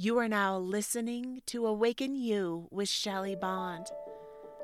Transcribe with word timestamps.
You 0.00 0.16
are 0.18 0.28
now 0.28 0.58
listening 0.58 1.42
to 1.46 1.66
Awaken 1.66 2.14
You 2.14 2.68
with 2.70 2.88
Shelly 2.88 3.34
Bond. 3.34 3.88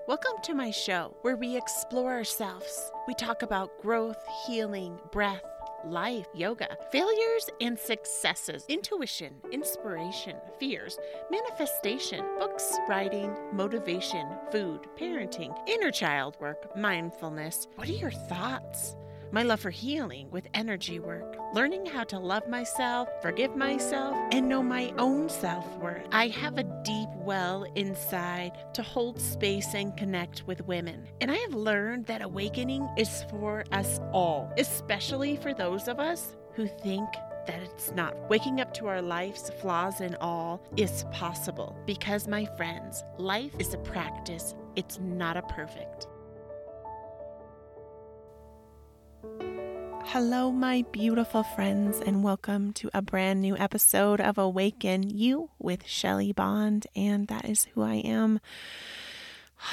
Welcome 0.07 0.34
to 0.45 0.54
my 0.54 0.71
show 0.71 1.17
where 1.22 1.34
we 1.34 1.57
explore 1.57 2.12
ourselves. 2.12 2.92
We 3.08 3.14
talk 3.14 3.42
about 3.42 3.82
growth, 3.82 4.16
healing, 4.46 4.96
breath, 5.10 5.42
life, 5.84 6.28
yoga, 6.36 6.76
failures 6.92 7.50
and 7.60 7.76
successes, 7.76 8.64
intuition, 8.68 9.34
inspiration, 9.50 10.36
fears, 10.60 10.96
manifestation, 11.33 12.24
books, 12.38 12.72
writing, 12.88 13.35
motivation, 13.53 14.28
food, 14.53 14.87
parenting, 14.96 15.53
inner 15.66 15.90
child 15.90 16.37
work, 16.38 16.77
mindfulness. 16.77 17.66
What 17.74 17.88
are 17.88 17.92
your 17.92 18.12
thoughts? 18.12 18.95
My 19.34 19.42
love 19.42 19.59
for 19.59 19.70
healing 19.70 20.30
with 20.30 20.46
energy 20.55 21.00
work, 21.00 21.37
learning 21.52 21.84
how 21.84 22.05
to 22.05 22.16
love 22.16 22.46
myself, 22.48 23.09
forgive 23.20 23.56
myself, 23.56 24.16
and 24.30 24.48
know 24.48 24.62
my 24.62 24.95
own 24.96 25.28
self 25.28 25.66
worth. 25.78 26.06
I 26.12 26.28
have 26.28 26.56
a 26.56 26.82
deep 26.84 27.09
well 27.16 27.64
inside 27.74 28.52
to 28.74 28.82
hold 28.84 29.20
space 29.20 29.74
and 29.74 29.96
connect 29.96 30.46
with 30.46 30.64
women. 30.68 31.09
And 31.20 31.32
I 31.32 31.36
have 31.38 31.52
learned 31.52 32.06
that 32.06 32.23
awakening 32.23 32.88
is 32.96 33.24
for 33.28 33.64
us 33.73 33.98
all, 34.12 34.52
especially 34.56 35.34
for 35.34 35.52
those 35.52 35.88
of 35.88 35.98
us 35.98 36.37
who 36.52 36.68
think 36.68 37.09
that 37.48 37.60
it's 37.60 37.90
not. 37.90 38.14
Waking 38.30 38.60
up 38.60 38.73
to 38.74 38.87
our 38.87 39.02
life's 39.02 39.51
flaws 39.60 40.01
and 40.01 40.14
all 40.20 40.62
is 40.76 41.06
possible 41.10 41.76
because, 41.87 42.28
my 42.28 42.46
friends, 42.56 43.02
life 43.18 43.52
is 43.59 43.74
a 43.74 43.78
practice, 43.78 44.54
it's 44.76 45.01
not 45.01 45.37
a 45.37 45.42
perfect. 45.42 46.06
Hello, 50.06 50.52
my 50.52 50.84
beautiful 50.92 51.42
friends, 51.42 52.00
and 52.00 52.22
welcome 52.22 52.72
to 52.74 52.90
a 52.95 53.02
brand 53.02 53.40
new 53.40 53.56
episode 53.56 54.20
of 54.20 54.38
Awaken 54.38 55.10
You 55.10 55.50
with 55.58 55.86
Shelly 55.86 56.32
Bond, 56.32 56.86
and 56.95 57.26
that 57.28 57.46
is 57.46 57.64
who 57.74 57.82
I 57.82 57.95
am. 57.95 58.38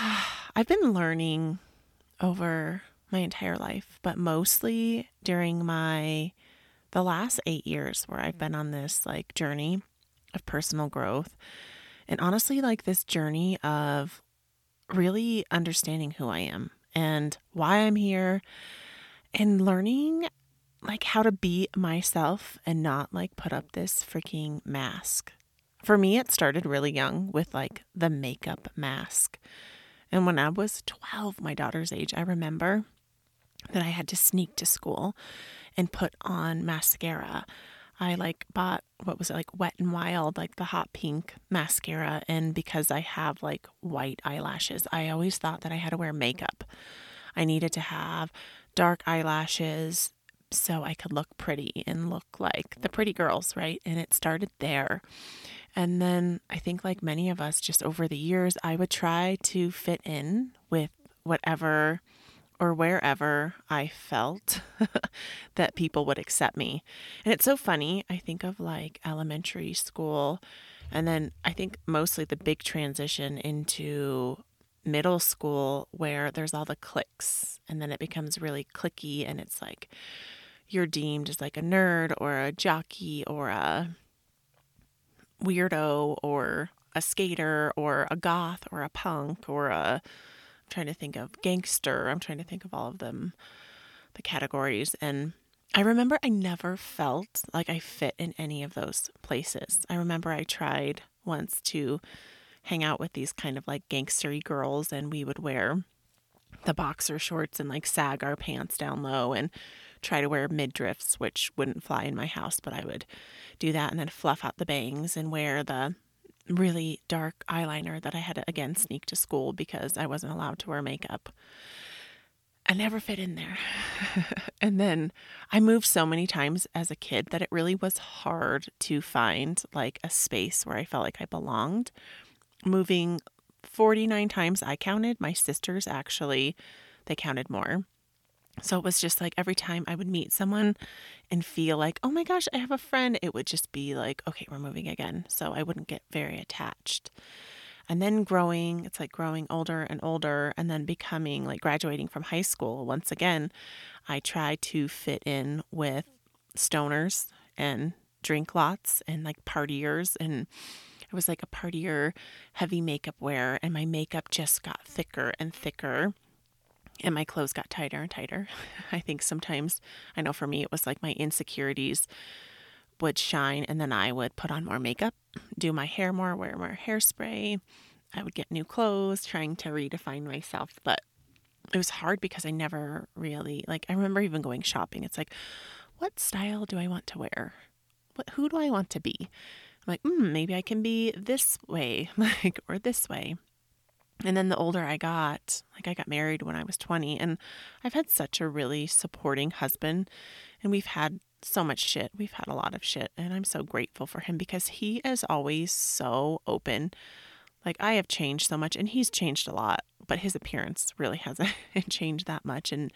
I've 0.55 0.67
been 0.67 0.93
learning 0.93 1.59
over 2.19 2.81
my 3.11 3.19
entire 3.19 3.57
life, 3.57 3.99
but 4.01 4.17
mostly 4.17 5.09
during 5.23 5.63
my 5.65 6.31
the 6.91 7.03
last 7.03 7.39
8 7.45 7.67
years 7.67 8.05
where 8.05 8.19
I've 8.19 8.37
been 8.37 8.55
on 8.55 8.71
this 8.71 9.05
like 9.05 9.35
journey 9.35 9.81
of 10.33 10.45
personal 10.45 10.87
growth. 10.87 11.35
And 12.07 12.19
honestly, 12.19 12.61
like 12.61 12.83
this 12.83 13.03
journey 13.03 13.59
of 13.63 14.21
really 14.93 15.45
understanding 15.51 16.11
who 16.11 16.27
I 16.27 16.39
am 16.39 16.71
and 16.95 17.37
why 17.53 17.77
I'm 17.79 17.95
here 17.95 18.41
and 19.33 19.61
learning 19.61 20.27
like 20.81 21.03
how 21.03 21.21
to 21.23 21.31
be 21.31 21.67
myself 21.75 22.57
and 22.65 22.81
not 22.81 23.13
like 23.13 23.35
put 23.35 23.53
up 23.53 23.71
this 23.71 24.03
freaking 24.03 24.65
mask. 24.65 25.31
For 25.83 25.97
me, 25.97 26.17
it 26.17 26.31
started 26.31 26.65
really 26.65 26.93
young 26.93 27.31
with 27.31 27.53
like 27.53 27.83
the 27.95 28.09
makeup 28.09 28.67
mask. 28.75 29.39
And 30.11 30.25
when 30.25 30.39
I 30.39 30.49
was 30.49 30.83
12, 30.85 31.39
my 31.39 31.53
daughter's 31.53 31.93
age, 31.93 32.13
I 32.15 32.21
remember 32.21 32.83
that 33.71 33.83
I 33.83 33.89
had 33.89 34.07
to 34.09 34.15
sneak 34.15 34.55
to 34.57 34.65
school 34.65 35.15
and 35.77 35.91
put 35.91 36.15
on 36.21 36.65
mascara. 36.65 37.45
I 37.99 38.15
like 38.15 38.45
bought 38.51 38.83
what 39.03 39.19
was 39.19 39.29
it 39.29 39.35
like 39.35 39.57
wet 39.57 39.75
and 39.77 39.93
wild, 39.93 40.37
like 40.37 40.55
the 40.55 40.65
hot 40.65 40.91
pink 40.93 41.35
mascara. 41.49 42.23
And 42.27 42.53
because 42.53 42.89
I 42.89 42.99
have 42.99 43.43
like 43.43 43.67
white 43.79 44.21
eyelashes, 44.25 44.87
I 44.91 45.09
always 45.09 45.37
thought 45.37 45.61
that 45.61 45.71
I 45.71 45.75
had 45.75 45.91
to 45.91 45.97
wear 45.97 46.11
makeup. 46.11 46.63
I 47.35 47.45
needed 47.45 47.71
to 47.73 47.79
have 47.79 48.31
dark 48.75 49.03
eyelashes 49.05 50.11
so 50.51 50.83
I 50.83 50.93
could 50.93 51.13
look 51.13 51.27
pretty 51.37 51.83
and 51.87 52.09
look 52.09 52.39
like 52.39 52.75
the 52.81 52.89
pretty 52.89 53.13
girls, 53.13 53.55
right? 53.55 53.81
And 53.85 53.99
it 53.99 54.13
started 54.13 54.49
there. 54.59 55.01
And 55.75 56.01
then 56.01 56.41
I 56.49 56.57
think, 56.57 56.83
like 56.83 57.01
many 57.01 57.29
of 57.29 57.39
us, 57.39 57.61
just 57.61 57.81
over 57.81 58.07
the 58.07 58.17
years, 58.17 58.57
I 58.63 58.75
would 58.75 58.89
try 58.89 59.37
to 59.43 59.71
fit 59.71 60.01
in 60.03 60.51
with 60.69 60.89
whatever 61.23 62.01
or 62.59 62.73
wherever 62.73 63.55
I 63.69 63.87
felt 63.87 64.61
that 65.55 65.75
people 65.75 66.05
would 66.05 66.19
accept 66.19 66.57
me. 66.57 66.83
And 67.23 67.33
it's 67.33 67.45
so 67.45 67.55
funny. 67.55 68.03
I 68.09 68.17
think 68.17 68.43
of 68.43 68.59
like 68.59 68.99
elementary 69.05 69.73
school, 69.73 70.41
and 70.91 71.07
then 71.07 71.31
I 71.45 71.53
think 71.53 71.77
mostly 71.87 72.25
the 72.25 72.35
big 72.35 72.59
transition 72.59 73.37
into 73.37 74.43
middle 74.83 75.19
school 75.19 75.87
where 75.91 76.31
there's 76.31 76.53
all 76.53 76.65
the 76.65 76.75
clicks 76.75 77.59
and 77.69 77.81
then 77.81 77.91
it 77.91 77.99
becomes 77.99 78.41
really 78.41 78.67
clicky 78.73 79.27
and 79.27 79.39
it's 79.39 79.61
like 79.61 79.89
you're 80.69 80.87
deemed 80.87 81.29
as 81.29 81.41
like 81.41 81.57
a 81.57 81.61
nerd 81.61 82.13
or 82.17 82.39
a 82.39 82.51
jockey 82.51 83.23
or 83.27 83.49
a 83.49 83.95
weirdo 85.43 86.17
or 86.23 86.69
a 86.95 87.01
skater 87.01 87.71
or 87.75 88.07
a 88.09 88.15
goth 88.15 88.67
or 88.71 88.81
a 88.81 88.89
punk 88.89 89.47
or 89.47 89.67
a 89.67 90.01
I'm 90.03 90.69
trying 90.69 90.87
to 90.87 90.93
think 90.93 91.15
of 91.17 91.41
gangster. 91.41 92.07
I'm 92.07 92.19
trying 92.19 92.37
to 92.37 92.43
think 92.43 92.63
of 92.63 92.73
all 92.73 92.87
of 92.87 92.99
them 92.99 93.33
the 94.13 94.21
categories 94.21 94.95
and 95.01 95.33
I 95.73 95.81
remember 95.81 96.19
I 96.21 96.27
never 96.27 96.75
felt 96.75 97.43
like 97.53 97.69
I 97.69 97.79
fit 97.79 98.13
in 98.17 98.33
any 98.37 98.61
of 98.61 98.73
those 98.73 99.09
places. 99.21 99.85
I 99.89 99.95
remember 99.95 100.31
I 100.31 100.43
tried 100.43 101.03
once 101.23 101.61
to 101.61 102.01
hang 102.63 102.83
out 102.83 102.99
with 102.99 103.13
these 103.13 103.33
kind 103.33 103.57
of 103.57 103.67
like 103.67 103.87
gangstery 103.89 104.43
girls 104.43 104.91
and 104.91 105.11
we 105.11 105.23
would 105.23 105.39
wear 105.39 105.83
the 106.65 106.73
boxer 106.73 107.17
shorts 107.17 107.59
and 107.59 107.69
like 107.69 107.85
sag 107.85 108.23
our 108.23 108.35
pants 108.35 108.77
down 108.77 109.01
low 109.01 109.33
and 109.33 109.49
try 110.01 110.21
to 110.21 110.29
wear 110.29 110.47
midriffs, 110.47 111.15
which 111.15 111.51
wouldn't 111.57 111.83
fly 111.83 112.03
in 112.03 112.15
my 112.15 112.25
house, 112.25 112.59
but 112.59 112.73
I 112.73 112.83
would 112.85 113.05
do 113.59 113.71
that 113.71 113.91
and 113.91 113.99
then 113.99 114.09
fluff 114.09 114.43
out 114.43 114.57
the 114.57 114.65
bangs 114.65 115.15
and 115.15 115.31
wear 115.31 115.63
the 115.63 115.95
really 116.49 116.99
dark 117.07 117.43
eyeliner 117.47 118.01
that 118.01 118.15
I 118.15 118.19
had 118.19 118.35
to 118.35 118.43
again 118.47 118.75
sneak 118.75 119.05
to 119.07 119.15
school 119.15 119.53
because 119.53 119.97
I 119.97 120.05
wasn't 120.07 120.33
allowed 120.33 120.59
to 120.59 120.69
wear 120.69 120.81
makeup. 120.81 121.29
I 122.67 122.73
never 122.73 122.99
fit 122.99 123.19
in 123.19 123.35
there. 123.35 123.57
and 124.61 124.79
then 124.79 125.11
I 125.51 125.59
moved 125.59 125.85
so 125.85 126.05
many 126.05 126.27
times 126.27 126.67
as 126.75 126.91
a 126.91 126.95
kid 126.95 127.27
that 127.31 127.41
it 127.41 127.49
really 127.51 127.75
was 127.75 127.97
hard 127.97 128.67
to 128.81 129.01
find 129.01 129.61
like 129.73 129.99
a 130.03 130.09
space 130.09 130.65
where 130.65 130.77
I 130.77 130.85
felt 130.85 131.03
like 131.03 131.17
I 131.19 131.25
belonged. 131.25 131.91
Moving 132.65 133.19
49 133.63 134.27
times 134.29 134.63
I 134.63 134.75
counted, 134.75 135.19
my 135.19 135.33
sisters 135.33 135.87
actually 135.87 136.55
they 137.05 137.15
counted 137.15 137.49
more. 137.49 137.85
So 138.61 138.77
it 138.77 138.83
was 138.83 138.99
just 138.99 139.21
like 139.21 139.33
every 139.37 139.55
time 139.55 139.83
I 139.87 139.95
would 139.95 140.07
meet 140.07 140.31
someone 140.33 140.75
and 141.31 141.45
feel 141.45 141.77
like, 141.77 141.99
oh 142.03 142.11
my 142.11 142.23
gosh, 142.23 142.47
I 142.53 142.57
have 142.57 142.71
a 142.71 142.77
friend, 142.77 143.17
it 143.21 143.33
would 143.33 143.47
just 143.47 143.71
be 143.71 143.95
like, 143.95 144.21
okay, 144.27 144.45
we're 144.51 144.59
moving 144.59 144.87
again. 144.87 145.25
So 145.29 145.53
I 145.53 145.63
wouldn't 145.63 145.87
get 145.87 146.03
very 146.11 146.37
attached. 146.37 147.09
And 147.89 148.01
then 148.01 148.23
growing, 148.23 148.85
it's 148.85 148.99
like 148.99 149.11
growing 149.11 149.47
older 149.49 149.83
and 149.83 149.99
older, 150.03 150.53
and 150.57 150.69
then 150.69 150.85
becoming 150.85 151.45
like 151.45 151.61
graduating 151.61 152.07
from 152.07 152.23
high 152.23 152.43
school. 152.43 152.85
Once 152.85 153.11
again, 153.11 153.51
I 154.07 154.19
try 154.19 154.55
to 154.61 154.87
fit 154.87 155.23
in 155.25 155.63
with 155.71 156.05
stoners 156.55 157.27
and 157.57 157.93
drink 158.21 158.53
lots 158.53 159.01
and 159.07 159.23
like 159.23 159.43
partiers. 159.45 160.15
And 160.19 160.47
I 161.11 161.15
was 161.15 161.27
like 161.27 161.43
a 161.43 161.47
partier, 161.47 162.13
heavy 162.53 162.81
makeup 162.81 163.15
wear, 163.19 163.59
and 163.61 163.73
my 163.73 163.85
makeup 163.85 164.29
just 164.29 164.63
got 164.63 164.83
thicker 164.85 165.33
and 165.39 165.53
thicker 165.53 166.13
and 167.03 167.15
my 167.15 167.23
clothes 167.23 167.53
got 167.53 167.69
tighter 167.69 168.01
and 168.01 168.11
tighter. 168.11 168.47
I 168.91 168.99
think 168.99 169.21
sometimes, 169.21 169.81
I 170.15 170.21
know 170.21 170.33
for 170.33 170.47
me, 170.47 170.61
it 170.61 170.71
was 170.71 170.85
like 170.85 171.01
my 171.01 171.13
insecurities 171.13 172.07
would 172.99 173.17
shine, 173.17 173.63
and 173.63 173.81
then 173.81 173.91
I 173.91 174.11
would 174.11 174.35
put 174.35 174.51
on 174.51 174.65
more 174.65 174.79
makeup, 174.79 175.15
do 175.57 175.73
my 175.73 175.85
hair 175.85 176.13
more, 176.13 176.35
wear 176.35 176.55
more 176.55 176.77
hairspray. 176.85 177.59
I 178.13 178.23
would 178.23 178.35
get 178.35 178.51
new 178.51 178.65
clothes, 178.65 179.25
trying 179.25 179.55
to 179.57 179.69
redefine 179.69 180.23
myself. 180.23 180.79
But 180.83 181.01
it 181.73 181.77
was 181.77 181.89
hard 181.89 182.21
because 182.21 182.45
I 182.45 182.51
never 182.51 183.07
really, 183.15 183.63
like, 183.67 183.85
I 183.89 183.93
remember 183.93 184.21
even 184.21 184.41
going 184.41 184.61
shopping. 184.61 185.03
It's 185.03 185.17
like, 185.17 185.33
what 185.97 186.19
style 186.19 186.65
do 186.65 186.77
I 186.77 186.87
want 186.87 187.07
to 187.07 187.19
wear? 187.19 187.53
What, 188.15 188.31
who 188.31 188.49
do 188.49 188.57
I 188.57 188.69
want 188.69 188.89
to 188.91 188.99
be? 188.99 189.29
I'm 189.81 189.91
like, 189.91 190.01
hmm, 190.03 190.31
maybe 190.31 190.53
I 190.53 190.61
can 190.61 190.81
be 190.81 191.11
this 191.17 191.57
way, 191.67 192.09
like, 192.17 192.59
or 192.67 192.77
this 192.77 193.09
way. 193.09 193.35
And 194.23 194.37
then 194.37 194.49
the 194.49 194.57
older 194.57 194.83
I 194.83 194.97
got, 194.97 195.63
like 195.73 195.87
I 195.87 195.93
got 195.93 196.07
married 196.07 196.43
when 196.43 196.55
I 196.55 196.63
was 196.63 196.77
20, 196.77 197.19
and 197.19 197.37
I've 197.83 197.93
had 197.93 198.09
such 198.09 198.39
a 198.39 198.47
really 198.47 198.85
supporting 198.85 199.51
husband, 199.51 200.09
and 200.61 200.71
we've 200.71 200.85
had 200.85 201.19
so 201.41 201.63
much 201.63 201.79
shit. 201.79 202.11
We've 202.15 202.31
had 202.31 202.47
a 202.47 202.53
lot 202.53 202.75
of 202.75 202.83
shit, 202.83 203.11
and 203.17 203.33
I'm 203.33 203.43
so 203.43 203.63
grateful 203.63 204.05
for 204.05 204.19
him 204.19 204.37
because 204.37 204.67
he 204.67 205.01
is 205.03 205.25
always 205.29 205.71
so 205.71 206.41
open. 206.45 206.91
Like 207.65 207.77
I 207.79 207.93
have 207.93 208.07
changed 208.07 208.47
so 208.47 208.57
much, 208.57 208.75
and 208.75 208.89
he's 208.89 209.09
changed 209.09 209.47
a 209.47 209.55
lot, 209.55 209.83
but 210.05 210.19
his 210.19 210.35
appearance 210.35 210.93
really 210.97 211.17
hasn't 211.17 211.53
changed 211.89 212.27
that 212.27 212.45
much. 212.45 212.71
And 212.71 212.93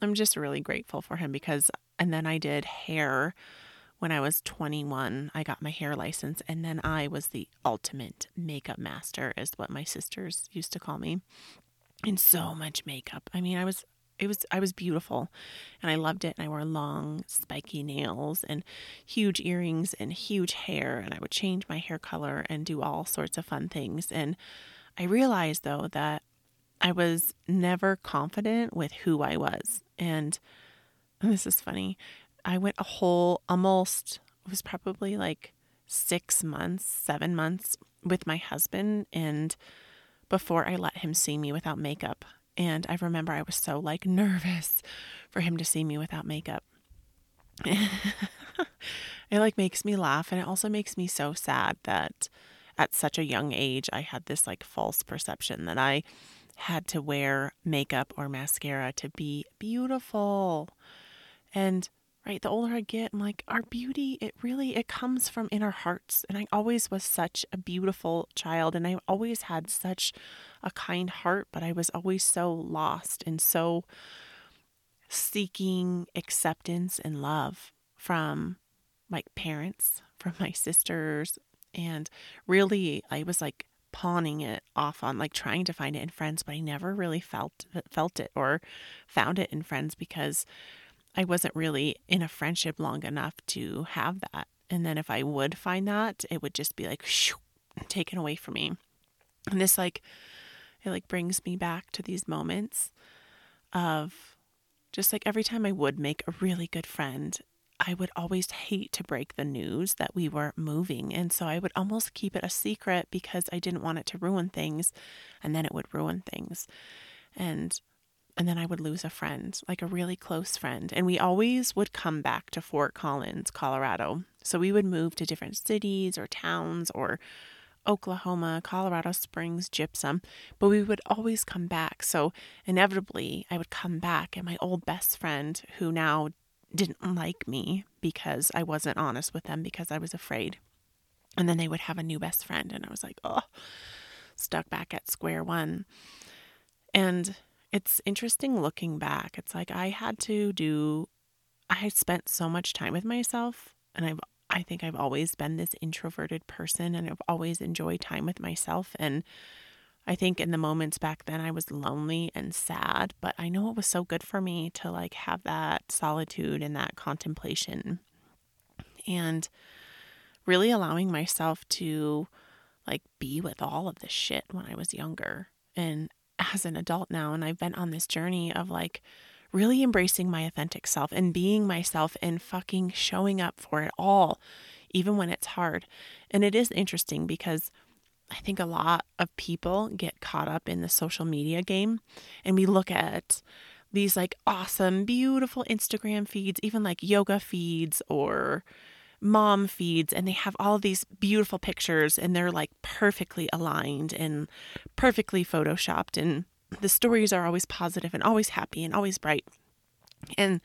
I'm 0.00 0.14
just 0.14 0.36
really 0.36 0.60
grateful 0.60 1.02
for 1.02 1.16
him 1.16 1.32
because, 1.32 1.70
and 1.98 2.12
then 2.12 2.26
I 2.26 2.38
did 2.38 2.64
hair 2.64 3.34
when 4.00 4.10
I 4.10 4.20
was 4.20 4.40
21, 4.40 5.30
I 5.34 5.42
got 5.42 5.62
my 5.62 5.70
hair 5.70 5.94
license, 5.94 6.42
and 6.48 6.64
then 6.64 6.80
I 6.82 7.06
was 7.06 7.28
the 7.28 7.46
ultimate 7.64 8.26
makeup 8.34 8.78
master, 8.78 9.32
is 9.36 9.52
what 9.56 9.70
my 9.70 9.84
sisters 9.84 10.48
used 10.50 10.72
to 10.72 10.80
call 10.80 10.98
me. 10.98 11.20
And 12.04 12.18
so 12.18 12.54
much 12.54 12.86
makeup. 12.86 13.28
I 13.34 13.42
mean, 13.42 13.58
I 13.58 13.64
was 13.66 13.84
it 14.18 14.26
was 14.26 14.44
I 14.50 14.60
was 14.60 14.72
beautiful 14.72 15.28
and 15.82 15.90
I 15.90 15.94
loved 15.94 16.24
it 16.24 16.34
and 16.36 16.44
I 16.44 16.48
wore 16.48 16.64
long 16.64 17.24
spiky 17.26 17.82
nails 17.82 18.44
and 18.44 18.62
huge 19.04 19.40
earrings 19.40 19.94
and 19.94 20.12
huge 20.12 20.52
hair 20.52 20.98
and 20.98 21.14
I 21.14 21.18
would 21.20 21.30
change 21.30 21.68
my 21.68 21.78
hair 21.78 21.98
color 21.98 22.44
and 22.50 22.66
do 22.66 22.82
all 22.82 23.06
sorts 23.06 23.38
of 23.38 23.46
fun 23.46 23.70
things 23.70 24.12
and 24.12 24.36
I 24.98 25.04
realized 25.04 25.64
though 25.64 25.88
that 25.92 26.22
I 26.82 26.92
was 26.92 27.34
never 27.48 27.96
confident 27.96 28.76
with 28.76 28.92
who 28.92 29.22
I 29.22 29.36
was 29.38 29.82
and 29.98 30.38
this 31.20 31.46
is 31.46 31.60
funny. 31.60 31.96
I 32.44 32.58
went 32.58 32.76
a 32.78 32.84
whole 32.84 33.42
almost 33.48 34.20
it 34.44 34.50
was 34.50 34.62
probably 34.62 35.16
like 35.16 35.52
6 35.86 36.44
months, 36.44 36.84
7 36.84 37.34
months 37.34 37.76
with 38.02 38.26
my 38.26 38.36
husband 38.36 39.06
and 39.12 39.54
before 40.28 40.66
I 40.66 40.76
let 40.76 40.98
him 40.98 41.12
see 41.12 41.36
me 41.36 41.52
without 41.52 41.78
makeup. 41.78 42.24
And 42.56 42.86
I 42.88 42.96
remember 43.00 43.32
I 43.32 43.42
was 43.42 43.56
so 43.56 43.78
like 43.78 44.06
nervous 44.06 44.82
for 45.30 45.40
him 45.40 45.56
to 45.56 45.64
see 45.64 45.84
me 45.84 45.98
without 45.98 46.26
makeup. 46.26 46.64
it 47.64 47.88
like 49.30 49.58
makes 49.58 49.84
me 49.84 49.96
laugh 49.96 50.32
and 50.32 50.40
it 50.40 50.46
also 50.46 50.68
makes 50.68 50.96
me 50.96 51.06
so 51.06 51.32
sad 51.32 51.76
that 51.84 52.28
at 52.78 52.94
such 52.94 53.18
a 53.18 53.24
young 53.24 53.52
age 53.52 53.90
I 53.92 54.00
had 54.00 54.26
this 54.26 54.46
like 54.46 54.64
false 54.64 55.02
perception 55.02 55.66
that 55.66 55.76
I 55.76 56.02
had 56.56 56.86
to 56.88 57.02
wear 57.02 57.52
makeup 57.64 58.12
or 58.16 58.28
mascara 58.28 58.92
to 58.92 59.08
be 59.10 59.44
beautiful. 59.58 60.68
And 61.54 61.88
right? 62.30 62.42
The 62.42 62.48
older 62.48 62.72
i 62.74 62.80
get 62.80 63.10
i'm 63.12 63.18
like 63.18 63.42
our 63.48 63.62
beauty 63.62 64.16
it 64.20 64.34
really 64.40 64.76
it 64.76 64.86
comes 64.86 65.28
from 65.28 65.48
in 65.50 65.64
our 65.64 65.72
hearts. 65.72 66.24
And 66.28 66.38
i 66.38 66.46
always 66.52 66.88
was 66.90 67.02
such 67.02 67.44
a 67.52 67.56
beautiful 67.56 68.28
child 68.36 68.76
and 68.76 68.86
i 68.86 68.96
always 69.08 69.42
had 69.42 69.68
such 69.68 70.12
a 70.62 70.70
kind 70.70 71.10
heart 71.10 71.48
but 71.52 71.64
i 71.64 71.72
was 71.72 71.90
always 71.90 72.22
so 72.22 72.52
lost 72.52 73.24
and 73.26 73.40
so 73.40 73.82
seeking 75.08 76.06
acceptance 76.14 77.00
and 77.00 77.20
love 77.20 77.72
from 77.96 78.58
my 79.08 79.24
parents 79.34 80.00
from 80.20 80.34
my 80.38 80.52
sisters 80.52 81.36
and 81.74 82.08
really 82.46 83.02
i 83.10 83.24
was 83.24 83.40
like 83.40 83.66
pawning 83.92 84.40
it 84.40 84.62
off 84.76 85.02
on 85.02 85.18
like 85.18 85.32
trying 85.32 85.64
to 85.64 85.72
find 85.72 85.96
it 85.96 86.02
in 86.02 86.08
friends 86.08 86.44
but 86.44 86.54
i 86.54 86.60
never 86.60 86.94
really 86.94 87.18
felt 87.18 87.66
felt 87.90 88.20
it 88.20 88.30
or 88.36 88.60
found 89.08 89.36
it 89.36 89.50
in 89.50 89.62
friends 89.62 89.96
because 89.96 90.46
I 91.16 91.24
wasn't 91.24 91.56
really 91.56 91.96
in 92.08 92.22
a 92.22 92.28
friendship 92.28 92.78
long 92.78 93.04
enough 93.04 93.34
to 93.48 93.84
have 93.90 94.20
that. 94.32 94.48
And 94.68 94.86
then 94.86 94.98
if 94.98 95.10
I 95.10 95.22
would 95.22 95.58
find 95.58 95.88
that, 95.88 96.24
it 96.30 96.42
would 96.42 96.54
just 96.54 96.76
be 96.76 96.86
like 96.86 97.04
shoo, 97.04 97.36
taken 97.88 98.18
away 98.18 98.36
from 98.36 98.54
me. 98.54 98.72
And 99.50 99.60
this 99.60 99.76
like 99.76 100.02
it 100.84 100.90
like 100.90 101.08
brings 101.08 101.44
me 101.44 101.56
back 101.56 101.90
to 101.92 102.02
these 102.02 102.28
moments 102.28 102.92
of 103.72 104.36
just 104.92 105.12
like 105.12 105.22
every 105.26 105.44
time 105.44 105.66
I 105.66 105.72
would 105.72 105.98
make 105.98 106.22
a 106.26 106.34
really 106.40 106.66
good 106.66 106.86
friend, 106.86 107.36
I 107.78 107.94
would 107.94 108.10
always 108.14 108.50
hate 108.50 108.92
to 108.92 109.04
break 109.04 109.36
the 109.36 109.44
news 109.44 109.94
that 109.94 110.14
we 110.14 110.28
were 110.28 110.52
moving. 110.56 111.14
And 111.14 111.32
so 111.32 111.46
I 111.46 111.58
would 111.58 111.72
almost 111.74 112.14
keep 112.14 112.36
it 112.36 112.44
a 112.44 112.50
secret 112.50 113.08
because 113.10 113.44
I 113.52 113.58
didn't 113.58 113.82
want 113.82 113.98
it 113.98 114.06
to 114.06 114.18
ruin 114.18 114.48
things 114.48 114.92
and 115.42 115.54
then 115.54 115.64
it 115.64 115.74
would 115.74 115.92
ruin 115.92 116.22
things. 116.26 116.66
And 117.36 117.78
and 118.36 118.48
then 118.48 118.58
I 118.58 118.66
would 118.66 118.80
lose 118.80 119.04
a 119.04 119.10
friend, 119.10 119.58
like 119.68 119.82
a 119.82 119.86
really 119.86 120.16
close 120.16 120.56
friend. 120.56 120.92
And 120.94 121.06
we 121.06 121.18
always 121.18 121.76
would 121.76 121.92
come 121.92 122.22
back 122.22 122.50
to 122.50 122.60
Fort 122.60 122.94
Collins, 122.94 123.50
Colorado. 123.50 124.24
So 124.42 124.58
we 124.58 124.72
would 124.72 124.84
move 124.84 125.14
to 125.16 125.26
different 125.26 125.56
cities 125.56 126.16
or 126.16 126.26
towns 126.26 126.90
or 126.92 127.20
Oklahoma, 127.86 128.60
Colorado 128.62 129.12
Springs, 129.12 129.68
Gypsum, 129.68 130.22
but 130.58 130.68
we 130.68 130.82
would 130.82 131.00
always 131.06 131.44
come 131.44 131.66
back. 131.66 132.02
So 132.02 132.32
inevitably, 132.66 133.46
I 133.50 133.58
would 133.58 133.70
come 133.70 133.98
back, 133.98 134.36
and 134.36 134.44
my 134.44 134.56
old 134.60 134.84
best 134.84 135.18
friend, 135.18 135.60
who 135.78 135.90
now 135.90 136.28
didn't 136.74 137.14
like 137.14 137.48
me 137.48 137.84
because 138.00 138.50
I 138.54 138.62
wasn't 138.62 138.98
honest 138.98 139.34
with 139.34 139.44
them 139.44 139.62
because 139.62 139.90
I 139.90 139.98
was 139.98 140.14
afraid. 140.14 140.58
And 141.36 141.48
then 141.48 141.56
they 141.56 141.68
would 141.68 141.80
have 141.80 141.98
a 141.98 142.02
new 142.02 142.18
best 142.18 142.44
friend, 142.44 142.72
and 142.72 142.84
I 142.84 142.90
was 142.90 143.02
like, 143.02 143.18
oh, 143.24 143.42
stuck 144.36 144.68
back 144.68 144.92
at 144.92 145.10
square 145.10 145.42
one. 145.42 145.84
And 146.92 147.36
it's 147.72 148.00
interesting 148.04 148.60
looking 148.60 148.98
back. 148.98 149.36
It's 149.38 149.54
like 149.54 149.70
I 149.70 149.90
had 149.90 150.18
to 150.20 150.52
do 150.52 151.06
I 151.68 151.88
spent 151.88 152.28
so 152.28 152.48
much 152.48 152.72
time 152.72 152.92
with 152.92 153.04
myself 153.04 153.74
and 153.94 154.04
I've 154.04 154.20
I 154.48 154.62
think 154.62 154.82
I've 154.82 154.96
always 154.96 155.36
been 155.36 155.56
this 155.56 155.70
introverted 155.80 156.46
person 156.48 156.94
and 156.96 157.08
I've 157.08 157.22
always 157.28 157.60
enjoyed 157.60 158.00
time 158.00 158.26
with 158.26 158.40
myself 158.40 158.96
and 158.98 159.22
I 160.06 160.16
think 160.16 160.40
in 160.40 160.50
the 160.50 160.58
moments 160.58 160.98
back 160.98 161.26
then 161.26 161.40
I 161.40 161.52
was 161.52 161.70
lonely 161.70 162.32
and 162.34 162.52
sad, 162.54 163.14
but 163.20 163.34
I 163.38 163.48
know 163.48 163.70
it 163.70 163.76
was 163.76 163.86
so 163.86 164.02
good 164.02 164.24
for 164.24 164.40
me 164.40 164.70
to 164.70 164.90
like 164.90 165.14
have 165.14 165.42
that 165.44 165.92
solitude 165.92 166.62
and 166.62 166.74
that 166.74 166.96
contemplation 166.96 168.00
and 169.06 169.48
really 170.46 170.70
allowing 170.70 171.12
myself 171.12 171.68
to 171.68 172.26
like 172.86 173.02
be 173.20 173.40
with 173.40 173.62
all 173.62 173.86
of 173.86 174.00
this 174.00 174.10
shit 174.10 174.44
when 174.50 174.66
I 174.66 174.74
was 174.74 174.94
younger 174.94 175.48
and 175.76 176.10
as 176.54 176.64
an 176.64 176.76
adult 176.76 177.10
now 177.10 177.32
and 177.32 177.44
I've 177.44 177.58
been 177.58 177.74
on 177.74 177.90
this 177.90 178.06
journey 178.06 178.52
of 178.52 178.70
like 178.70 179.02
really 179.52 179.82
embracing 179.82 180.30
my 180.30 180.42
authentic 180.42 180.86
self 180.86 181.12
and 181.12 181.32
being 181.32 181.66
myself 181.66 182.16
and 182.22 182.40
fucking 182.40 182.90
showing 182.90 183.40
up 183.40 183.60
for 183.60 183.82
it 183.82 183.90
all, 183.98 184.40
even 184.92 185.16
when 185.16 185.28
it's 185.28 185.48
hard. 185.48 185.86
And 186.30 186.44
it 186.44 186.54
is 186.54 186.70
interesting 186.70 187.26
because 187.26 187.70
I 188.30 188.36
think 188.36 188.60
a 188.60 188.64
lot 188.64 189.04
of 189.18 189.34
people 189.36 189.88
get 189.88 190.20
caught 190.20 190.48
up 190.48 190.68
in 190.68 190.82
the 190.82 190.88
social 190.88 191.24
media 191.24 191.62
game 191.62 192.00
and 192.44 192.56
we 192.56 192.64
look 192.66 192.90
at 192.90 193.42
these 193.92 194.16
like 194.16 194.36
awesome, 194.46 195.04
beautiful 195.04 195.64
Instagram 195.68 196.28
feeds, 196.28 196.60
even 196.62 196.84
like 196.84 197.02
yoga 197.02 197.40
feeds 197.40 198.02
or 198.08 198.64
mom 199.20 199.66
feeds 199.66 200.12
and 200.12 200.26
they 200.26 200.32
have 200.32 200.56
all 200.58 200.78
these 200.78 201.04
beautiful 201.04 201.58
pictures 201.58 202.18
and 202.18 202.34
they're 202.34 202.50
like 202.50 202.70
perfectly 202.82 203.48
aligned 203.52 204.12
and 204.12 204.48
perfectly 204.96 205.44
photoshopped 205.44 206.20
and 206.20 206.44
the 206.80 206.88
stories 206.88 207.32
are 207.32 207.46
always 207.46 207.64
positive 207.64 208.14
and 208.14 208.22
always 208.22 208.50
happy 208.50 208.84
and 208.84 208.94
always 208.94 209.18
bright. 209.18 209.44
And 210.38 210.60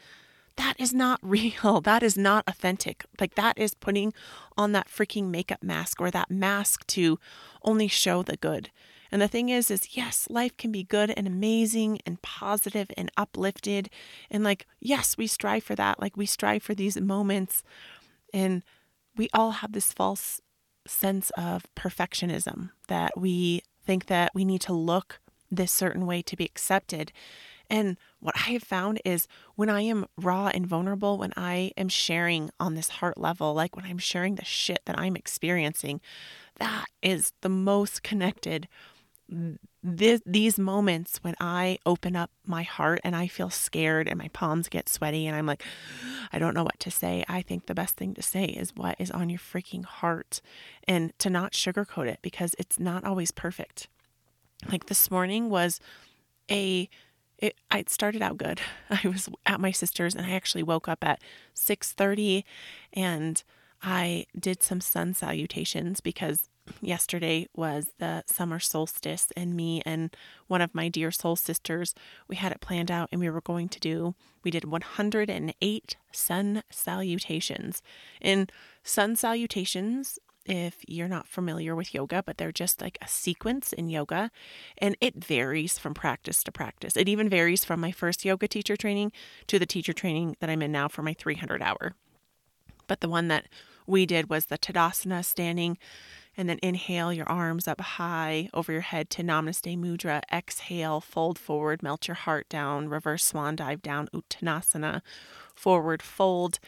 that 0.57 0.75
is 0.79 0.93
not 0.93 1.19
real. 1.23 1.81
That 1.81 2.03
is 2.03 2.17
not 2.17 2.43
authentic. 2.47 3.05
Like 3.19 3.35
that 3.35 3.57
is 3.57 3.73
putting 3.73 4.13
on 4.57 4.71
that 4.73 4.87
freaking 4.87 5.29
makeup 5.29 5.63
mask 5.63 5.99
or 5.99 6.11
that 6.11 6.31
mask 6.31 6.85
to 6.87 7.19
only 7.63 7.87
show 7.87 8.23
the 8.23 8.37
good. 8.37 8.71
And 9.11 9.21
the 9.21 9.27
thing 9.27 9.49
is, 9.49 9.69
is 9.71 9.95
yes, 9.95 10.27
life 10.29 10.57
can 10.57 10.71
be 10.71 10.83
good 10.83 11.11
and 11.15 11.27
amazing 11.27 11.99
and 12.05 12.21
positive 12.21 12.91
and 12.97 13.11
uplifted. 13.15 13.89
And 14.29 14.43
like, 14.43 14.65
yes, 14.79 15.17
we 15.17 15.27
strive 15.27 15.63
for 15.63 15.75
that. 15.75 16.01
Like 16.01 16.17
we 16.17 16.25
strive 16.25 16.63
for 16.63 16.73
these 16.73 16.99
moments 16.99 17.63
and 18.35 18.63
we 19.15 19.29
all 19.33 19.51
have 19.51 19.71
this 19.71 19.93
false 19.93 20.41
sense 20.85 21.31
of 21.37 21.65
perfectionism 21.75 22.69
that 22.89 23.17
we 23.17 23.61
think 23.83 24.07
that 24.07 24.31
we 24.35 24.43
need 24.43 24.61
to 24.61 24.73
look 24.73 25.21
this 25.49 25.71
certain 25.71 26.05
way 26.05 26.21
to 26.21 26.35
be 26.35 26.43
accepted. 26.43 27.13
And 27.69 27.97
what 28.19 28.35
I 28.35 28.51
have 28.51 28.63
found 28.63 29.01
is 29.05 29.27
when 29.55 29.69
I 29.69 29.81
am 29.81 30.05
raw 30.17 30.51
and 30.53 30.67
vulnerable, 30.67 31.17
when 31.17 31.33
I 31.37 31.71
am 31.77 31.87
sharing 31.87 32.51
on 32.59 32.75
this 32.75 32.89
heart 32.89 33.17
level, 33.17 33.53
like 33.53 33.75
when 33.75 33.85
I'm 33.85 33.97
sharing 33.97 34.35
the 34.35 34.45
shit 34.45 34.81
that 34.85 34.99
I'm 34.99 35.15
experiencing, 35.15 36.01
that 36.57 36.85
is 37.01 37.31
the 37.41 37.49
most 37.49 38.03
connected 38.03 38.67
this, 39.87 40.19
these 40.25 40.57
moments 40.57 41.19
when 41.21 41.35
I 41.39 41.77
open 41.85 42.15
up 42.15 42.31
my 42.43 42.63
heart 42.63 43.01
and 43.03 43.15
I 43.15 43.27
feel 43.27 43.51
scared 43.51 44.07
and 44.07 44.17
my 44.17 44.29
palms 44.29 44.67
get 44.67 44.89
sweaty 44.89 45.27
and 45.27 45.35
I'm 45.35 45.45
like, 45.45 45.63
I 46.33 46.39
don't 46.39 46.55
know 46.55 46.63
what 46.63 46.79
to 46.79 46.91
say. 46.91 47.23
I 47.27 47.43
think 47.43 47.67
the 47.67 47.75
best 47.75 47.95
thing 47.95 48.15
to 48.15 48.21
say 48.23 48.45
is 48.45 48.75
what 48.75 48.95
is 48.99 49.11
on 49.11 49.29
your 49.29 49.37
freaking 49.37 49.85
heart 49.85 50.41
and 50.87 51.17
to 51.19 51.29
not 51.29 51.51
sugarcoat 51.51 52.07
it 52.07 52.19
because 52.23 52.55
it's 52.57 52.79
not 52.79 53.03
always 53.03 53.29
perfect. 53.29 53.87
Like 54.67 54.87
this 54.87 55.11
morning 55.11 55.49
was 55.49 55.79
a 56.49 56.89
it 57.37 57.89
started 57.89 58.21
out 58.21 58.37
good. 58.37 58.61
I 58.89 59.07
was 59.07 59.29
at 59.45 59.59
my 59.59 59.71
sister's 59.71 60.15
and 60.15 60.25
I 60.25 60.31
actually 60.31 60.63
woke 60.63 60.87
up 60.87 61.03
at 61.03 61.21
6:30 61.53 62.43
and 62.93 63.43
I 63.83 64.25
did 64.39 64.63
some 64.63 64.81
sun 64.81 65.13
salutations 65.13 66.01
because 66.01 66.49
yesterday 66.81 67.47
was 67.55 67.91
the 67.99 68.23
summer 68.27 68.59
solstice 68.59 69.31
and 69.35 69.55
me 69.55 69.81
and 69.85 70.15
one 70.47 70.61
of 70.61 70.73
my 70.73 70.89
dear 70.89 71.11
soul 71.11 71.35
sisters 71.35 71.93
we 72.27 72.35
had 72.35 72.51
it 72.51 72.61
planned 72.61 72.91
out 72.91 73.09
and 73.11 73.21
we 73.21 73.29
were 73.29 73.41
going 73.41 73.69
to 73.69 73.79
do 73.79 74.15
we 74.43 74.51
did 74.51 74.65
108 74.65 75.97
sun 76.11 76.63
salutations. 76.69 77.81
In 78.21 78.47
sun 78.83 79.15
salutations 79.15 80.19
if 80.45 80.77
you're 80.87 81.07
not 81.07 81.27
familiar 81.27 81.75
with 81.75 81.93
yoga 81.93 82.21
but 82.23 82.37
they're 82.37 82.51
just 82.51 82.81
like 82.81 82.97
a 83.01 83.07
sequence 83.07 83.73
in 83.73 83.89
yoga 83.89 84.29
and 84.77 84.95
it 85.01 85.15
varies 85.15 85.79
from 85.79 85.93
practice 85.93 86.43
to 86.43 86.51
practice. 86.51 86.95
It 86.95 87.09
even 87.09 87.29
varies 87.29 87.65
from 87.65 87.79
my 87.79 87.91
first 87.91 88.23
yoga 88.23 88.47
teacher 88.47 88.77
training 88.77 89.11
to 89.47 89.59
the 89.59 89.65
teacher 89.65 89.93
training 89.93 90.35
that 90.39 90.49
I'm 90.49 90.61
in 90.61 90.71
now 90.71 90.87
for 90.87 91.01
my 91.01 91.13
300 91.13 91.61
hour. 91.61 91.93
But 92.87 93.01
the 93.01 93.09
one 93.09 93.27
that 93.29 93.47
we 93.87 94.05
did 94.05 94.29
was 94.29 94.45
the 94.45 94.57
Tadasana 94.57 95.23
standing 95.23 95.77
And 96.37 96.49
then 96.49 96.59
inhale 96.61 97.13
your 97.13 97.27
arms 97.29 97.67
up 97.67 97.79
high 97.79 98.49
over 98.53 98.71
your 98.71 98.81
head 98.81 99.09
to 99.11 99.23
Namaste 99.23 99.77
Mudra. 99.77 100.21
Exhale, 100.31 100.99
fold 100.99 101.39
forward, 101.39 101.81
melt 101.81 102.07
your 102.07 102.15
heart 102.15 102.49
down, 102.49 102.89
reverse 102.89 103.23
swan 103.23 103.55
dive 103.55 103.81
down, 103.81 104.09
Uttanasana, 104.13 105.01
forward 105.55 106.01
fold. 106.01 106.59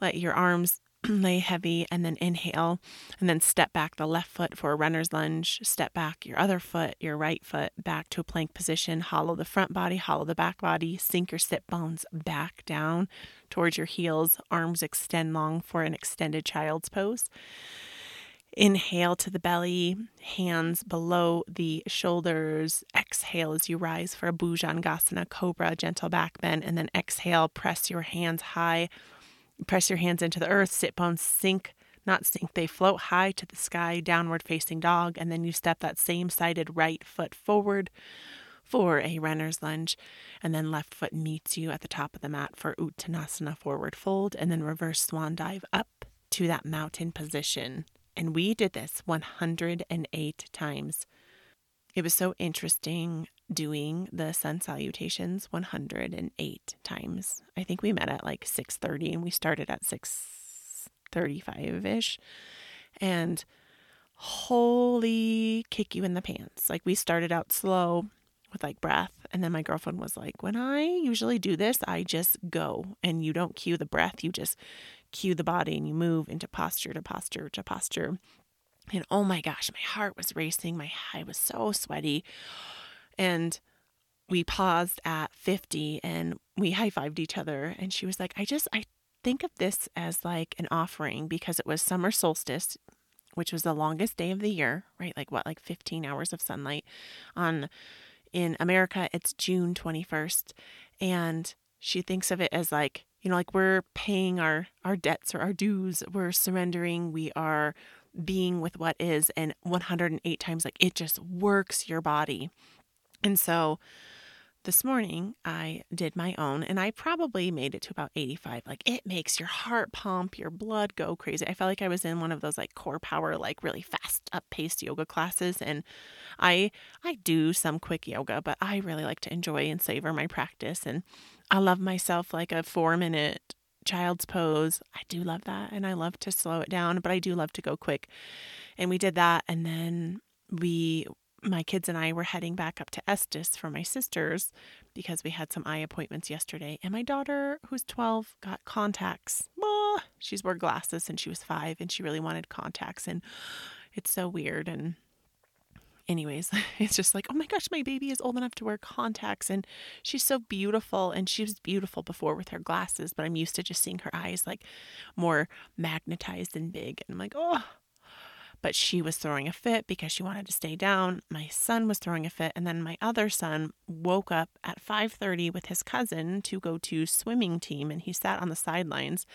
Let 0.00 0.16
your 0.16 0.34
arms 0.34 0.80
lay 1.08 1.38
heavy 1.38 1.86
and 1.90 2.04
then 2.04 2.16
inhale 2.20 2.80
and 3.20 3.28
then 3.28 3.40
step 3.40 3.72
back 3.72 3.96
the 3.96 4.06
left 4.06 4.30
foot 4.30 4.56
for 4.56 4.72
a 4.72 4.76
runner's 4.76 5.12
lunge. 5.12 5.60
Step 5.62 5.92
back 5.92 6.24
your 6.24 6.38
other 6.38 6.58
foot 6.58 6.94
your 7.00 7.16
right 7.16 7.44
foot 7.44 7.72
back 7.82 8.08
to 8.10 8.20
a 8.20 8.24
plank 8.24 8.54
position. 8.54 9.00
Hollow 9.00 9.34
the 9.34 9.44
front 9.44 9.72
body 9.72 9.96
hollow 9.96 10.24
the 10.24 10.34
back 10.34 10.60
body. 10.60 10.96
Sink 10.96 11.32
your 11.32 11.38
sit 11.38 11.66
bones 11.66 12.04
back 12.12 12.64
down 12.66 13.08
towards 13.50 13.76
your 13.76 13.86
heels. 13.86 14.38
Arms 14.50 14.82
extend 14.82 15.34
long 15.34 15.60
for 15.60 15.82
an 15.82 15.94
extended 15.94 16.44
child's 16.44 16.88
pose 16.88 17.28
Inhale 18.56 19.16
to 19.16 19.30
the 19.30 19.38
belly, 19.38 19.96
hands 20.20 20.82
below 20.82 21.44
the 21.46 21.82
shoulders. 21.86 22.82
Exhale 22.96 23.52
as 23.52 23.68
you 23.68 23.76
rise 23.76 24.14
for 24.14 24.28
a 24.28 24.32
Bhujangasana, 24.32 25.28
cobra, 25.28 25.76
gentle 25.76 26.08
back 26.08 26.40
bend. 26.40 26.64
And 26.64 26.76
then 26.76 26.88
exhale, 26.94 27.48
press 27.48 27.90
your 27.90 28.02
hands 28.02 28.42
high 28.42 28.88
Press 29.66 29.88
your 29.88 29.96
hands 29.96 30.20
into 30.20 30.38
the 30.38 30.48
earth, 30.48 30.70
sit 30.70 30.94
bones 30.94 31.22
sink, 31.22 31.74
not 32.04 32.26
sink, 32.26 32.52
they 32.54 32.66
float 32.66 33.00
high 33.00 33.32
to 33.32 33.46
the 33.46 33.56
sky, 33.56 34.00
downward 34.00 34.42
facing 34.42 34.80
dog, 34.80 35.16
and 35.18 35.32
then 35.32 35.44
you 35.44 35.52
step 35.52 35.80
that 35.80 35.98
same 35.98 36.28
sided 36.28 36.76
right 36.76 37.02
foot 37.02 37.34
forward 37.34 37.90
for 38.62 39.00
a 39.00 39.18
runner's 39.18 39.62
lunge, 39.62 39.96
and 40.42 40.54
then 40.54 40.70
left 40.70 40.92
foot 40.92 41.14
meets 41.14 41.56
you 41.56 41.70
at 41.70 41.80
the 41.80 41.88
top 41.88 42.14
of 42.14 42.20
the 42.20 42.28
mat 42.28 42.54
for 42.54 42.74
Uttanasana 42.74 43.56
forward 43.56 43.96
fold, 43.96 44.36
and 44.38 44.50
then 44.50 44.62
reverse 44.62 45.00
swan 45.00 45.34
dive 45.34 45.64
up 45.72 46.04
to 46.30 46.46
that 46.46 46.66
mountain 46.66 47.12
position. 47.12 47.86
And 48.16 48.34
we 48.34 48.54
did 48.54 48.72
this 48.72 49.02
108 49.04 50.44
times. 50.52 51.06
It 51.94 52.02
was 52.02 52.14
so 52.14 52.34
interesting 52.38 53.28
doing 53.52 54.08
the 54.12 54.32
sun 54.32 54.60
salutations 54.60 55.46
108 55.50 56.74
times. 56.82 57.42
I 57.56 57.62
think 57.62 57.82
we 57.82 57.92
met 57.92 58.08
at 58.08 58.24
like 58.24 58.44
6:30 58.44 59.12
and 59.14 59.22
we 59.22 59.30
started 59.30 59.70
at 59.70 59.84
6:35ish. 59.84 62.18
And 63.00 63.44
holy 64.14 65.64
kick 65.70 65.94
you 65.94 66.02
in 66.04 66.14
the 66.14 66.22
pants. 66.22 66.70
Like 66.70 66.82
we 66.84 66.94
started 66.94 67.32
out 67.32 67.52
slow 67.52 68.06
with 68.52 68.62
like 68.62 68.80
breath 68.80 69.12
and 69.32 69.42
then 69.44 69.52
my 69.52 69.62
girlfriend 69.62 70.00
was 70.00 70.16
like, 70.16 70.42
"When 70.42 70.56
I 70.56 70.82
usually 70.82 71.38
do 71.38 71.56
this, 71.56 71.78
I 71.86 72.02
just 72.02 72.38
go 72.48 72.96
and 73.02 73.24
you 73.24 73.32
don't 73.32 73.56
cue 73.56 73.76
the 73.76 73.86
breath, 73.86 74.24
you 74.24 74.32
just 74.32 74.56
cue 75.16 75.34
the 75.34 75.44
body 75.44 75.76
and 75.76 75.88
you 75.88 75.94
move 75.94 76.28
into 76.28 76.48
posture 76.48 76.92
to 76.92 77.02
posture 77.02 77.48
to 77.48 77.62
posture." 77.62 78.18
And 78.92 79.04
oh 79.10 79.24
my 79.24 79.40
gosh, 79.40 79.70
my 79.72 79.80
heart 79.80 80.16
was 80.16 80.36
racing, 80.36 80.76
my 80.76 80.92
I 81.12 81.22
was 81.22 81.36
so 81.36 81.72
sweaty. 81.72 82.24
And 83.18 83.58
we 84.28 84.44
paused 84.44 85.00
at 85.04 85.34
50 85.34 86.00
and 86.02 86.38
we 86.56 86.72
high 86.72 86.90
fived 86.90 87.18
each 87.18 87.38
other. 87.38 87.74
And 87.78 87.92
she 87.92 88.06
was 88.06 88.20
like, 88.20 88.34
I 88.36 88.44
just, 88.44 88.68
I 88.72 88.84
think 89.24 89.42
of 89.42 89.50
this 89.56 89.88
as 89.96 90.24
like 90.24 90.54
an 90.58 90.68
offering 90.70 91.28
because 91.28 91.58
it 91.58 91.66
was 91.66 91.82
summer 91.82 92.10
solstice, 92.10 92.76
which 93.34 93.52
was 93.52 93.62
the 93.62 93.74
longest 93.74 94.16
day 94.16 94.30
of 94.30 94.40
the 94.40 94.50
year, 94.50 94.84
right? 94.98 95.16
Like 95.16 95.30
what, 95.30 95.46
like 95.46 95.60
15 95.60 96.04
hours 96.04 96.32
of 96.32 96.40
sunlight. 96.40 96.84
On 97.36 97.68
in 98.32 98.56
America, 98.60 99.08
it's 99.12 99.32
June 99.32 99.74
21st. 99.74 100.52
And 101.00 101.54
she 101.78 102.02
thinks 102.02 102.30
of 102.30 102.40
it 102.40 102.52
as 102.52 102.72
like, 102.72 103.04
you 103.26 103.30
know, 103.30 103.36
like 103.36 103.52
we're 103.52 103.82
paying 103.92 104.38
our 104.38 104.68
our 104.84 104.94
debts 104.94 105.34
or 105.34 105.40
our 105.40 105.52
dues, 105.52 106.04
we're 106.12 106.30
surrendering, 106.30 107.10
we 107.10 107.32
are 107.34 107.74
being 108.24 108.60
with 108.60 108.78
what 108.78 108.94
is 109.00 109.30
and 109.36 109.52
108 109.62 110.40
times 110.40 110.64
like 110.64 110.76
it 110.80 110.94
just 110.94 111.18
works 111.18 111.86
your 111.86 112.00
body 112.00 112.48
and 113.22 113.38
so 113.38 113.78
this 114.66 114.82
morning 114.82 115.34
I 115.44 115.82
did 115.94 116.16
my 116.16 116.34
own 116.38 116.62
and 116.62 116.80
I 116.80 116.90
probably 116.90 117.50
made 117.50 117.74
it 117.74 117.82
to 117.82 117.90
about 117.90 118.10
85. 118.16 118.62
Like 118.66 118.82
it 118.84 119.06
makes 119.06 119.38
your 119.38 119.48
heart 119.48 119.92
pump, 119.92 120.38
your 120.38 120.50
blood 120.50 120.96
go 120.96 121.14
crazy. 121.14 121.46
I 121.46 121.54
felt 121.54 121.68
like 121.68 121.82
I 121.82 121.88
was 121.88 122.04
in 122.04 122.20
one 122.20 122.32
of 122.32 122.40
those 122.40 122.58
like 122.58 122.74
core 122.74 122.98
power, 122.98 123.36
like 123.36 123.62
really 123.62 123.82
fast 123.82 124.28
up 124.32 124.44
paced 124.50 124.82
yoga 124.82 125.06
classes. 125.06 125.62
And 125.62 125.84
I 126.40 126.72
I 127.04 127.18
do 127.22 127.52
some 127.52 127.78
quick 127.78 128.08
yoga, 128.08 128.42
but 128.42 128.56
I 128.60 128.78
really 128.78 129.04
like 129.04 129.20
to 129.20 129.32
enjoy 129.32 129.66
and 129.66 129.80
savor 129.80 130.12
my 130.12 130.26
practice. 130.26 130.84
And 130.84 131.04
I 131.50 131.58
love 131.58 131.78
myself 131.78 132.34
like 132.34 132.52
a 132.52 132.62
four 132.62 132.96
minute 132.96 133.54
child's 133.84 134.24
pose. 134.24 134.80
I 134.94 135.00
do 135.08 135.22
love 135.22 135.42
that. 135.44 135.72
And 135.72 135.86
I 135.86 135.94
love 135.94 136.18
to 136.20 136.32
slow 136.32 136.60
it 136.60 136.68
down, 136.68 137.00
but 137.00 137.12
I 137.12 137.18
do 137.18 137.34
love 137.34 137.52
to 137.52 137.62
go 137.62 137.76
quick. 137.76 138.08
And 138.76 138.90
we 138.90 138.98
did 138.98 139.14
that. 139.14 139.44
And 139.48 139.64
then 139.64 140.20
we 140.50 141.06
my 141.42 141.62
kids 141.62 141.88
and 141.88 141.96
I 141.96 142.12
were 142.12 142.24
heading 142.24 142.54
back 142.54 142.80
up 142.80 142.90
to 142.90 143.02
Estes 143.08 143.56
for 143.56 143.70
my 143.70 143.82
sisters 143.82 144.52
because 144.94 145.22
we 145.22 145.30
had 145.30 145.52
some 145.52 145.62
eye 145.64 145.78
appointments 145.78 146.28
yesterday. 146.28 146.78
And 146.82 146.92
my 146.92 147.02
daughter, 147.02 147.60
who's 147.68 147.84
12, 147.84 148.34
got 148.42 148.64
contacts. 148.64 149.48
Well, 149.56 150.00
she's 150.18 150.42
wore 150.42 150.54
glasses 150.54 151.04
since 151.04 151.20
she 151.20 151.28
was 151.28 151.44
five 151.44 151.76
and 151.78 151.92
she 151.92 152.02
really 152.02 152.20
wanted 152.20 152.48
contacts. 152.48 153.06
And 153.06 153.22
it's 153.94 154.12
so 154.12 154.28
weird. 154.28 154.66
And, 154.66 154.96
anyways, 156.08 156.50
it's 156.78 156.96
just 156.96 157.14
like, 157.14 157.26
oh 157.30 157.34
my 157.34 157.46
gosh, 157.46 157.68
my 157.70 157.82
baby 157.82 158.10
is 158.10 158.20
old 158.20 158.36
enough 158.36 158.54
to 158.56 158.64
wear 158.64 158.78
contacts 158.78 159.50
and 159.50 159.66
she's 160.02 160.24
so 160.24 160.38
beautiful. 160.38 161.10
And 161.10 161.28
she 161.28 161.42
was 161.42 161.60
beautiful 161.60 162.02
before 162.02 162.34
with 162.34 162.50
her 162.50 162.58
glasses, 162.58 163.12
but 163.12 163.24
I'm 163.24 163.36
used 163.36 163.54
to 163.56 163.62
just 163.62 163.82
seeing 163.82 164.00
her 164.00 164.14
eyes 164.14 164.46
like 164.46 164.64
more 165.16 165.48
magnetized 165.76 166.56
and 166.56 166.72
big. 166.72 167.02
And 167.06 167.14
I'm 167.14 167.18
like, 167.18 167.34
oh, 167.36 167.64
but 168.62 168.74
she 168.74 169.02
was 169.02 169.16
throwing 169.16 169.46
a 169.46 169.52
fit 169.52 169.86
because 169.86 170.12
she 170.12 170.22
wanted 170.22 170.46
to 170.46 170.52
stay 170.52 170.76
down. 170.76 171.20
My 171.30 171.46
son 171.48 171.86
was 171.86 171.98
throwing 171.98 172.26
a 172.26 172.30
fit 172.30 172.52
and 172.56 172.66
then 172.66 172.82
my 172.82 172.96
other 173.00 173.28
son 173.28 173.70
woke 173.86 174.32
up 174.32 174.50
at 174.64 174.80
5:30 174.84 175.52
with 175.52 175.66
his 175.66 175.82
cousin 175.82 176.42
to 176.42 176.60
go 176.60 176.78
to 176.78 177.06
swimming 177.06 177.60
team 177.60 177.90
and 177.90 178.00
he 178.00 178.12
sat 178.12 178.40
on 178.40 178.48
the 178.48 178.56
sidelines 178.56 179.26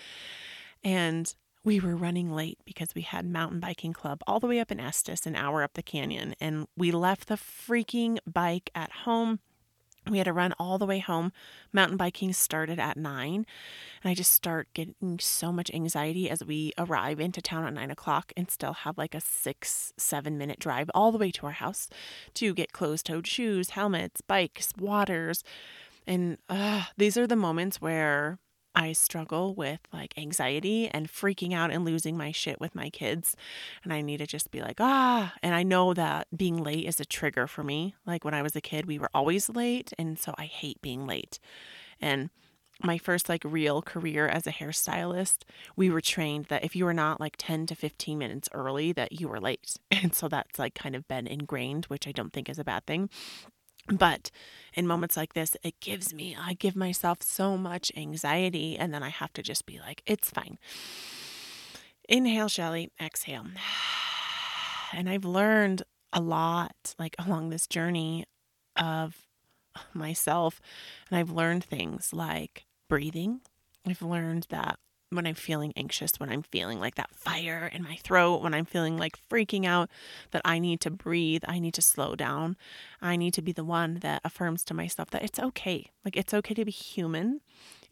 and 0.84 1.36
we 1.64 1.80
were 1.80 1.96
running 1.96 2.32
late 2.32 2.60
because 2.66 2.96
we 2.96 3.02
had 3.02 3.26
mountain 3.26 3.60
biking 3.60 3.94
club 3.94 4.22
all 4.26 4.40
the 4.40 4.48
way 4.48 4.60
up 4.60 4.72
in 4.72 4.80
Estes, 4.80 5.26
an 5.26 5.36
hour 5.36 5.64
up 5.64 5.74
the 5.74 5.84
canyon, 5.84 6.36
and 6.42 6.68
we 6.76 6.92
left 6.92 7.28
the 7.28 7.36
freaking 7.36 8.18
bike 8.26 8.72
at 8.74 8.92
home 8.92 9.40
we 10.10 10.18
had 10.18 10.26
to 10.26 10.34
run 10.34 10.54
all 10.58 10.80
the 10.80 10.86
way 10.86 11.00
home. 11.00 11.32
Mountain 11.72 11.98
biking 11.98 12.34
started 12.34 12.80
at 12.80 12.98
nine, 12.98 13.46
and 14.04 14.12
I 14.12 14.16
just 14.16 14.32
start 14.32 14.68
getting 14.74 15.20
so 15.20 15.52
much 15.52 15.72
anxiety 15.74 16.28
as 16.30 16.44
we 16.44 16.74
arrive 16.78 17.20
into 17.20 17.42
town 17.42 17.66
at 17.66 17.74
nine 17.74 17.92
o'clock 17.92 18.34
and 18.36 18.50
still 18.50 18.74
have 18.74 18.98
like 18.98 19.14
a 19.14 19.22
six, 19.22 19.94
seven 19.98 20.38
minute 20.40 20.60
drive 20.60 20.90
all 20.96 21.12
the 21.12 21.20
way 21.20 21.30
to 21.32 21.46
our 21.46 21.52
house 21.52 21.88
to 22.36 22.54
get 22.54 22.74
closed 22.74 23.06
toed 23.06 23.28
shoes, 23.28 23.72
helmets, 23.72 24.22
bikes, 24.22 24.74
waters. 24.78 25.44
And 26.08 26.40
uh, 26.50 26.86
these 26.98 27.16
are 27.16 27.28
the 27.28 27.36
moments 27.36 27.80
where 27.80 28.40
I 28.76 28.94
struggle 28.94 29.54
with 29.54 29.80
like 29.92 30.14
anxiety 30.18 30.88
and 30.88 31.08
freaking 31.12 31.54
out 31.54 31.72
and 31.72 31.84
losing 31.86 32.18
my 32.18 32.32
shit 32.32 32.60
with 32.60 32.76
my 32.76 32.90
kids. 32.90 33.36
And 33.84 33.92
I 33.92 34.02
need 34.02 34.18
to 34.18 34.28
just 34.28 34.52
be 34.52 34.62
like, 34.62 34.80
ah. 34.80 35.34
And 35.44 35.54
I 35.54 35.64
know 35.64 35.94
that 35.94 36.28
being 36.36 36.58
late 36.58 36.88
is 36.88 37.00
a 37.00 37.06
trigger 37.06 37.48
for 37.48 37.64
me. 37.64 37.96
Like 38.06 38.24
when 38.24 38.34
I 38.34 38.42
was 38.42 38.56
a 38.56 38.62
kid, 38.62 38.86
we 38.86 39.00
were 39.00 39.10
always 39.14 39.50
late. 39.50 39.92
And 39.98 40.18
so 40.18 40.34
I 40.38 40.46
hate 40.46 40.82
being 40.82 41.06
late. 41.06 41.40
And 42.00 42.30
my 42.84 42.98
first 42.98 43.30
like 43.30 43.44
real 43.46 43.82
career 43.82 44.28
as 44.28 44.48
a 44.48 44.52
hairstylist, 44.52 45.44
we 45.76 45.90
were 45.90 46.02
trained 46.02 46.46
that 46.46 46.64
if 46.64 46.76
you 46.76 46.86
were 46.86 46.94
not 46.94 47.20
like 47.20 47.36
10 47.38 47.68
to 47.68 47.76
15 47.76 48.18
minutes 48.18 48.50
early, 48.54 48.92
that 48.94 49.20
you 49.20 49.28
were 49.28 49.40
late. 49.40 49.78
And 49.92 50.16
so 50.16 50.28
that's 50.28 50.58
like 50.58 50.74
kind 50.74 50.96
of 50.96 51.08
been 51.08 51.28
ingrained, 51.28 51.86
which 51.86 52.08
I 52.08 52.12
don't 52.12 52.34
think 52.34 52.50
is 52.50 52.58
a 52.58 52.64
bad 52.64 52.88
thing. 52.88 53.10
But 53.88 54.32
in 54.74 54.88
moments 54.88 55.18
like 55.18 55.34
this, 55.34 55.58
it 55.64 55.80
gives 55.80 56.14
me, 56.14 56.36
I 56.40 56.54
give 56.54 56.76
myself 56.76 57.22
so 57.22 57.58
much 57.58 57.92
anxiety, 57.96 58.78
and 58.78 58.94
then 58.94 59.04
I 59.04 59.10
have 59.10 59.34
to 59.34 59.42
just 59.42 59.66
be 59.66 59.80
like, 59.80 60.02
it's 60.06 60.30
fine. 60.30 60.58
Inhale, 62.08 62.50
Shelly, 62.50 62.92
exhale. 63.02 63.46
And 64.94 65.08
I've 65.10 65.24
learned 65.24 65.84
a 66.12 66.20
lot 66.20 66.96
like 67.00 67.16
along 67.18 67.50
this 67.50 67.66
journey 67.66 68.26
of 68.76 69.16
myself, 69.94 70.60
and 71.10 71.18
I've 71.18 71.30
learned 71.30 71.64
things 71.64 72.12
like 72.12 72.66
breathing. 72.90 73.40
I've 73.88 74.02
learned 74.02 74.48
that 74.50 74.80
when 75.12 75.28
I'm 75.28 75.36
feeling 75.36 75.74
anxious, 75.76 76.14
when 76.18 76.30
I'm 76.30 76.44
feeling 76.44 76.80
like 76.80 76.96
that 76.96 77.14
fire 77.14 77.70
in 77.72 77.84
my 77.84 77.98
throat, 77.98 78.42
when 78.42 78.54
I'm 78.54 78.66
feeling 78.66 78.98
like 78.98 79.18
freaking 79.30 79.66
out, 79.66 79.90
that 80.32 80.42
I 80.46 80.58
need 80.58 80.80
to 80.82 80.90
breathe, 80.90 81.44
I 81.48 81.60
need 81.60 81.74
to 81.76 81.82
slow 81.82 82.16
down. 82.16 82.56
I 83.02 83.18
need 83.18 83.34
to 83.34 83.42
be 83.42 83.52
the 83.52 83.66
one 83.66 83.96
that 83.96 84.22
affirms 84.24 84.64
to 84.66 84.74
myself 84.74 85.10
that 85.10 85.24
it's 85.24 85.40
okay. 85.40 85.90
Like, 86.06 86.16
it's 86.16 86.34
okay 86.34 86.54
to 86.54 86.64
be 86.64 86.72
human. 86.72 87.42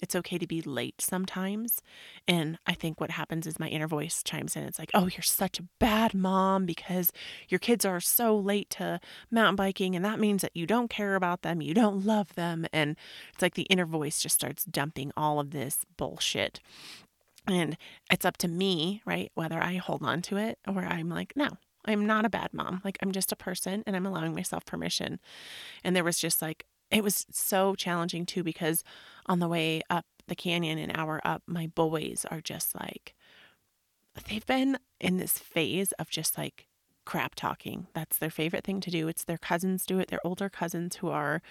It's 0.01 0.15
okay 0.15 0.37
to 0.37 0.47
be 0.47 0.61
late 0.61 1.01
sometimes. 1.01 1.81
And 2.25 2.57
I 2.65 2.73
think 2.73 3.01
what 3.01 3.11
happens 3.11 3.45
is 3.45 3.59
my 3.59 3.67
inner 3.67 3.87
voice 3.87 4.23
chimes 4.23 4.55
in. 4.55 4.63
It's 4.63 4.79
like, 4.79 4.91
oh, 4.93 5.07
you're 5.07 5.21
such 5.21 5.59
a 5.59 5.67
bad 5.79 6.13
mom 6.13 6.65
because 6.65 7.11
your 7.49 7.59
kids 7.59 7.83
are 7.83 7.99
so 7.99 8.37
late 8.37 8.69
to 8.71 9.01
mountain 9.29 9.57
biking. 9.57 9.95
And 9.95 10.05
that 10.05 10.19
means 10.19 10.41
that 10.41 10.55
you 10.55 10.65
don't 10.65 10.89
care 10.89 11.15
about 11.15 11.41
them, 11.41 11.61
you 11.61 11.73
don't 11.73 12.05
love 12.05 12.35
them. 12.35 12.65
And 12.71 12.95
it's 13.33 13.41
like 13.41 13.55
the 13.55 13.63
inner 13.63 13.85
voice 13.85 14.21
just 14.21 14.35
starts 14.35 14.63
dumping 14.63 15.11
all 15.17 15.39
of 15.39 15.51
this 15.51 15.85
bullshit 15.97 16.61
And 17.49 17.77
it's 18.11 18.25
up 18.25 18.37
to 18.37 18.47
me, 18.47 19.01
right? 19.05 19.31
Whether 19.33 19.61
I 19.61 19.75
hold 19.75 20.03
on 20.03 20.21
to 20.23 20.37
it 20.37 20.59
or 20.67 20.83
I'm 20.83 21.09
like, 21.09 21.33
no, 21.35 21.49
I'm 21.85 22.05
not 22.05 22.25
a 22.25 22.29
bad 22.29 22.53
mom. 22.53 22.81
Like, 22.83 22.97
I'm 23.01 23.11
just 23.11 23.31
a 23.31 23.35
person 23.35 23.83
and 23.85 23.95
I'm 23.95 24.05
allowing 24.05 24.35
myself 24.35 24.65
permission. 24.65 25.19
And 25.83 25.95
there 25.95 26.03
was 26.03 26.19
just 26.19 26.41
like, 26.41 26.65
it 26.91 27.03
was 27.03 27.25
so 27.31 27.75
challenging 27.75 28.25
too 28.25 28.43
because 28.43 28.83
on 29.25 29.39
the 29.39 29.47
way 29.47 29.81
up 29.89 30.05
the 30.27 30.35
canyon, 30.35 30.77
an 30.77 30.91
hour 30.95 31.21
up, 31.23 31.43
my 31.47 31.67
boys 31.67 32.25
are 32.29 32.41
just 32.41 32.75
like, 32.75 33.15
they've 34.27 34.45
been 34.45 34.77
in 34.99 35.17
this 35.17 35.37
phase 35.37 35.91
of 35.93 36.09
just 36.09 36.37
like 36.37 36.67
crap 37.05 37.35
talking. 37.35 37.87
That's 37.93 38.17
their 38.17 38.29
favorite 38.29 38.63
thing 38.63 38.81
to 38.81 38.91
do. 38.91 39.07
It's 39.07 39.23
their 39.23 39.37
cousins 39.37 39.85
do 39.85 39.99
it, 39.99 40.09
their 40.09 40.25
older 40.25 40.49
cousins 40.49 40.97
who 40.97 41.09
are, 41.09 41.41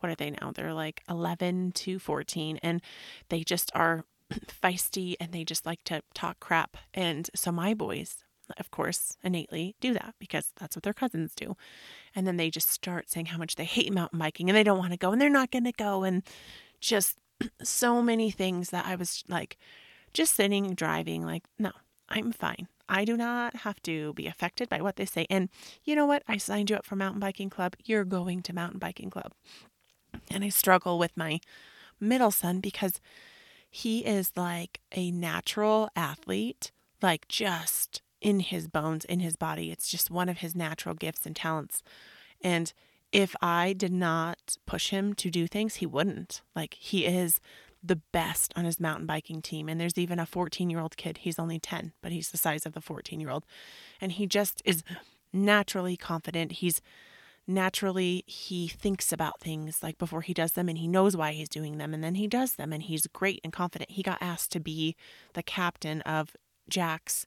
what 0.00 0.10
are 0.10 0.16
they 0.16 0.30
now? 0.30 0.52
They're 0.54 0.74
like 0.74 1.02
11 1.08 1.72
to 1.72 1.98
14, 1.98 2.58
and 2.62 2.82
they 3.28 3.42
just 3.42 3.70
are 3.74 4.04
feisty 4.32 5.14
and 5.20 5.32
they 5.32 5.44
just 5.44 5.66
like 5.66 5.82
to 5.84 6.02
talk 6.14 6.40
crap. 6.40 6.76
And 6.94 7.30
so 7.34 7.52
my 7.52 7.74
boys, 7.74 8.24
of 8.58 8.70
course, 8.70 9.16
innately 9.22 9.76
do 9.80 9.92
that 9.94 10.14
because 10.18 10.52
that's 10.58 10.76
what 10.76 10.82
their 10.82 10.92
cousins 10.92 11.34
do. 11.34 11.56
And 12.14 12.26
then 12.26 12.36
they 12.36 12.50
just 12.50 12.70
start 12.70 13.10
saying 13.10 13.26
how 13.26 13.38
much 13.38 13.56
they 13.56 13.64
hate 13.64 13.92
mountain 13.92 14.18
biking 14.18 14.48
and 14.48 14.56
they 14.56 14.64
don't 14.64 14.78
want 14.78 14.92
to 14.92 14.98
go 14.98 15.12
and 15.12 15.20
they're 15.20 15.30
not 15.30 15.50
going 15.50 15.64
to 15.64 15.72
go. 15.72 16.04
And 16.04 16.22
just 16.80 17.18
so 17.62 18.02
many 18.02 18.30
things 18.30 18.70
that 18.70 18.86
I 18.86 18.96
was 18.96 19.22
like, 19.28 19.58
just 20.12 20.34
sitting, 20.34 20.74
driving, 20.74 21.24
like, 21.24 21.44
no, 21.58 21.72
I'm 22.08 22.32
fine. 22.32 22.68
I 22.88 23.04
do 23.04 23.16
not 23.16 23.56
have 23.56 23.82
to 23.82 24.14
be 24.14 24.26
affected 24.26 24.68
by 24.68 24.80
what 24.80 24.96
they 24.96 25.04
say. 25.04 25.26
And 25.28 25.48
you 25.84 25.96
know 25.96 26.06
what? 26.06 26.22
I 26.28 26.36
signed 26.36 26.70
you 26.70 26.76
up 26.76 26.86
for 26.86 26.96
mountain 26.96 27.20
biking 27.20 27.50
club. 27.50 27.74
You're 27.84 28.04
going 28.04 28.42
to 28.42 28.54
mountain 28.54 28.78
biking 28.78 29.10
club. 29.10 29.32
And 30.30 30.44
I 30.44 30.48
struggle 30.48 30.98
with 30.98 31.16
my 31.16 31.40
middle 32.00 32.30
son 32.30 32.60
because 32.60 33.00
he 33.76 33.98
is 33.98 34.32
like 34.36 34.80
a 34.92 35.10
natural 35.10 35.90
athlete, 35.94 36.72
like 37.02 37.28
just 37.28 38.00
in 38.22 38.40
his 38.40 38.68
bones, 38.68 39.04
in 39.04 39.20
his 39.20 39.36
body. 39.36 39.70
It's 39.70 39.90
just 39.90 40.10
one 40.10 40.30
of 40.30 40.38
his 40.38 40.54
natural 40.54 40.94
gifts 40.94 41.26
and 41.26 41.36
talents. 41.36 41.82
And 42.40 42.72
if 43.12 43.36
I 43.42 43.74
did 43.74 43.92
not 43.92 44.56
push 44.64 44.88
him 44.88 45.12
to 45.16 45.30
do 45.30 45.46
things, 45.46 45.74
he 45.74 45.84
wouldn't. 45.84 46.40
Like 46.54 46.72
he 46.72 47.04
is 47.04 47.38
the 47.82 47.96
best 47.96 48.54
on 48.56 48.64
his 48.64 48.80
mountain 48.80 49.04
biking 49.04 49.42
team. 49.42 49.68
And 49.68 49.78
there's 49.78 49.98
even 49.98 50.18
a 50.18 50.24
14 50.24 50.70
year 50.70 50.80
old 50.80 50.96
kid. 50.96 51.18
He's 51.18 51.38
only 51.38 51.58
10, 51.58 51.92
but 52.00 52.12
he's 52.12 52.30
the 52.30 52.38
size 52.38 52.64
of 52.64 52.72
the 52.72 52.80
14 52.80 53.20
year 53.20 53.30
old. 53.30 53.44
And 54.00 54.12
he 54.12 54.26
just 54.26 54.62
is 54.64 54.84
naturally 55.34 55.98
confident. 55.98 56.52
He's 56.52 56.80
naturally, 57.46 58.24
he 58.26 58.68
thinks 58.68 59.12
about 59.12 59.40
things 59.40 59.82
like 59.82 59.98
before 59.98 60.22
he 60.22 60.34
does 60.34 60.52
them 60.52 60.68
and 60.68 60.78
he 60.78 60.88
knows 60.88 61.16
why 61.16 61.32
he's 61.32 61.48
doing 61.48 61.78
them. 61.78 61.94
And 61.94 62.02
then 62.02 62.16
he 62.16 62.26
does 62.26 62.54
them 62.54 62.72
and 62.72 62.82
he's 62.82 63.06
great 63.06 63.40
and 63.44 63.52
confident. 63.52 63.92
He 63.92 64.02
got 64.02 64.18
asked 64.20 64.52
to 64.52 64.60
be 64.60 64.96
the 65.34 65.42
captain 65.42 66.00
of 66.02 66.36
Jack's 66.68 67.26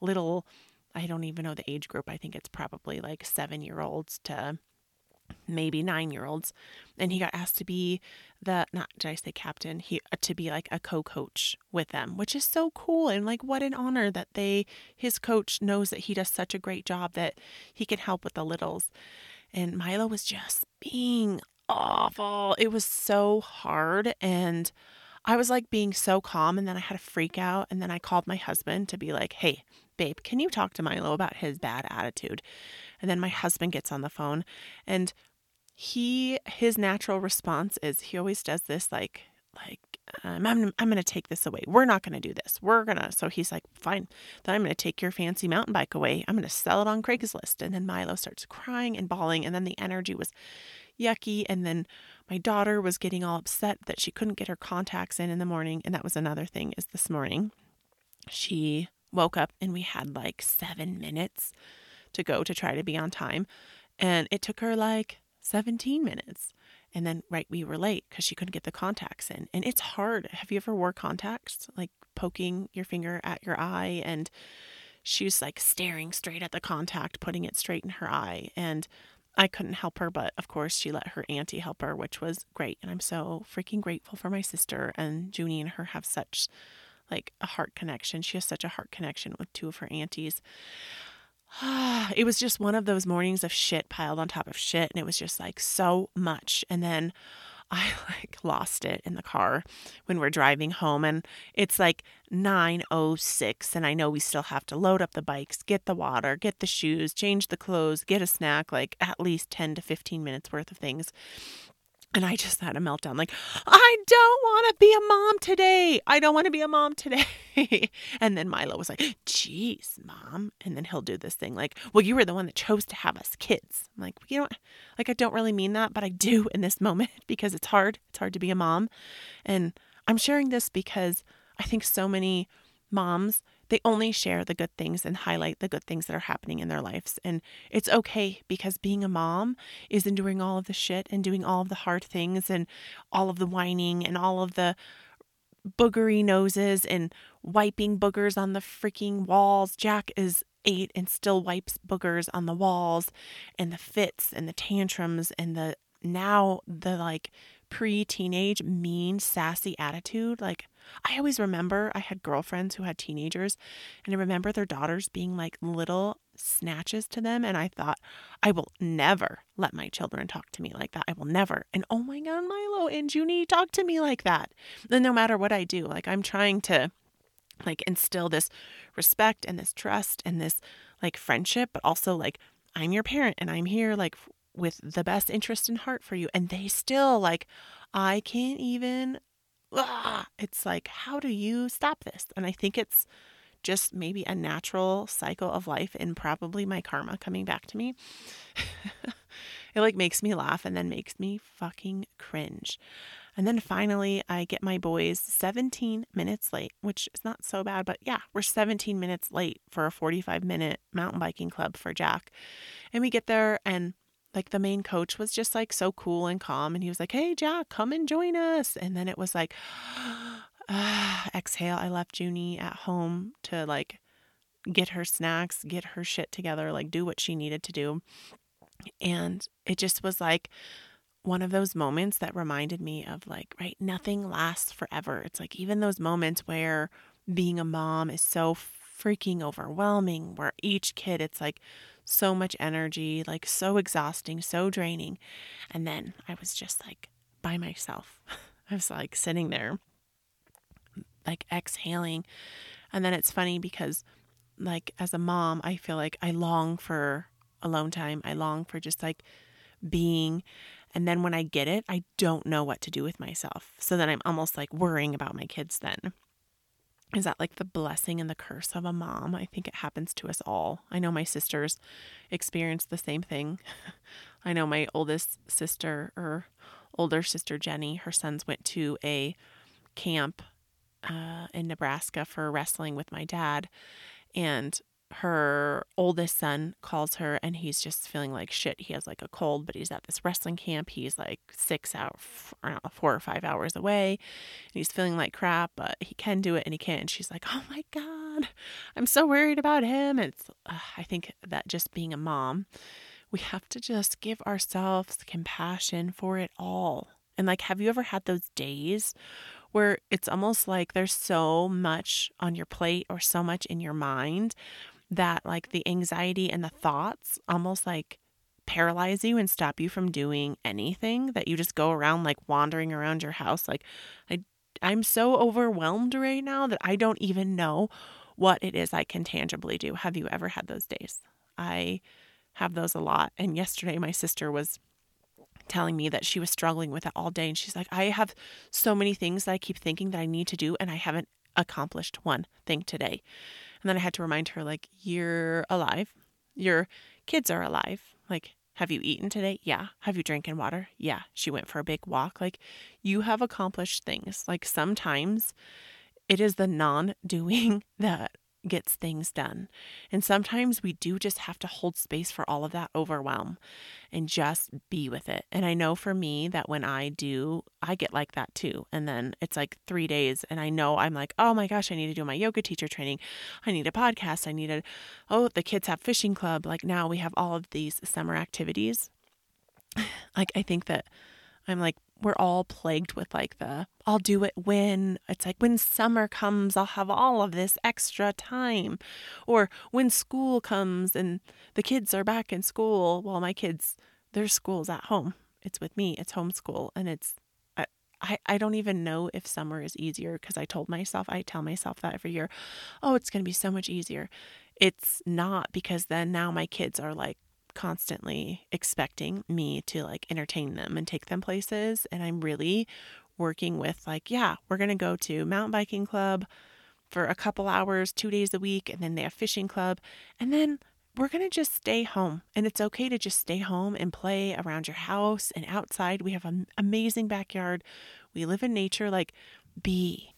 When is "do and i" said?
340.56-340.96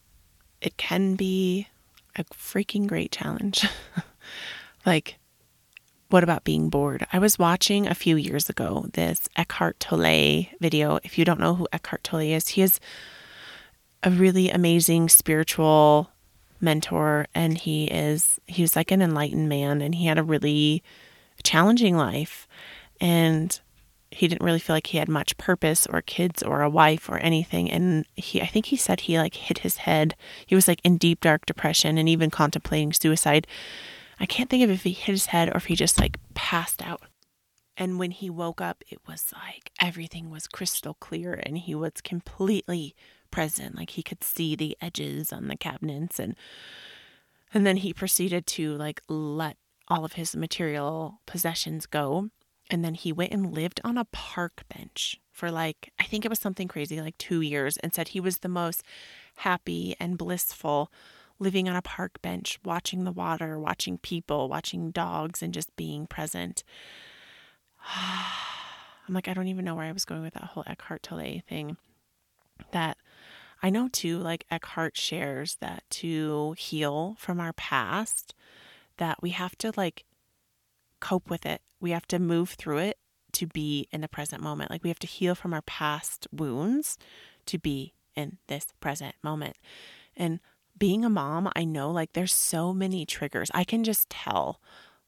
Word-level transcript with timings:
It 0.61 0.77
can 0.77 1.15
be 1.15 1.67
a 2.15 2.23
freaking 2.23 2.87
great 2.87 3.11
challenge. 3.11 3.67
like, 4.85 5.19
what 6.13 6.23
about 6.23 6.43
being 6.43 6.69
bored? 6.69 7.07
I 7.11 7.17
was 7.17 7.39
watching 7.39 7.87
a 7.87 7.95
few 7.95 8.17
years 8.17 8.47
ago 8.47 8.85
this 8.93 9.27
Eckhart 9.35 9.79
Tolle 9.79 10.45
video. 10.59 10.99
If 11.03 11.17
you 11.17 11.25
don't 11.25 11.39
know 11.39 11.55
who 11.55 11.67
Eckhart 11.73 12.03
Tolle 12.03 12.19
is, 12.19 12.49
he 12.49 12.61
is 12.61 12.79
a 14.03 14.11
really 14.11 14.51
amazing 14.51 15.09
spiritual 15.09 16.11
mentor 16.61 17.25
and 17.33 17.57
he 17.57 17.85
is 17.85 18.39
he 18.45 18.61
was 18.61 18.75
like 18.75 18.91
an 18.91 19.01
enlightened 19.01 19.49
man 19.49 19.81
and 19.81 19.95
he 19.95 20.05
had 20.05 20.19
a 20.19 20.23
really 20.23 20.83
challenging 21.41 21.97
life 21.97 22.47
and 23.01 23.59
he 24.11 24.27
didn't 24.27 24.45
really 24.45 24.59
feel 24.59 24.75
like 24.75 24.87
he 24.87 24.99
had 24.99 25.09
much 25.09 25.35
purpose 25.37 25.87
or 25.87 26.03
kids 26.03 26.43
or 26.43 26.61
a 26.61 26.69
wife 26.69 27.09
or 27.09 27.17
anything 27.17 27.71
and 27.71 28.05
he 28.15 28.39
I 28.39 28.45
think 28.45 28.67
he 28.67 28.77
said 28.77 28.99
he 29.01 29.17
like 29.17 29.33
hit 29.33 29.57
his 29.59 29.77
head. 29.77 30.15
He 30.45 30.53
was 30.53 30.67
like 30.67 30.79
in 30.83 30.97
deep 30.97 31.21
dark 31.21 31.47
depression 31.47 31.97
and 31.97 32.07
even 32.07 32.29
contemplating 32.29 32.93
suicide 32.93 33.47
I 34.23 34.25
can't 34.25 34.49
think 34.49 34.63
of 34.63 34.69
if 34.69 34.83
he 34.83 34.93
hit 34.93 35.11
his 35.11 35.25
head 35.25 35.49
or 35.49 35.57
if 35.57 35.65
he 35.65 35.75
just 35.75 35.99
like 35.99 36.17
passed 36.33 36.81
out. 36.81 37.01
And 37.75 37.99
when 37.99 38.11
he 38.11 38.29
woke 38.29 38.61
up, 38.61 38.81
it 38.87 38.99
was 39.05 39.33
like 39.33 39.69
everything 39.81 40.29
was 40.29 40.47
crystal 40.47 40.93
clear 40.93 41.33
and 41.33 41.57
he 41.57 41.75
was 41.75 41.99
completely 42.01 42.95
present. 43.31 43.75
Like 43.75 43.89
he 43.89 44.01
could 44.01 44.23
see 44.23 44.55
the 44.55 44.77
edges 44.79 45.33
on 45.33 45.49
the 45.49 45.57
cabinets 45.57 46.19
and 46.19 46.37
and 47.53 47.67
then 47.67 47.75
he 47.75 47.93
proceeded 47.93 48.47
to 48.47 48.73
like 48.75 49.01
let 49.09 49.57
all 49.89 50.05
of 50.05 50.13
his 50.13 50.37
material 50.37 51.19
possessions 51.25 51.85
go. 51.85 52.29
And 52.69 52.81
then 52.81 52.93
he 52.93 53.11
went 53.11 53.33
and 53.33 53.53
lived 53.53 53.81
on 53.83 53.97
a 53.97 54.05
park 54.05 54.63
bench 54.73 55.19
for 55.33 55.51
like, 55.51 55.91
I 55.99 56.05
think 56.05 56.23
it 56.23 56.29
was 56.29 56.39
something 56.39 56.69
crazy, 56.69 57.01
like 57.01 57.17
two 57.17 57.41
years, 57.41 57.75
and 57.75 57.93
said 57.93 58.07
he 58.07 58.21
was 58.21 58.37
the 58.37 58.47
most 58.47 58.83
happy 59.35 59.97
and 59.99 60.17
blissful 60.17 60.89
living 61.43 61.69
on 61.69 61.75
a 61.75 61.81
park 61.81 62.21
bench, 62.21 62.59
watching 62.63 63.03
the 63.03 63.11
water, 63.11 63.59
watching 63.59 63.97
people, 63.97 64.47
watching 64.49 64.91
dogs, 64.91 65.43
and 65.43 65.53
just 65.53 65.75
being 65.75 66.07
present. 66.07 66.63
I'm 69.07 69.13
like, 69.13 69.27
I 69.27 69.33
don't 69.33 69.49
even 69.49 69.65
know 69.65 69.75
where 69.75 69.85
I 69.85 69.91
was 69.91 70.05
going 70.05 70.21
with 70.21 70.33
that 70.35 70.43
whole 70.43 70.63
Eckhart 70.65 71.03
Tolle 71.03 71.41
thing. 71.47 71.77
that 72.71 72.97
I 73.61 73.69
know 73.69 73.87
too, 73.87 74.17
like 74.19 74.45
Eckhart 74.49 74.97
shares 74.97 75.57
that 75.61 75.83
to 75.89 76.53
heal 76.57 77.15
from 77.19 77.39
our 77.39 77.53
past, 77.53 78.33
that 78.97 79.21
we 79.21 79.31
have 79.31 79.57
to 79.59 79.71
like 79.75 80.05
cope 80.99 81.29
with 81.29 81.45
it. 81.45 81.61
We 81.79 81.91
have 81.91 82.07
to 82.07 82.19
move 82.19 82.51
through 82.51 82.79
it 82.79 82.97
to 83.33 83.47
be 83.47 83.87
in 83.91 84.01
the 84.01 84.07
present 84.07 84.41
moment. 84.41 84.71
Like 84.71 84.83
we 84.83 84.89
have 84.89 84.99
to 84.99 85.07
heal 85.07 85.35
from 85.35 85.53
our 85.53 85.61
past 85.61 86.27
wounds 86.31 86.97
to 87.45 87.57
be 87.57 87.93
in 88.15 88.37
this 88.47 88.67
present 88.79 89.15
moment. 89.23 89.57
And 90.15 90.39
being 90.77 91.05
a 91.05 91.09
mom, 91.09 91.49
I 91.55 91.63
know 91.65 91.91
like 91.91 92.13
there's 92.13 92.33
so 92.33 92.73
many 92.73 93.05
triggers. 93.05 93.51
I 93.53 93.63
can 93.63 93.83
just 93.83 94.09
tell, 94.09 94.59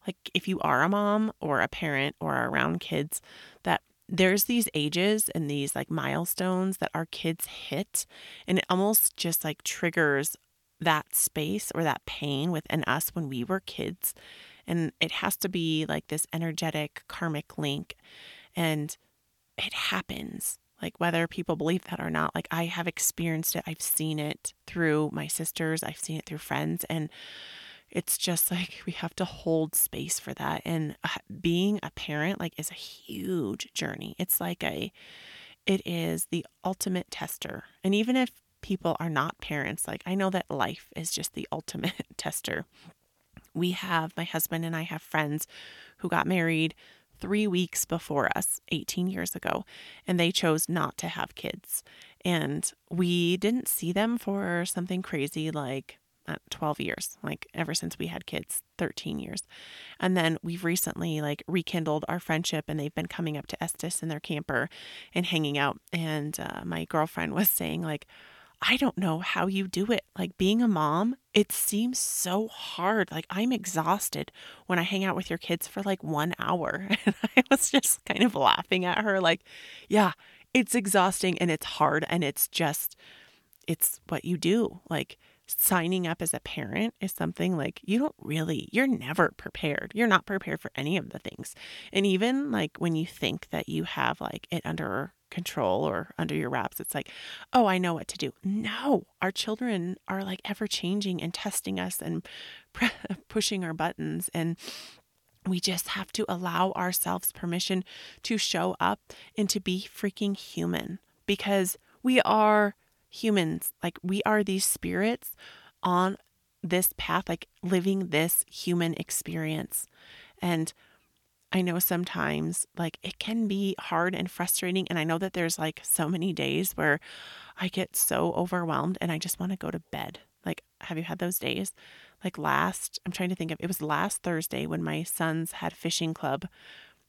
like, 0.06 0.16
if 0.34 0.46
you 0.48 0.60
are 0.60 0.82
a 0.82 0.88
mom 0.88 1.32
or 1.40 1.60
a 1.60 1.68
parent 1.68 2.16
or 2.20 2.34
around 2.34 2.80
kids, 2.80 3.20
that 3.64 3.82
there's 4.08 4.44
these 4.44 4.68
ages 4.74 5.28
and 5.34 5.50
these 5.50 5.74
like 5.74 5.90
milestones 5.90 6.78
that 6.78 6.92
our 6.94 7.06
kids 7.06 7.46
hit, 7.46 8.06
and 8.46 8.58
it 8.58 8.66
almost 8.70 9.16
just 9.16 9.44
like 9.44 9.62
triggers 9.64 10.36
that 10.80 11.14
space 11.14 11.72
or 11.74 11.82
that 11.82 12.04
pain 12.06 12.50
within 12.52 12.84
us 12.84 13.10
when 13.14 13.28
we 13.28 13.42
were 13.42 13.60
kids. 13.60 14.14
And 14.66 14.92
it 15.00 15.10
has 15.12 15.36
to 15.38 15.48
be 15.48 15.86
like 15.88 16.08
this 16.08 16.26
energetic 16.32 17.02
karmic 17.08 17.56
link. 17.58 17.96
And 18.54 18.96
it 19.56 19.72
happens 19.72 20.58
like 20.82 21.00
whether 21.00 21.26
people 21.26 21.56
believe 21.56 21.84
that 21.84 22.00
or 22.00 22.10
not 22.10 22.34
like 22.34 22.48
i 22.50 22.66
have 22.66 22.86
experienced 22.86 23.56
it. 23.56 23.62
I've 23.66 23.82
seen 23.82 24.18
it 24.18 24.54
through 24.66 25.10
my 25.12 25.26
sisters. 25.26 25.82
I've 25.82 25.98
seen 25.98 26.18
it 26.18 26.26
through 26.26 26.38
friends. 26.38 26.84
And 26.84 27.08
it's 27.90 28.18
just 28.18 28.50
like 28.50 28.82
we 28.86 28.92
have 28.92 29.14
to 29.16 29.24
hold 29.24 29.74
space 29.74 30.18
for 30.18 30.34
that. 30.34 30.62
And 30.64 30.96
uh, 31.04 31.18
being 31.40 31.78
a 31.82 31.90
parent 31.90 32.40
like 32.40 32.54
is 32.58 32.70
a 32.70 32.74
huge 32.74 33.72
journey. 33.72 34.14
It's 34.18 34.40
like 34.40 34.62
a 34.62 34.92
it 35.66 35.82
is 35.84 36.26
the 36.30 36.46
ultimate 36.64 37.10
tester. 37.10 37.64
And 37.82 37.94
even 37.94 38.16
if 38.16 38.30
people 38.62 38.96
are 38.98 39.10
not 39.10 39.38
parents 39.38 39.86
like 39.86 40.02
i 40.06 40.14
know 40.14 40.28
that 40.28 40.44
life 40.50 40.88
is 40.96 41.12
just 41.12 41.34
the 41.34 41.48
ultimate 41.52 42.06
tester. 42.16 42.64
We 43.54 43.70
have 43.70 44.12
my 44.16 44.24
husband 44.24 44.64
and 44.64 44.74
i 44.74 44.82
have 44.82 45.02
friends 45.02 45.46
who 45.98 46.08
got 46.08 46.26
married 46.26 46.74
three 47.20 47.46
weeks 47.46 47.84
before 47.84 48.28
us 48.36 48.60
18 48.70 49.08
years 49.08 49.34
ago, 49.34 49.64
and 50.06 50.18
they 50.18 50.30
chose 50.30 50.68
not 50.68 50.96
to 50.98 51.08
have 51.08 51.34
kids. 51.34 51.82
And 52.24 52.70
we 52.90 53.36
didn't 53.36 53.68
see 53.68 53.92
them 53.92 54.18
for 54.18 54.64
something 54.64 55.02
crazy 55.02 55.50
like 55.50 55.98
uh, 56.28 56.36
12 56.50 56.80
years, 56.80 57.16
like 57.22 57.46
ever 57.54 57.74
since 57.74 57.98
we 57.98 58.08
had 58.08 58.26
kids, 58.26 58.62
13 58.78 59.18
years. 59.18 59.42
And 60.00 60.16
then 60.16 60.38
we've 60.42 60.64
recently 60.64 61.20
like 61.20 61.44
rekindled 61.46 62.04
our 62.08 62.18
friendship 62.18 62.64
and 62.68 62.80
they've 62.80 62.94
been 62.94 63.06
coming 63.06 63.36
up 63.36 63.46
to 63.48 63.62
Estes 63.62 64.02
in 64.02 64.08
their 64.08 64.20
camper 64.20 64.68
and 65.14 65.26
hanging 65.26 65.56
out. 65.56 65.78
And 65.92 66.38
uh, 66.40 66.62
my 66.64 66.84
girlfriend 66.84 67.32
was 67.32 67.48
saying, 67.48 67.82
like, 67.82 68.06
I 68.62 68.76
don't 68.76 68.96
know 68.96 69.18
how 69.20 69.46
you 69.46 69.68
do 69.68 69.90
it. 69.92 70.04
Like 70.18 70.36
being 70.38 70.62
a 70.62 70.68
mom, 70.68 71.16
it 71.34 71.52
seems 71.52 71.98
so 71.98 72.48
hard. 72.48 73.10
Like 73.10 73.26
I'm 73.28 73.52
exhausted 73.52 74.32
when 74.66 74.78
I 74.78 74.82
hang 74.82 75.04
out 75.04 75.16
with 75.16 75.30
your 75.30 75.38
kids 75.38 75.66
for 75.68 75.82
like 75.82 76.02
one 76.02 76.34
hour. 76.38 76.88
And 77.06 77.14
I 77.36 77.42
was 77.50 77.70
just 77.70 78.04
kind 78.04 78.22
of 78.22 78.34
laughing 78.34 78.84
at 78.84 78.98
her, 78.98 79.20
like, 79.20 79.42
yeah, 79.88 80.12
it's 80.54 80.74
exhausting 80.74 81.38
and 81.38 81.50
it's 81.50 81.66
hard 81.66 82.06
and 82.08 82.24
it's 82.24 82.48
just, 82.48 82.96
it's 83.68 84.00
what 84.08 84.24
you 84.24 84.38
do. 84.38 84.80
Like, 84.88 85.18
signing 85.46 86.06
up 86.06 86.20
as 86.20 86.34
a 86.34 86.40
parent 86.40 86.94
is 87.00 87.12
something 87.12 87.56
like 87.56 87.80
you 87.82 87.98
don't 87.98 88.14
really, 88.18 88.68
you're 88.72 88.86
never 88.86 89.32
prepared. 89.36 89.92
You're 89.94 90.08
not 90.08 90.26
prepared 90.26 90.60
for 90.60 90.70
any 90.74 90.96
of 90.96 91.10
the 91.10 91.18
things. 91.18 91.54
And 91.92 92.04
even 92.04 92.50
like 92.50 92.76
when 92.78 92.96
you 92.96 93.06
think 93.06 93.48
that 93.50 93.68
you 93.68 93.84
have 93.84 94.20
like 94.20 94.46
it 94.50 94.62
under 94.64 95.12
control 95.30 95.84
or 95.84 96.10
under 96.18 96.34
your 96.34 96.50
wraps, 96.50 96.80
it's 96.80 96.94
like, 96.94 97.10
oh, 97.52 97.66
I 97.66 97.78
know 97.78 97.94
what 97.94 98.08
to 98.08 98.18
do. 98.18 98.32
No, 98.44 99.06
our 99.20 99.32
children 99.32 99.96
are 100.08 100.22
like 100.24 100.40
ever 100.44 100.66
changing 100.66 101.22
and 101.22 101.32
testing 101.32 101.78
us 101.80 102.00
and 102.00 102.26
pushing 103.28 103.64
our 103.64 103.74
buttons. 103.74 104.30
And 104.34 104.56
we 105.46 105.60
just 105.60 105.88
have 105.88 106.12
to 106.12 106.24
allow 106.28 106.72
ourselves 106.72 107.32
permission 107.32 107.84
to 108.24 108.38
show 108.38 108.76
up 108.80 109.00
and 109.36 109.48
to 109.50 109.60
be 109.60 109.86
freaking 109.92 110.36
human 110.36 110.98
because 111.26 111.78
we 112.02 112.20
are 112.22 112.74
humans. 113.08 113.72
Like 113.82 113.98
we 114.02 114.22
are 114.24 114.42
these 114.42 114.64
spirits 114.64 115.36
on 115.82 116.16
this 116.62 116.92
path, 116.96 117.28
like 117.28 117.48
living 117.62 118.08
this 118.08 118.44
human 118.50 118.94
experience. 118.94 119.86
And 120.42 120.72
I 121.56 121.62
know 121.62 121.78
sometimes 121.78 122.66
like 122.76 122.98
it 123.02 123.18
can 123.18 123.48
be 123.48 123.74
hard 123.78 124.14
and 124.14 124.30
frustrating. 124.30 124.86
And 124.88 124.98
I 124.98 125.04
know 125.04 125.16
that 125.16 125.32
there's 125.32 125.58
like 125.58 125.80
so 125.82 126.06
many 126.06 126.34
days 126.34 126.72
where 126.72 127.00
I 127.58 127.68
get 127.68 127.96
so 127.96 128.34
overwhelmed 128.34 128.98
and 129.00 129.10
I 129.10 129.16
just 129.16 129.40
want 129.40 129.52
to 129.52 129.56
go 129.56 129.70
to 129.70 129.78
bed. 129.90 130.18
Like, 130.44 130.64
have 130.82 130.98
you 130.98 131.04
had 131.04 131.18
those 131.18 131.38
days? 131.38 131.72
Like 132.22 132.36
last, 132.36 133.00
I'm 133.06 133.12
trying 133.12 133.30
to 133.30 133.34
think 133.34 133.50
of 133.50 133.56
it 133.58 133.68
was 133.68 133.80
last 133.80 134.22
Thursday 134.22 134.66
when 134.66 134.82
my 134.82 135.02
sons 135.02 135.52
had 135.52 135.72
fishing 135.72 136.12
club. 136.12 136.46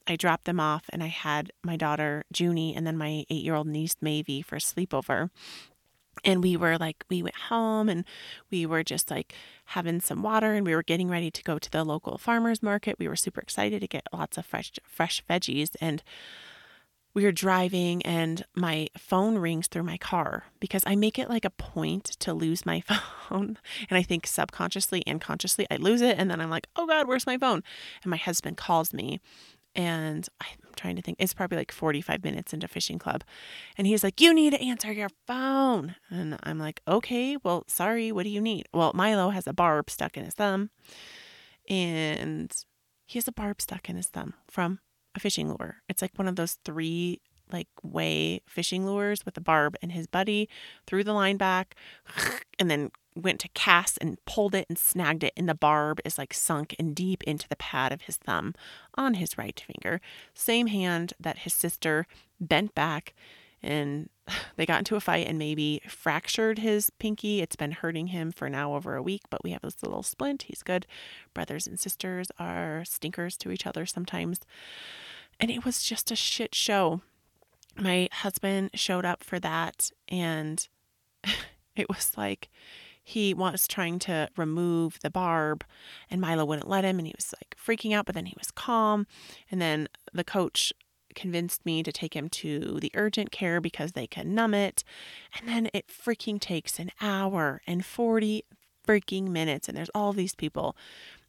I 0.08 0.16
dropped 0.16 0.46
them 0.46 0.62
off 0.62 0.86
and 0.94 1.04
I 1.04 1.08
had 1.08 1.52
my 1.62 1.76
daughter 1.76 2.24
Junie 2.34 2.74
and 2.74 2.88
then 2.88 2.98
my 2.98 3.26
eight 3.30 3.44
year 3.44 3.56
old 3.56 3.68
niece 3.68 3.98
Mavie 4.02 4.46
for 4.46 4.60
sleepover 4.60 5.30
and 6.24 6.44
we 6.44 6.58
were 6.58 6.78
like 6.78 7.04
we 7.10 7.22
went 7.24 7.36
home 7.36 7.90
and 7.90 8.06
we 8.52 8.66
were 8.66 8.84
just 8.84 9.10
like 9.12 9.34
having 9.66 10.02
some 10.02 10.22
water 10.22 10.54
and 10.54 10.66
we 10.66 10.76
were 10.76 10.84
getting 10.84 11.10
ready 11.10 11.32
to 11.32 11.44
go 11.44 11.58
to 11.60 11.70
the 11.72 11.84
local 11.84 12.18
farmers 12.18 12.64
market 12.64 13.00
we 13.00 13.08
were 13.08 13.16
super 13.16 13.42
excited 13.42 13.82
to 13.82 13.88
get 13.88 14.08
lots 14.14 14.38
of 14.38 14.46
fresh 14.46 14.72
fresh 14.86 15.24
veggies 15.30 15.76
and 15.82 16.04
we 17.18 17.24
were 17.24 17.32
driving 17.32 18.04
and 18.04 18.46
my 18.54 18.88
phone 18.96 19.40
rings 19.40 19.66
through 19.66 19.82
my 19.82 19.98
car 19.98 20.44
because 20.60 20.84
I 20.86 20.96
make 20.96 21.18
it 21.18 21.32
like 21.32 21.46
a 21.46 21.50
point 21.50 22.04
to 22.20 22.32
lose 22.32 22.64
my 22.64 22.82
phone. 23.28 23.58
And 23.90 23.98
I 23.98 24.04
think 24.04 24.28
subconsciously 24.28 25.02
and 25.08 25.20
consciously 25.20 25.66
I 25.72 25.78
lose 25.78 26.02
it. 26.02 26.20
And 26.20 26.30
then 26.30 26.40
I'm 26.40 26.52
like, 26.52 26.68
oh 26.76 26.86
God, 26.86 27.08
where's 27.08 27.26
my 27.26 27.40
phone? 27.40 27.64
And 28.04 28.12
my 28.12 28.18
husband 28.18 28.58
calls 28.58 28.94
me 28.94 29.20
and 29.78 30.28
I'm 30.42 30.74
trying 30.76 30.96
to 30.96 31.04
think, 31.04 31.18
it's 31.20 31.36
probably 31.36 31.58
like 31.58 31.72
45 31.72 32.24
minutes 32.24 32.52
into 32.52 32.68
fishing 32.68 32.98
club. 32.98 33.24
And 33.78 33.86
he's 33.86 34.04
like, 34.04 34.20
You 34.20 34.34
need 34.34 34.50
to 34.54 34.62
answer 34.62 34.92
your 34.92 35.10
phone. 35.28 35.96
And 36.10 36.38
I'm 36.44 36.58
like, 36.58 36.82
Okay, 36.88 37.38
well, 37.44 37.64
sorry, 37.68 38.12
what 38.12 38.24
do 38.24 38.30
you 38.30 38.42
need? 38.42 38.68
Well, 38.74 38.92
Milo 38.96 39.30
has 39.30 39.46
a 39.48 39.54
barb 39.54 39.90
stuck 39.90 40.18
in 40.18 40.26
his 40.26 40.34
thumb. 40.34 40.72
And 41.70 42.52
he 43.06 43.20
has 43.20 43.28
a 43.28 43.32
barb 43.32 43.62
stuck 43.62 43.88
in 43.90 43.96
his 43.96 44.08
thumb 44.08 44.34
from 44.50 44.80
a 45.16 45.20
fishing 45.20 45.48
lure. 45.48 45.78
It's 45.88 46.02
like 46.02 46.18
one 46.18 46.28
of 46.28 46.36
those 46.36 46.58
three 46.66 47.22
like 47.52 47.68
way 47.84 48.42
fishing 48.46 48.86
lures 48.86 49.26
with 49.26 49.38
a 49.38 49.42
barb 49.42 49.76
and 49.82 49.92
his 49.92 50.08
buddy 50.08 50.50
threw 50.86 51.04
the 51.04 51.14
line 51.14 51.38
back 51.38 51.76
and 52.60 52.70
then 52.70 52.92
went 53.16 53.40
to 53.40 53.50
cast 53.50 53.98
and 54.00 54.24
pulled 54.26 54.54
it 54.54 54.66
and 54.70 54.78
snagged 54.78 55.24
it, 55.24 55.34
and 55.36 55.50
the 55.50 55.56
barb 55.56 56.00
is 56.06 56.18
like 56.18 56.34
sunk 56.34 56.74
in 56.76 56.94
deep 56.94 57.24
into 57.24 57.50
the 57.50 57.56
pad 57.56 57.92
of 57.92 58.04
his 58.04 58.18
thumb 58.18 58.54
on 58.96 59.16
his 59.16 59.38
right 59.38 59.60
finger. 59.60 60.00
Same 60.34 60.68
hand 60.68 61.14
that 61.20 61.40
his 61.40 61.54
sister 61.54 62.06
bent 62.40 62.76
back 62.76 63.14
and 63.64 64.10
they 64.56 64.66
got 64.66 64.80
into 64.80 64.96
a 64.96 65.02
fight 65.02 65.28
and 65.28 65.40
maybe 65.40 65.82
fractured 65.88 66.60
his 66.60 66.90
pinky. 67.00 67.42
It's 67.42 67.56
been 67.56 67.72
hurting 67.72 68.08
him 68.08 68.32
for 68.32 68.50
now 68.50 68.76
over 68.76 68.96
a 68.96 69.04
week, 69.04 69.22
but 69.30 69.44
we 69.44 69.52
have 69.52 69.62
this 69.62 69.84
little 69.84 70.04
splint. 70.04 70.44
He's 70.44 70.64
good. 70.64 70.86
Brothers 71.34 71.68
and 71.68 71.80
sisters 71.80 72.28
are 72.40 72.84
stinkers 72.86 73.38
to 73.38 73.52
each 73.52 73.66
other 73.66 73.86
sometimes. 73.86 74.42
And 75.40 75.52
it 75.52 75.66
was 75.66 75.84
just 75.84 76.12
a 76.12 76.16
shit 76.16 76.56
show. 76.56 77.02
My 77.78 78.10
husband 78.12 78.72
showed 78.74 79.06
up 79.06 79.24
for 79.24 79.40
that 79.40 79.92
and 80.08 80.68
it 81.76 81.88
was 81.90 82.12
like 82.18 82.50
he 83.04 83.34
was 83.34 83.68
trying 83.68 84.00
to 84.00 84.30
remove 84.36 85.00
the 85.02 85.10
barb 85.10 85.64
and 86.10 86.20
Milo 86.20 86.44
wouldn't 86.44 86.68
let 86.68 86.84
him 86.84 86.98
and 86.98 87.08
he 87.08 87.14
was 87.16 87.34
like 87.40 87.56
freaking 87.56 87.96
out, 87.96 88.06
but 88.06 88.16
then 88.16 88.26
he 88.26 88.36
was 88.38 88.52
calm. 88.52 89.08
And 89.50 89.62
then 89.62 89.88
the 90.14 90.26
coach 90.26 90.74
convinced 91.16 91.66
me 91.66 91.84
to 91.84 91.92
take 91.92 92.16
him 92.16 92.30
to 92.30 92.80
the 92.82 92.92
urgent 92.96 93.32
care 93.32 93.62
because 93.62 93.94
they 93.94 94.08
can 94.08 94.36
numb 94.36 94.54
it. 94.54 94.84
And 95.40 95.48
then 95.48 95.70
it 95.74 95.88
freaking 95.88 96.40
takes 96.40 96.80
an 96.80 96.92
hour 97.00 97.62
and 97.66 97.86
40 97.86 98.44
freaking 98.86 99.30
minutes. 99.30 99.68
And 99.68 99.78
there's 99.78 99.92
all 99.96 100.14
these 100.14 100.36
people. 100.36 100.76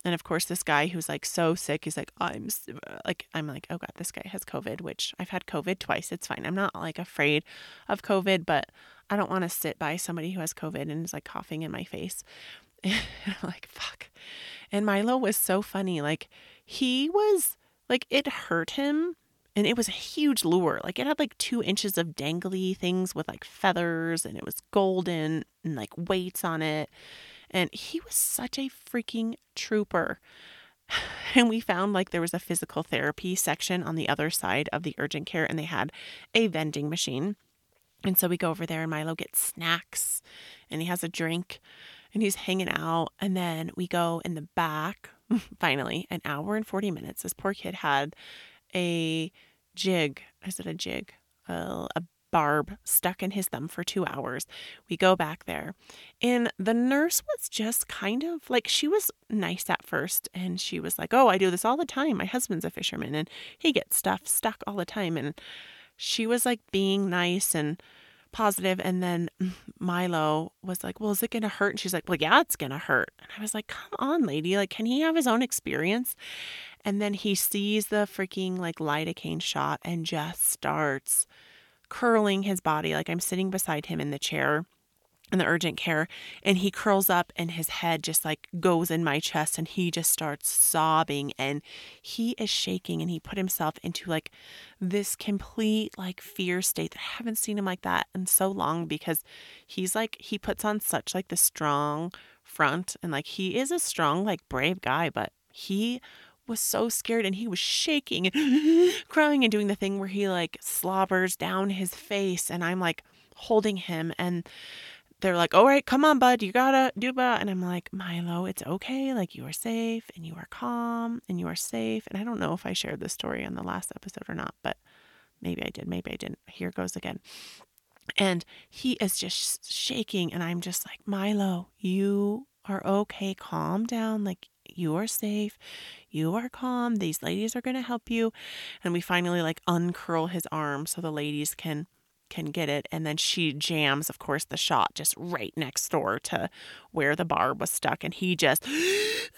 And 0.09 0.15
of 0.15 0.25
course, 0.25 0.47
this 0.47 0.63
guy 0.63 0.87
who's 0.87 1.07
like 1.07 1.27
so 1.27 1.55
sick, 1.55 1.85
he's 1.85 1.99
like, 1.99 2.13
I'm 2.17 2.49
uh, 2.87 2.97
like, 3.05 3.27
I'm 3.35 3.47
like, 3.47 3.67
oh 3.69 3.77
God, 3.77 3.91
this 3.97 4.11
guy 4.11 4.23
has 4.25 4.43
COVID, 4.43 4.81
which 4.81 5.13
I've 5.19 5.29
had 5.29 5.45
COVID 5.45 5.79
twice. 5.79 6.11
It's 6.13 6.27
fine. 6.27 6.47
I'm 6.47 6.55
not 6.55 6.75
like 6.75 6.99
afraid 6.99 7.45
of 7.89 8.01
COVID, 8.01 8.47
but 8.47 8.73
I 9.11 9.17
don't 9.17 9.29
want 9.29 9.43
to 9.43 9.51
sit 9.51 9.79
by 9.79 9.97
somebody 9.97 10.31
who 10.31 10.41
has 10.41 10.55
COVID 10.55 10.91
and 10.91 11.05
is 11.05 11.13
like 11.13 11.25
coughing 11.25 11.61
in 11.61 11.71
my 11.71 11.85
face. 11.85 12.25
And 12.85 12.95
I'm 13.27 13.51
like, 13.51 13.69
fuck. 13.71 14.09
And 14.73 14.87
Milo 14.87 15.19
was 15.19 15.37
so 15.37 15.61
funny. 15.61 16.01
Like, 16.01 16.31
he 16.65 17.11
was 17.11 17.59
like, 17.91 18.07
it 18.09 18.27
hurt 18.27 18.71
him. 18.71 19.15
And 19.55 19.67
it 19.67 19.77
was 19.77 19.89
a 19.89 19.93
huge 19.93 20.43
lure. 20.43 20.81
Like, 20.83 20.99
it 20.99 21.07
had 21.07 21.19
like 21.19 21.37
two 21.37 21.63
inches 21.63 21.99
of 21.99 22.15
dangly 22.17 22.75
things 22.75 23.15
with 23.15 23.29
like 23.29 23.45
feathers, 23.45 24.25
and 24.25 24.39
it 24.39 24.45
was 24.47 24.63
golden 24.71 25.45
and 25.63 25.77
like 25.77 25.91
weights 25.99 26.45
on 26.45 26.63
it. 26.63 26.89
And 27.51 27.73
he 27.73 28.01
was 28.01 28.15
such 28.15 28.59
a 28.59 28.69
freaking 28.71 29.35
trooper. 29.55 30.21
And 31.35 31.51
we 31.51 31.61
found 31.61 31.93
like 31.93 32.11
there 32.11 32.23
was 32.23 32.33
a 32.33 32.39
physical 32.39 32.83
therapy 32.83 33.35
section 33.35 33.83
on 33.83 33.97
the 33.97 34.09
other 34.09 34.31
side 34.31 34.69
of 34.73 34.83
the 34.83 34.95
urgent 34.99 35.27
care, 35.27 35.45
and 35.45 35.59
they 35.59 35.65
had 35.65 35.93
a 36.35 36.47
vending 36.47 36.89
machine 36.89 37.37
And 38.05 38.17
so 38.17 38.29
we 38.29 38.37
go 38.37 38.51
over 38.51 38.67
there 38.67 38.83
and 38.83 38.91
Milo 38.91 39.15
gets 39.15 39.41
snacks 39.41 40.23
and 40.71 40.81
he 40.81 40.87
has 40.89 41.03
a 41.03 41.09
drink 41.09 41.61
and 42.15 42.23
he's 42.23 42.37
hanging 42.37 42.69
out. 42.71 43.09
And 43.21 43.37
then 43.37 43.71
we 43.77 43.87
go 43.89 44.23
in 44.25 44.35
the 44.35 44.49
back, 44.55 45.11
finally, 45.61 46.07
an 46.11 46.21
hour 46.25 46.57
and 46.57 46.67
40 46.67 46.91
minutes. 46.93 47.23
This 47.23 47.33
poor 47.35 47.55
kid 47.55 47.77
had 47.77 48.15
a 48.75 49.33
jig. 49.75 50.23
Is 50.47 50.61
it 50.61 50.67
a 50.67 50.75
jig? 50.75 51.13
Uh, 51.49 51.87
a 51.97 52.03
barb 52.31 52.77
stuck 52.85 53.23
in 53.23 53.33
his 53.33 53.49
thumb 53.49 53.69
for 53.69 53.85
two 53.85 54.07
hours. 54.07 54.47
We 54.89 54.97
go 54.97 55.17
back 55.17 55.45
there, 55.45 55.75
and 56.21 56.53
the 56.59 56.75
nurse 56.75 57.23
was 57.27 57.49
just 57.49 57.89
kind 57.89 58.25
of 58.25 58.49
like, 58.51 58.69
she 58.69 58.89
was 58.89 59.11
nice 59.31 59.69
at 59.69 59.85
first, 59.85 60.29
and 60.35 60.61
she 60.61 60.81
was 60.81 60.99
like, 60.99 61.13
Oh, 61.15 61.29
I 61.29 61.39
do 61.39 61.51
this 61.51 61.65
all 61.65 61.77
the 61.77 61.85
time. 61.87 62.19
My 62.19 62.25
husband's 62.25 62.65
a 62.65 62.71
fisherman, 62.71 63.15
and 63.15 63.31
he 63.59 63.73
gets 63.73 63.97
stuff 63.97 64.27
stuck 64.27 64.63
all 64.67 64.77
the 64.77 64.85
time. 64.85 65.17
And 65.17 65.39
she 65.97 66.27
was 66.27 66.47
like 66.47 66.61
being 66.71 67.11
nice 67.11 67.55
and 67.55 67.83
positive 68.33 68.81
and 68.83 69.03
then 69.03 69.29
Milo 69.79 70.53
was 70.63 70.85
like, 70.85 71.01
"Well, 71.01 71.11
is 71.11 71.23
it 71.23 71.31
going 71.31 71.43
to 71.43 71.49
hurt?" 71.49 71.71
And 71.71 71.81
she's 71.81 71.93
like, 71.93 72.09
"Well, 72.09 72.19
yeah, 72.21 72.41
it's 72.41 72.57
going 72.57 72.71
to 72.71 72.79
hurt." 72.79 73.11
And 73.19 73.29
I 73.37 73.41
was 73.41 73.55
like, 73.55 73.69
"Come 73.69 73.93
on, 73.99 74.27
lady. 74.27 74.57
Like, 74.57 74.71
can 74.71 74.87
he 74.87 75.01
have 75.01 75.17
his 75.17 75.27
own 75.27 75.43
experience?" 75.43 76.15
And 76.85 77.01
then 77.01 77.15
he 77.15 77.35
sees 77.35 77.89
the 77.89 78.09
freaking 78.11 78.59
like 78.59 78.77
lidocaine 78.77 79.43
shot 79.43 79.81
and 79.83 80.05
just 80.05 80.51
starts 80.51 81.27
curling 81.89 82.43
his 82.43 82.61
body. 82.61 82.95
Like 82.95 83.11
I'm 83.11 83.21
sitting 83.21 83.51
beside 83.51 83.87
him 83.87 84.01
in 84.01 84.11
the 84.11 84.19
chair 84.19 84.65
in 85.31 85.39
the 85.39 85.47
urgent 85.47 85.77
care 85.77 86.09
and 86.43 86.59
he 86.59 86.71
curls 86.71 87.11
up 87.11 87.33
and 87.37 87.51
his 87.51 87.69
head 87.69 88.03
just 88.03 88.25
like 88.25 88.49
goes 88.61 88.91
in 88.91 89.05
my 89.05 89.21
chest 89.21 89.59
and 89.59 89.69
he 89.69 89.91
just 89.91 90.11
starts 90.11 90.49
sobbing 90.49 91.33
and 91.39 91.61
he 92.01 92.31
is 92.33 92.49
shaking 92.49 93.03
and 93.03 93.11
he 93.11 93.21
put 93.21 93.37
himself 93.37 93.75
into 93.83 94.09
like 94.09 94.31
this 94.81 95.15
complete 95.15 95.97
like 95.99 96.21
fear 96.21 96.63
state 96.63 96.93
that 96.93 97.01
I 97.01 97.17
haven't 97.19 97.39
seen 97.39 97.59
him 97.59 97.67
like 97.67 97.83
that 97.83 98.07
in 98.15 98.27
so 98.27 98.49
long 98.49 98.87
because 98.87 99.23
he's 99.67 99.95
like 99.95 100.17
he 100.19 100.39
puts 100.39 100.65
on 100.65 100.81
such 100.81 101.15
like 101.15 101.29
the 101.29 101.37
strong 101.37 102.13
front 102.43 102.97
and 103.03 103.13
like 103.13 103.27
he 103.27 103.59
is 103.59 103.71
a 103.71 103.79
strong 103.79 104.25
like 104.25 104.49
brave 104.49 104.81
guy 104.81 105.11
but 105.11 105.33
he 105.53 106.01
was 106.49 106.61
so 106.61 106.89
scared 106.89 107.27
and 107.27 107.35
he 107.35 107.47
was 107.49 107.59
shaking 107.59 108.27
and 108.27 108.93
crying 109.09 109.45
and 109.45 109.53
doing 109.53 109.67
the 109.67 109.75
thing 109.75 109.99
where 109.99 110.09
he 110.09 110.29
like 110.29 110.59
slobbers 110.61 111.37
down 111.37 111.71
his 111.71 111.95
face 111.95 112.51
and 112.51 112.65
I'm 112.65 112.81
like 112.81 113.03
holding 113.35 113.77
him 113.77 114.13
and 114.19 114.49
they're 115.21 115.37
like, 115.37 115.55
all 115.55 115.67
right, 115.67 115.85
come 115.85 116.05
on, 116.05 116.19
bud, 116.19 116.43
you 116.43 116.53
gotta 116.53 116.93
do 116.99 117.13
that. 117.15 117.41
And 117.41 117.51
I'm 117.51 117.63
like, 117.63 117.93
Milo, 117.93 118.47
it's 118.47 118.63
okay. 118.63 119.13
Like, 119.15 119.35
you 119.35 119.45
are 119.47 119.53
safe 119.53 120.11
and 120.15 120.25
you 120.25 120.35
are 120.35 120.47
calm 120.51 121.23
and 121.29 121.41
you 121.41 121.49
are 121.49 121.57
safe. 121.57 122.07
And 122.07 122.21
I 122.21 122.25
don't 122.25 122.39
know 122.39 122.53
if 122.53 122.65
I 122.65 122.73
shared 122.73 123.01
this 123.01 123.15
story 123.15 123.45
on 123.45 123.55
the 123.55 123.63
last 123.63 123.91
episode 123.97 124.25
or 124.29 124.35
not, 124.35 124.55
but 124.63 124.77
maybe 125.41 125.63
I 125.63 125.71
did, 125.71 125.89
maybe 125.89 126.13
I 126.13 126.17
didn't. 126.17 126.39
Here 126.47 126.71
goes 126.71 126.95
again. 126.95 127.19
And 128.17 128.45
he 128.71 128.93
is 128.95 129.19
just 129.19 129.71
shaking. 129.71 130.33
And 130.33 130.43
I'm 130.43 130.61
just 130.61 130.87
like, 130.87 131.01
Milo, 131.05 131.69
you 131.79 132.47
are 132.67 132.85
okay. 132.87 133.35
Calm 133.35 133.87
down. 133.87 134.25
Like, 134.25 134.49
you 134.69 134.97
are 134.97 135.07
safe. 135.07 135.59
You 136.11 136.35
are 136.35 136.49
calm. 136.49 136.97
These 136.97 137.23
ladies 137.23 137.55
are 137.57 137.61
going 137.61 137.77
to 137.77 137.83
help 137.83 138.11
you. 138.11 138.33
And 138.83 138.93
we 138.93 139.01
finally 139.01 139.43
like 139.43 139.61
uncurl 139.67 140.29
his 140.29 140.47
arm 140.53 140.87
so 140.87 141.01
the 141.01 141.13
ladies 141.13 141.55
can 141.55 141.87
can 142.29 142.47
get 142.47 142.69
it 142.69 142.87
and 142.93 143.07
then 143.07 143.17
she 143.17 143.53
jams 143.53 144.11
of 144.11 144.19
course 144.19 144.45
the 144.45 144.57
shot 144.57 144.95
just 144.95 145.15
right 145.17 145.53
next 145.57 145.89
door 145.89 146.19
to 146.19 146.51
where 146.93 147.17
the 147.17 147.25
barb 147.25 147.61
was 147.61 147.71
stuck 147.71 148.05
and 148.05 148.15
he 148.15 148.37
just 148.37 148.67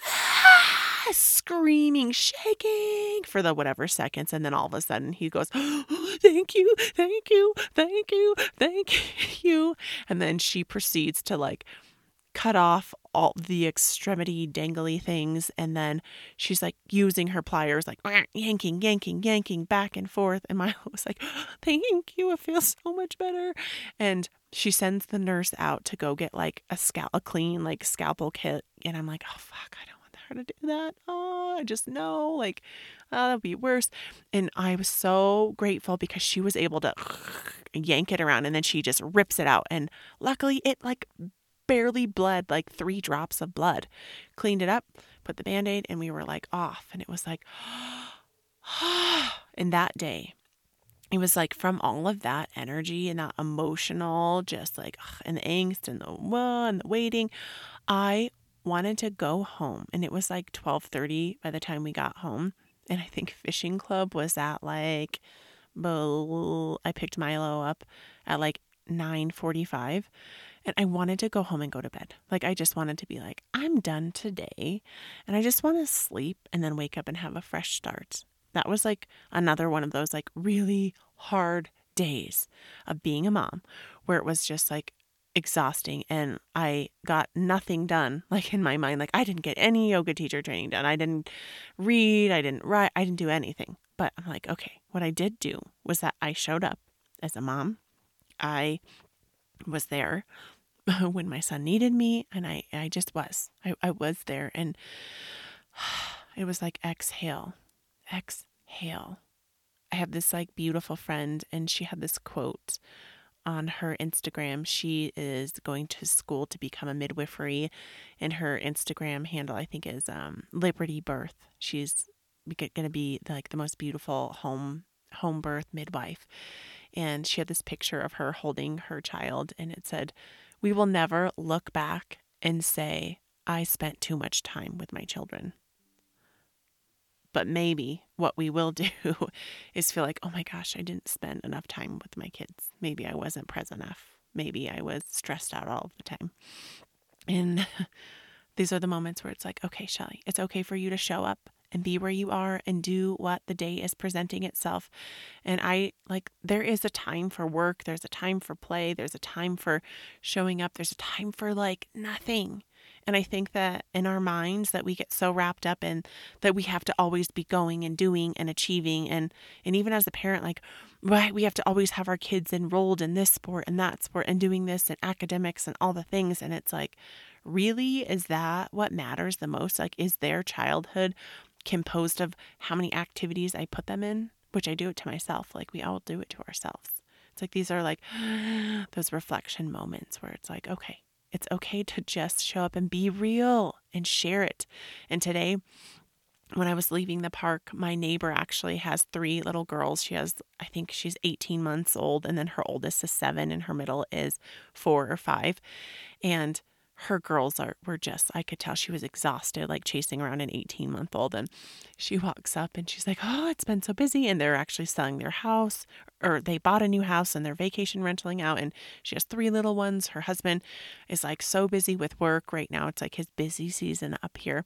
ah, 0.05 1.07
screaming 1.11 2.11
shaking 2.11 3.21
for 3.25 3.41
the 3.41 3.53
whatever 3.53 3.87
seconds 3.87 4.33
and 4.33 4.43
then 4.43 4.53
all 4.53 4.65
of 4.65 4.73
a 4.73 4.81
sudden 4.81 5.13
he 5.13 5.29
goes 5.29 5.49
oh, 5.53 5.85
thank 6.21 6.53
you 6.53 6.75
thank 6.77 7.29
you 7.29 7.53
thank 7.75 8.11
you 8.11 8.35
thank 8.57 9.43
you 9.43 9.75
and 10.09 10.21
then 10.21 10.37
she 10.37 10.63
proceeds 10.63 11.21
to 11.21 11.37
like 11.37 11.65
cut 12.33 12.55
off 12.55 12.93
all 13.13 13.33
the 13.35 13.67
extremity 13.67 14.47
dangly 14.47 15.01
things 15.01 15.51
and 15.57 15.75
then 15.75 16.01
she's 16.37 16.61
like 16.61 16.75
using 16.89 17.27
her 17.27 17.41
pliers 17.41 17.85
like 17.87 17.99
yanking 18.33 18.81
yanking 18.81 19.21
yanking 19.23 19.65
back 19.65 19.97
and 19.97 20.09
forth 20.09 20.45
and 20.49 20.57
Milo 20.61 20.73
was 20.91 21.05
like 21.05 21.21
thank 21.61 22.17
you 22.17 22.31
it 22.31 22.39
feels 22.39 22.75
so 22.83 22.93
much 22.93 23.17
better. 23.17 23.53
And 23.99 24.29
she 24.53 24.71
sends 24.71 25.07
the 25.07 25.19
nurse 25.19 25.53
out 25.57 25.85
to 25.85 25.95
go 25.95 26.15
get 26.15 26.33
like 26.33 26.63
a 26.69 26.77
scalp 26.77 27.09
a 27.13 27.21
clean 27.21 27.63
like 27.63 27.83
scalpel 27.83 28.31
kit 28.31 28.63
and 28.85 28.95
I'm 28.95 29.07
like 29.07 29.23
oh 29.27 29.37
fuck 29.37 29.75
I 29.81 29.85
don't 29.89 29.99
want 29.99 30.15
her 30.29 30.35
to 30.35 30.43
do 30.43 30.67
that. 30.67 30.95
Oh 31.07 31.57
I 31.59 31.63
just 31.63 31.87
know 31.87 32.31
like 32.31 32.61
oh, 33.11 33.27
that'd 33.27 33.41
be 33.41 33.55
worse. 33.55 33.89
And 34.31 34.49
I 34.55 34.75
was 34.75 34.87
so 34.87 35.53
grateful 35.57 35.97
because 35.97 36.21
she 36.21 36.39
was 36.39 36.55
able 36.55 36.79
to 36.81 36.93
yank 37.73 38.11
it 38.11 38.21
around 38.21 38.45
and 38.45 38.55
then 38.55 38.63
she 38.63 38.81
just 38.81 39.01
rips 39.01 39.39
it 39.39 39.47
out 39.47 39.67
and 39.69 39.89
luckily 40.19 40.61
it 40.63 40.83
like 40.83 41.07
barely 41.71 42.05
bled 42.05 42.49
like 42.49 42.69
three 42.69 42.99
drops 42.99 43.39
of 43.39 43.55
blood. 43.55 43.87
Cleaned 44.35 44.61
it 44.61 44.67
up, 44.67 44.83
put 45.23 45.37
the 45.37 45.43
band 45.43 45.69
aid, 45.69 45.85
and 45.87 46.01
we 46.01 46.11
were 46.11 46.25
like 46.25 46.45
off. 46.51 46.87
And 46.91 47.01
it 47.01 47.07
was 47.07 47.25
like, 47.25 47.45
and 49.53 49.71
that 49.71 49.97
day, 49.97 50.33
it 51.13 51.17
was 51.17 51.37
like 51.37 51.53
from 51.53 51.79
all 51.79 52.09
of 52.09 52.19
that 52.23 52.49
energy 52.57 53.07
and 53.07 53.19
that 53.19 53.35
emotional, 53.39 54.41
just 54.41 54.77
like, 54.77 54.97
and 55.25 55.37
the 55.37 55.41
angst 55.41 55.87
and 55.87 56.01
the 56.01 56.07
whoa 56.07 56.65
and 56.65 56.81
the 56.81 56.87
waiting, 56.89 57.29
I 57.87 58.31
wanted 58.65 58.97
to 58.97 59.09
go 59.09 59.43
home. 59.43 59.85
And 59.93 60.03
it 60.03 60.11
was 60.11 60.29
like 60.29 60.49
1230 60.53 61.39
by 61.41 61.51
the 61.51 61.61
time 61.61 61.85
we 61.85 61.93
got 61.93 62.17
home. 62.17 62.51
And 62.89 62.99
I 62.99 63.05
think 63.05 63.31
fishing 63.31 63.77
club 63.77 64.13
was 64.13 64.37
at 64.37 64.61
like, 64.61 65.21
I 65.81 66.91
picked 66.93 67.17
Milo 67.17 67.61
up 67.61 67.85
at 68.27 68.41
like 68.41 68.59
945 68.89 70.09
and 70.65 70.73
I 70.77 70.85
wanted 70.85 71.19
to 71.19 71.29
go 71.29 71.43
home 71.43 71.61
and 71.61 71.71
go 71.71 71.81
to 71.81 71.89
bed. 71.89 72.15
Like, 72.29 72.43
I 72.43 72.53
just 72.53 72.75
wanted 72.75 72.97
to 72.99 73.07
be 73.07 73.19
like, 73.19 73.43
I'm 73.53 73.79
done 73.79 74.11
today. 74.11 74.81
And 75.27 75.35
I 75.35 75.41
just 75.41 75.63
want 75.63 75.77
to 75.77 75.91
sleep 75.91 76.37
and 76.53 76.63
then 76.63 76.75
wake 76.75 76.97
up 76.97 77.07
and 77.07 77.17
have 77.17 77.35
a 77.35 77.41
fresh 77.41 77.73
start. 77.75 78.25
That 78.53 78.69
was 78.69 78.85
like 78.85 79.07
another 79.31 79.69
one 79.69 79.83
of 79.83 79.91
those 79.91 80.13
like 80.13 80.29
really 80.35 80.93
hard 81.15 81.69
days 81.95 82.47
of 82.87 83.03
being 83.03 83.25
a 83.27 83.31
mom 83.31 83.61
where 84.05 84.17
it 84.17 84.25
was 84.25 84.45
just 84.45 84.71
like 84.71 84.93
exhausting 85.33 86.03
and 86.09 86.39
I 86.55 86.89
got 87.05 87.29
nothing 87.35 87.87
done 87.87 88.23
like 88.29 88.53
in 88.53 88.61
my 88.61 88.77
mind 88.77 88.99
like 88.99 89.11
I 89.13 89.23
didn't 89.23 89.43
get 89.43 89.57
any 89.57 89.91
yoga 89.91 90.13
teacher 90.13 90.41
training 90.41 90.71
done 90.71 90.85
I 90.85 90.95
didn't 90.95 91.29
read 91.77 92.31
I 92.31 92.41
didn't 92.41 92.65
write 92.65 92.91
I 92.95 93.05
didn't 93.05 93.19
do 93.19 93.29
anything 93.29 93.77
but 93.97 94.13
I'm 94.17 94.29
like 94.29 94.49
okay 94.49 94.81
what 94.91 95.03
I 95.03 95.09
did 95.09 95.39
do 95.39 95.59
was 95.85 95.99
that 95.99 96.15
I 96.21 96.33
showed 96.33 96.63
up 96.63 96.79
as 97.23 97.35
a 97.35 97.41
mom 97.41 97.77
I 98.39 98.79
was 99.65 99.85
there 99.85 100.25
when 101.11 101.29
my 101.29 101.39
son 101.39 101.63
needed 101.63 101.93
me 101.93 102.27
and 102.31 102.45
I, 102.45 102.63
I 102.73 102.89
just 102.89 103.13
was. 103.13 103.49
I, 103.63 103.73
I 103.81 103.91
was 103.91 104.17
there 104.25 104.51
and 104.53 104.77
it 106.35 106.45
was 106.45 106.61
like 106.61 106.79
exhale, 106.83 107.53
exhale. 108.13 109.19
I 109.91 109.95
have 109.97 110.11
this 110.11 110.33
like 110.33 110.55
beautiful 110.55 110.95
friend 110.95 111.43
and 111.51 111.69
she 111.69 111.83
had 111.83 112.01
this 112.01 112.17
quote 112.17 112.79
on 113.45 113.67
her 113.67 113.97
Instagram. 113.99 114.65
She 114.65 115.11
is 115.15 115.53
going 115.63 115.87
to 115.87 116.05
school 116.05 116.45
to 116.45 116.59
become 116.59 116.87
a 116.87 116.93
midwifery 116.93 117.69
and 118.19 118.33
her 118.33 118.59
Instagram 118.63 119.27
handle 119.27 119.55
I 119.55 119.65
think 119.65 119.85
is 119.85 120.07
um, 120.07 120.43
Liberty 120.51 121.01
Birth. 121.01 121.35
She's 121.59 122.09
going 122.57 122.71
to 122.75 122.89
be 122.89 123.19
like 123.29 123.49
the 123.49 123.57
most 123.57 123.77
beautiful 123.77 124.35
home 124.39 124.83
home 125.15 125.41
birth 125.41 125.67
midwife 125.73 126.25
and 126.93 127.25
she 127.25 127.41
had 127.41 127.47
this 127.47 127.61
picture 127.61 128.01
of 128.01 128.13
her 128.13 128.31
holding 128.31 128.79
her 128.79 129.01
child, 129.01 129.53
and 129.57 129.71
it 129.71 129.87
said, 129.87 130.13
We 130.61 130.71
will 130.71 130.85
never 130.85 131.31
look 131.37 131.73
back 131.73 132.19
and 132.41 132.63
say, 132.63 133.19
I 133.47 133.63
spent 133.63 134.01
too 134.01 134.17
much 134.17 134.43
time 134.43 134.77
with 134.77 134.93
my 134.93 135.01
children. 135.01 135.53
But 137.33 137.47
maybe 137.47 138.03
what 138.17 138.37
we 138.37 138.49
will 138.49 138.71
do 138.71 138.89
is 139.73 139.91
feel 139.91 140.03
like, 140.03 140.19
oh 140.23 140.31
my 140.31 140.43
gosh, 140.43 140.75
I 140.77 140.81
didn't 140.81 141.07
spend 141.07 141.41
enough 141.43 141.67
time 141.67 141.99
with 142.01 142.17
my 142.17 142.27
kids. 142.29 142.71
Maybe 142.79 143.05
I 143.05 143.15
wasn't 143.15 143.47
present 143.47 143.81
enough. 143.81 144.17
Maybe 144.33 144.69
I 144.69 144.81
was 144.81 145.03
stressed 145.09 145.53
out 145.53 145.67
all 145.67 145.81
of 145.85 145.97
the 145.97 146.03
time. 146.03 146.31
And 147.27 147.67
these 148.55 148.71
are 148.71 148.79
the 148.79 148.87
moments 148.87 149.23
where 149.23 149.31
it's 149.31 149.45
like, 149.45 149.59
okay, 149.63 149.85
Shelly, 149.85 150.21
it's 150.25 150.39
okay 150.39 150.63
for 150.63 150.75
you 150.75 150.89
to 150.89 150.97
show 150.97 151.23
up 151.23 151.49
and 151.71 151.83
be 151.83 151.97
where 151.97 152.11
you 152.11 152.31
are 152.31 152.61
and 152.65 152.83
do 152.83 153.15
what 153.15 153.41
the 153.47 153.53
day 153.53 153.75
is 153.75 153.93
presenting 153.93 154.43
itself. 154.43 154.89
And 155.45 155.59
I 155.61 155.93
like, 156.09 156.31
there 156.43 156.61
is 156.61 156.83
a 156.85 156.89
time 156.89 157.29
for 157.29 157.47
work, 157.47 157.83
there's 157.83 158.05
a 158.05 158.09
time 158.09 158.39
for 158.39 158.55
play, 158.55 158.93
there's 158.93 159.15
a 159.15 159.19
time 159.19 159.57
for 159.57 159.81
showing 160.19 160.61
up, 160.61 160.73
there's 160.75 160.91
a 160.91 160.95
time 160.95 161.31
for 161.31 161.53
like 161.53 161.87
nothing. 161.95 162.63
And 163.07 163.15
I 163.15 163.23
think 163.23 163.51
that 163.53 163.85
in 163.93 164.05
our 164.05 164.19
minds 164.19 164.71
that 164.71 164.85
we 164.85 164.95
get 164.95 165.11
so 165.11 165.31
wrapped 165.31 165.65
up 165.65 165.83
in 165.83 166.03
that 166.41 166.55
we 166.55 166.63
have 166.63 166.85
to 166.85 166.95
always 166.99 167.29
be 167.31 167.43
going 167.45 167.83
and 167.83 167.97
doing 167.97 168.33
and 168.37 168.49
achieving 168.49 169.09
and 169.09 169.33
and 169.65 169.75
even 169.75 169.93
as 169.93 170.07
a 170.07 170.11
parent 170.11 170.43
like 170.43 170.61
right 171.01 171.33
we 171.33 171.43
have 171.43 171.53
to 171.55 171.63
always 171.65 171.91
have 171.91 172.07
our 172.07 172.17
kids 172.17 172.53
enrolled 172.53 173.01
in 173.01 173.13
this 173.13 173.31
sport 173.31 173.63
and 173.67 173.79
that 173.79 174.03
sport 174.03 174.25
and 174.27 174.39
doing 174.39 174.65
this 174.65 174.89
and 174.89 174.97
academics 175.01 175.67
and 175.67 175.75
all 175.81 175.93
the 175.93 176.03
things 176.03 176.41
and 176.41 176.53
it's 176.53 176.71
like 176.71 176.95
really 177.43 177.99
is 177.99 178.25
that 178.25 178.71
what 178.71 178.91
matters 178.91 179.37
the 179.37 179.47
most 179.47 179.79
like 179.79 179.95
is 179.97 180.17
their 180.17 180.43
childhood 180.43 181.15
composed 181.65 182.21
of 182.21 182.35
how 182.59 182.75
many 182.75 182.93
activities 182.93 183.55
I 183.55 183.65
put 183.65 183.87
them 183.87 184.03
in, 184.03 184.31
which 184.51 184.67
I 184.67 184.73
do 184.73 184.89
it 184.89 184.95
to 184.97 185.07
myself. 185.07 185.53
Like 185.55 185.73
we 185.73 185.81
all 185.81 186.01
do 186.05 186.21
it 186.21 186.29
to 186.31 186.39
ourselves. 186.47 187.01
It's 187.33 187.41
like 187.41 187.51
these 187.51 187.71
are 187.71 187.83
like 187.83 187.99
those 188.91 189.13
reflection 189.13 189.71
moments 189.71 190.21
where 190.21 190.31
it's 190.31 190.49
like, 190.49 190.67
okay, 190.67 190.99
it's 191.31 191.47
okay 191.51 191.83
to 191.83 192.01
just 192.01 192.43
show 192.43 192.61
up 192.61 192.75
and 192.75 192.89
be 192.89 193.09
real 193.09 193.75
and 193.93 194.05
share 194.05 194.43
it. 194.43 194.65
And 195.09 195.21
today, 195.21 195.57
when 196.53 196.67
I 196.67 196.73
was 196.73 196.91
leaving 196.91 197.21
the 197.21 197.29
park, 197.29 197.69
my 197.73 197.95
neighbor 197.95 198.31
actually 198.31 198.77
has 198.77 199.03
three 199.03 199.41
little 199.41 199.63
girls. 199.63 200.03
She 200.03 200.15
has, 200.15 200.35
I 200.59 200.65
think 200.65 200.91
she's 200.91 201.15
18 201.23 201.63
months 201.63 201.95
old, 201.95 202.25
and 202.25 202.37
then 202.37 202.47
her 202.47 202.63
oldest 202.65 203.03
is 203.03 203.11
seven, 203.11 203.51
and 203.51 203.63
her 203.63 203.73
middle 203.73 204.05
is 204.11 204.37
four 204.73 205.09
or 205.09 205.15
five. 205.15 205.61
And 206.21 206.61
her 207.07 207.19
girls 207.19 207.59
are 207.59 207.75
were 207.85 207.97
just 207.97 208.29
I 208.35 208.43
could 208.43 208.59
tell 208.59 208.75
she 208.75 208.91
was 208.91 209.03
exhausted, 209.03 209.69
like 209.69 209.83
chasing 209.83 210.21
around 210.21 210.41
an 210.41 210.49
18 210.53 210.91
month 210.91 211.15
old. 211.15 211.33
And 211.33 211.49
she 211.97 212.17
walks 212.17 212.55
up 212.55 212.77
and 212.77 212.89
she's 212.89 213.07
like, 213.07 213.19
Oh, 213.23 213.49
it's 213.49 213.63
been 213.63 213.81
so 213.81 213.93
busy. 213.93 214.27
And 214.27 214.39
they're 214.39 214.55
actually 214.55 214.85
selling 214.85 215.17
their 215.17 215.31
house 215.31 215.87
or 216.21 216.41
they 216.41 216.57
bought 216.57 216.81
a 216.81 216.87
new 216.87 217.01
house 217.01 217.35
and 217.35 217.45
they're 217.45 217.55
vacation 217.55 218.03
renting 218.03 218.41
out. 218.41 218.59
And 218.59 218.73
she 219.01 219.15
has 219.15 219.23
three 219.23 219.49
little 219.49 219.75
ones. 219.75 220.07
Her 220.07 220.21
husband 220.21 220.61
is 221.09 221.23
like 221.23 221.41
so 221.41 221.67
busy 221.67 221.95
with 221.95 222.19
work 222.19 222.53
right 222.53 222.69
now. 222.69 222.87
It's 222.87 223.01
like 223.01 223.15
his 223.15 223.27
busy 223.35 223.69
season 223.69 224.17
up 224.21 224.37
here. 224.37 224.65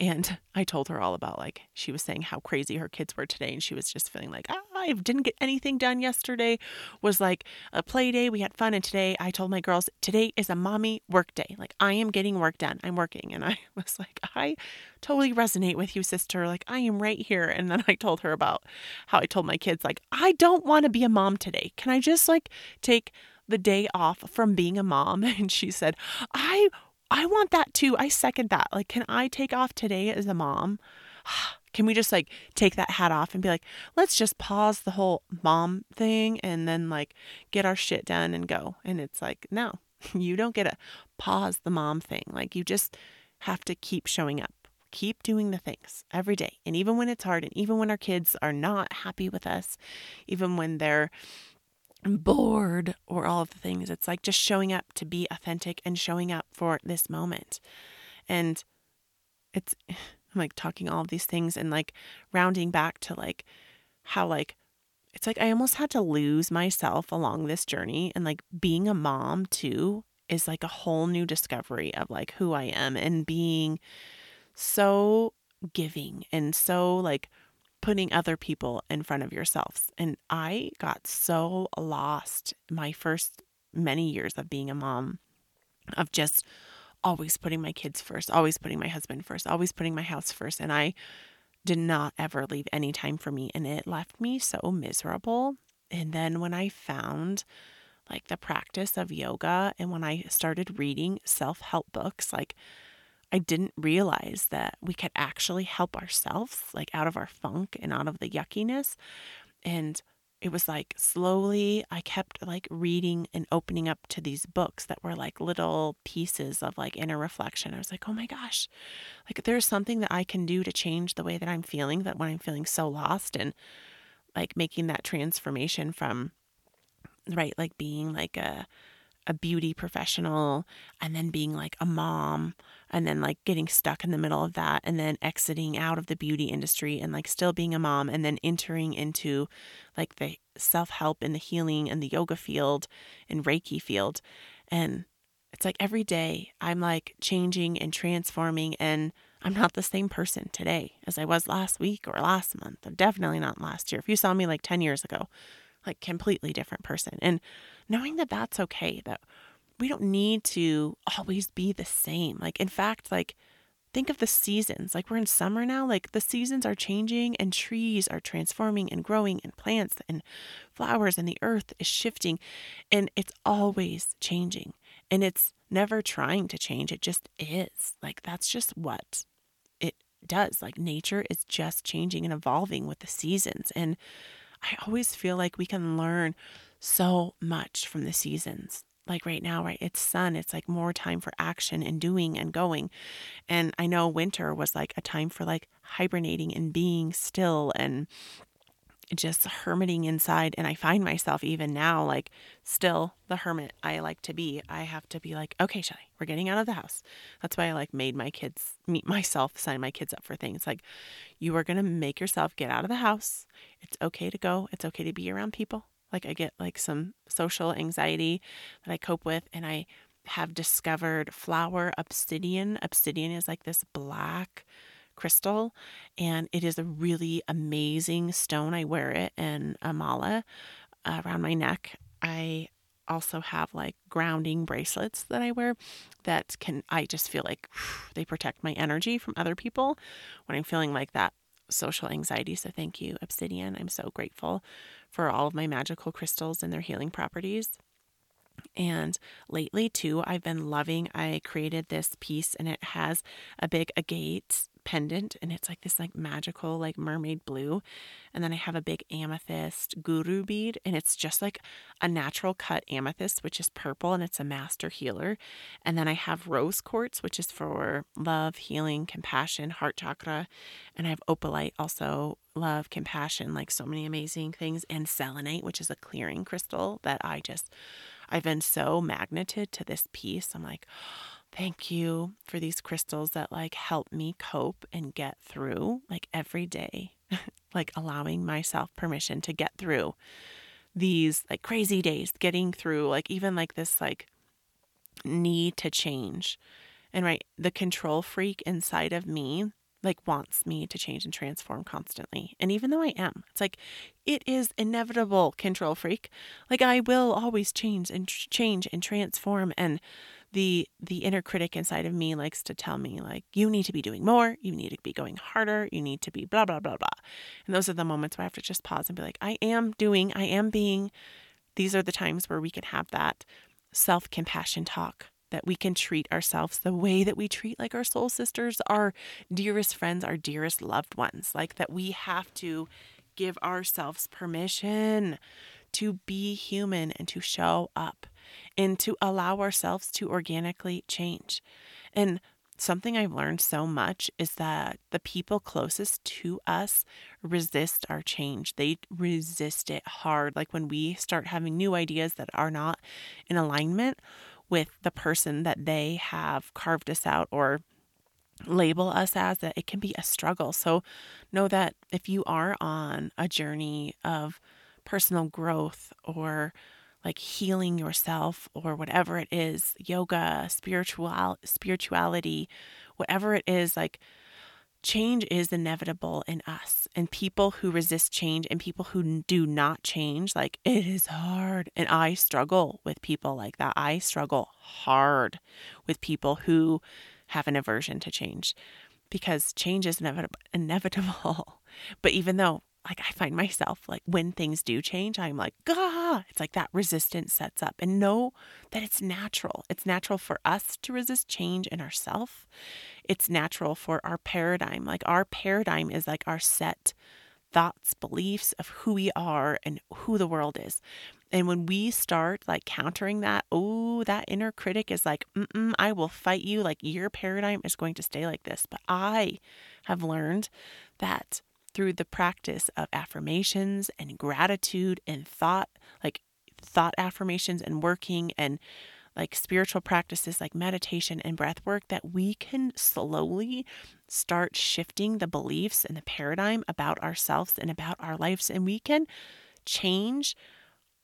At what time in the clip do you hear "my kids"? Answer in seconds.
19.46-19.84, 87.60-88.00, 208.16-208.74, 209.80-210.12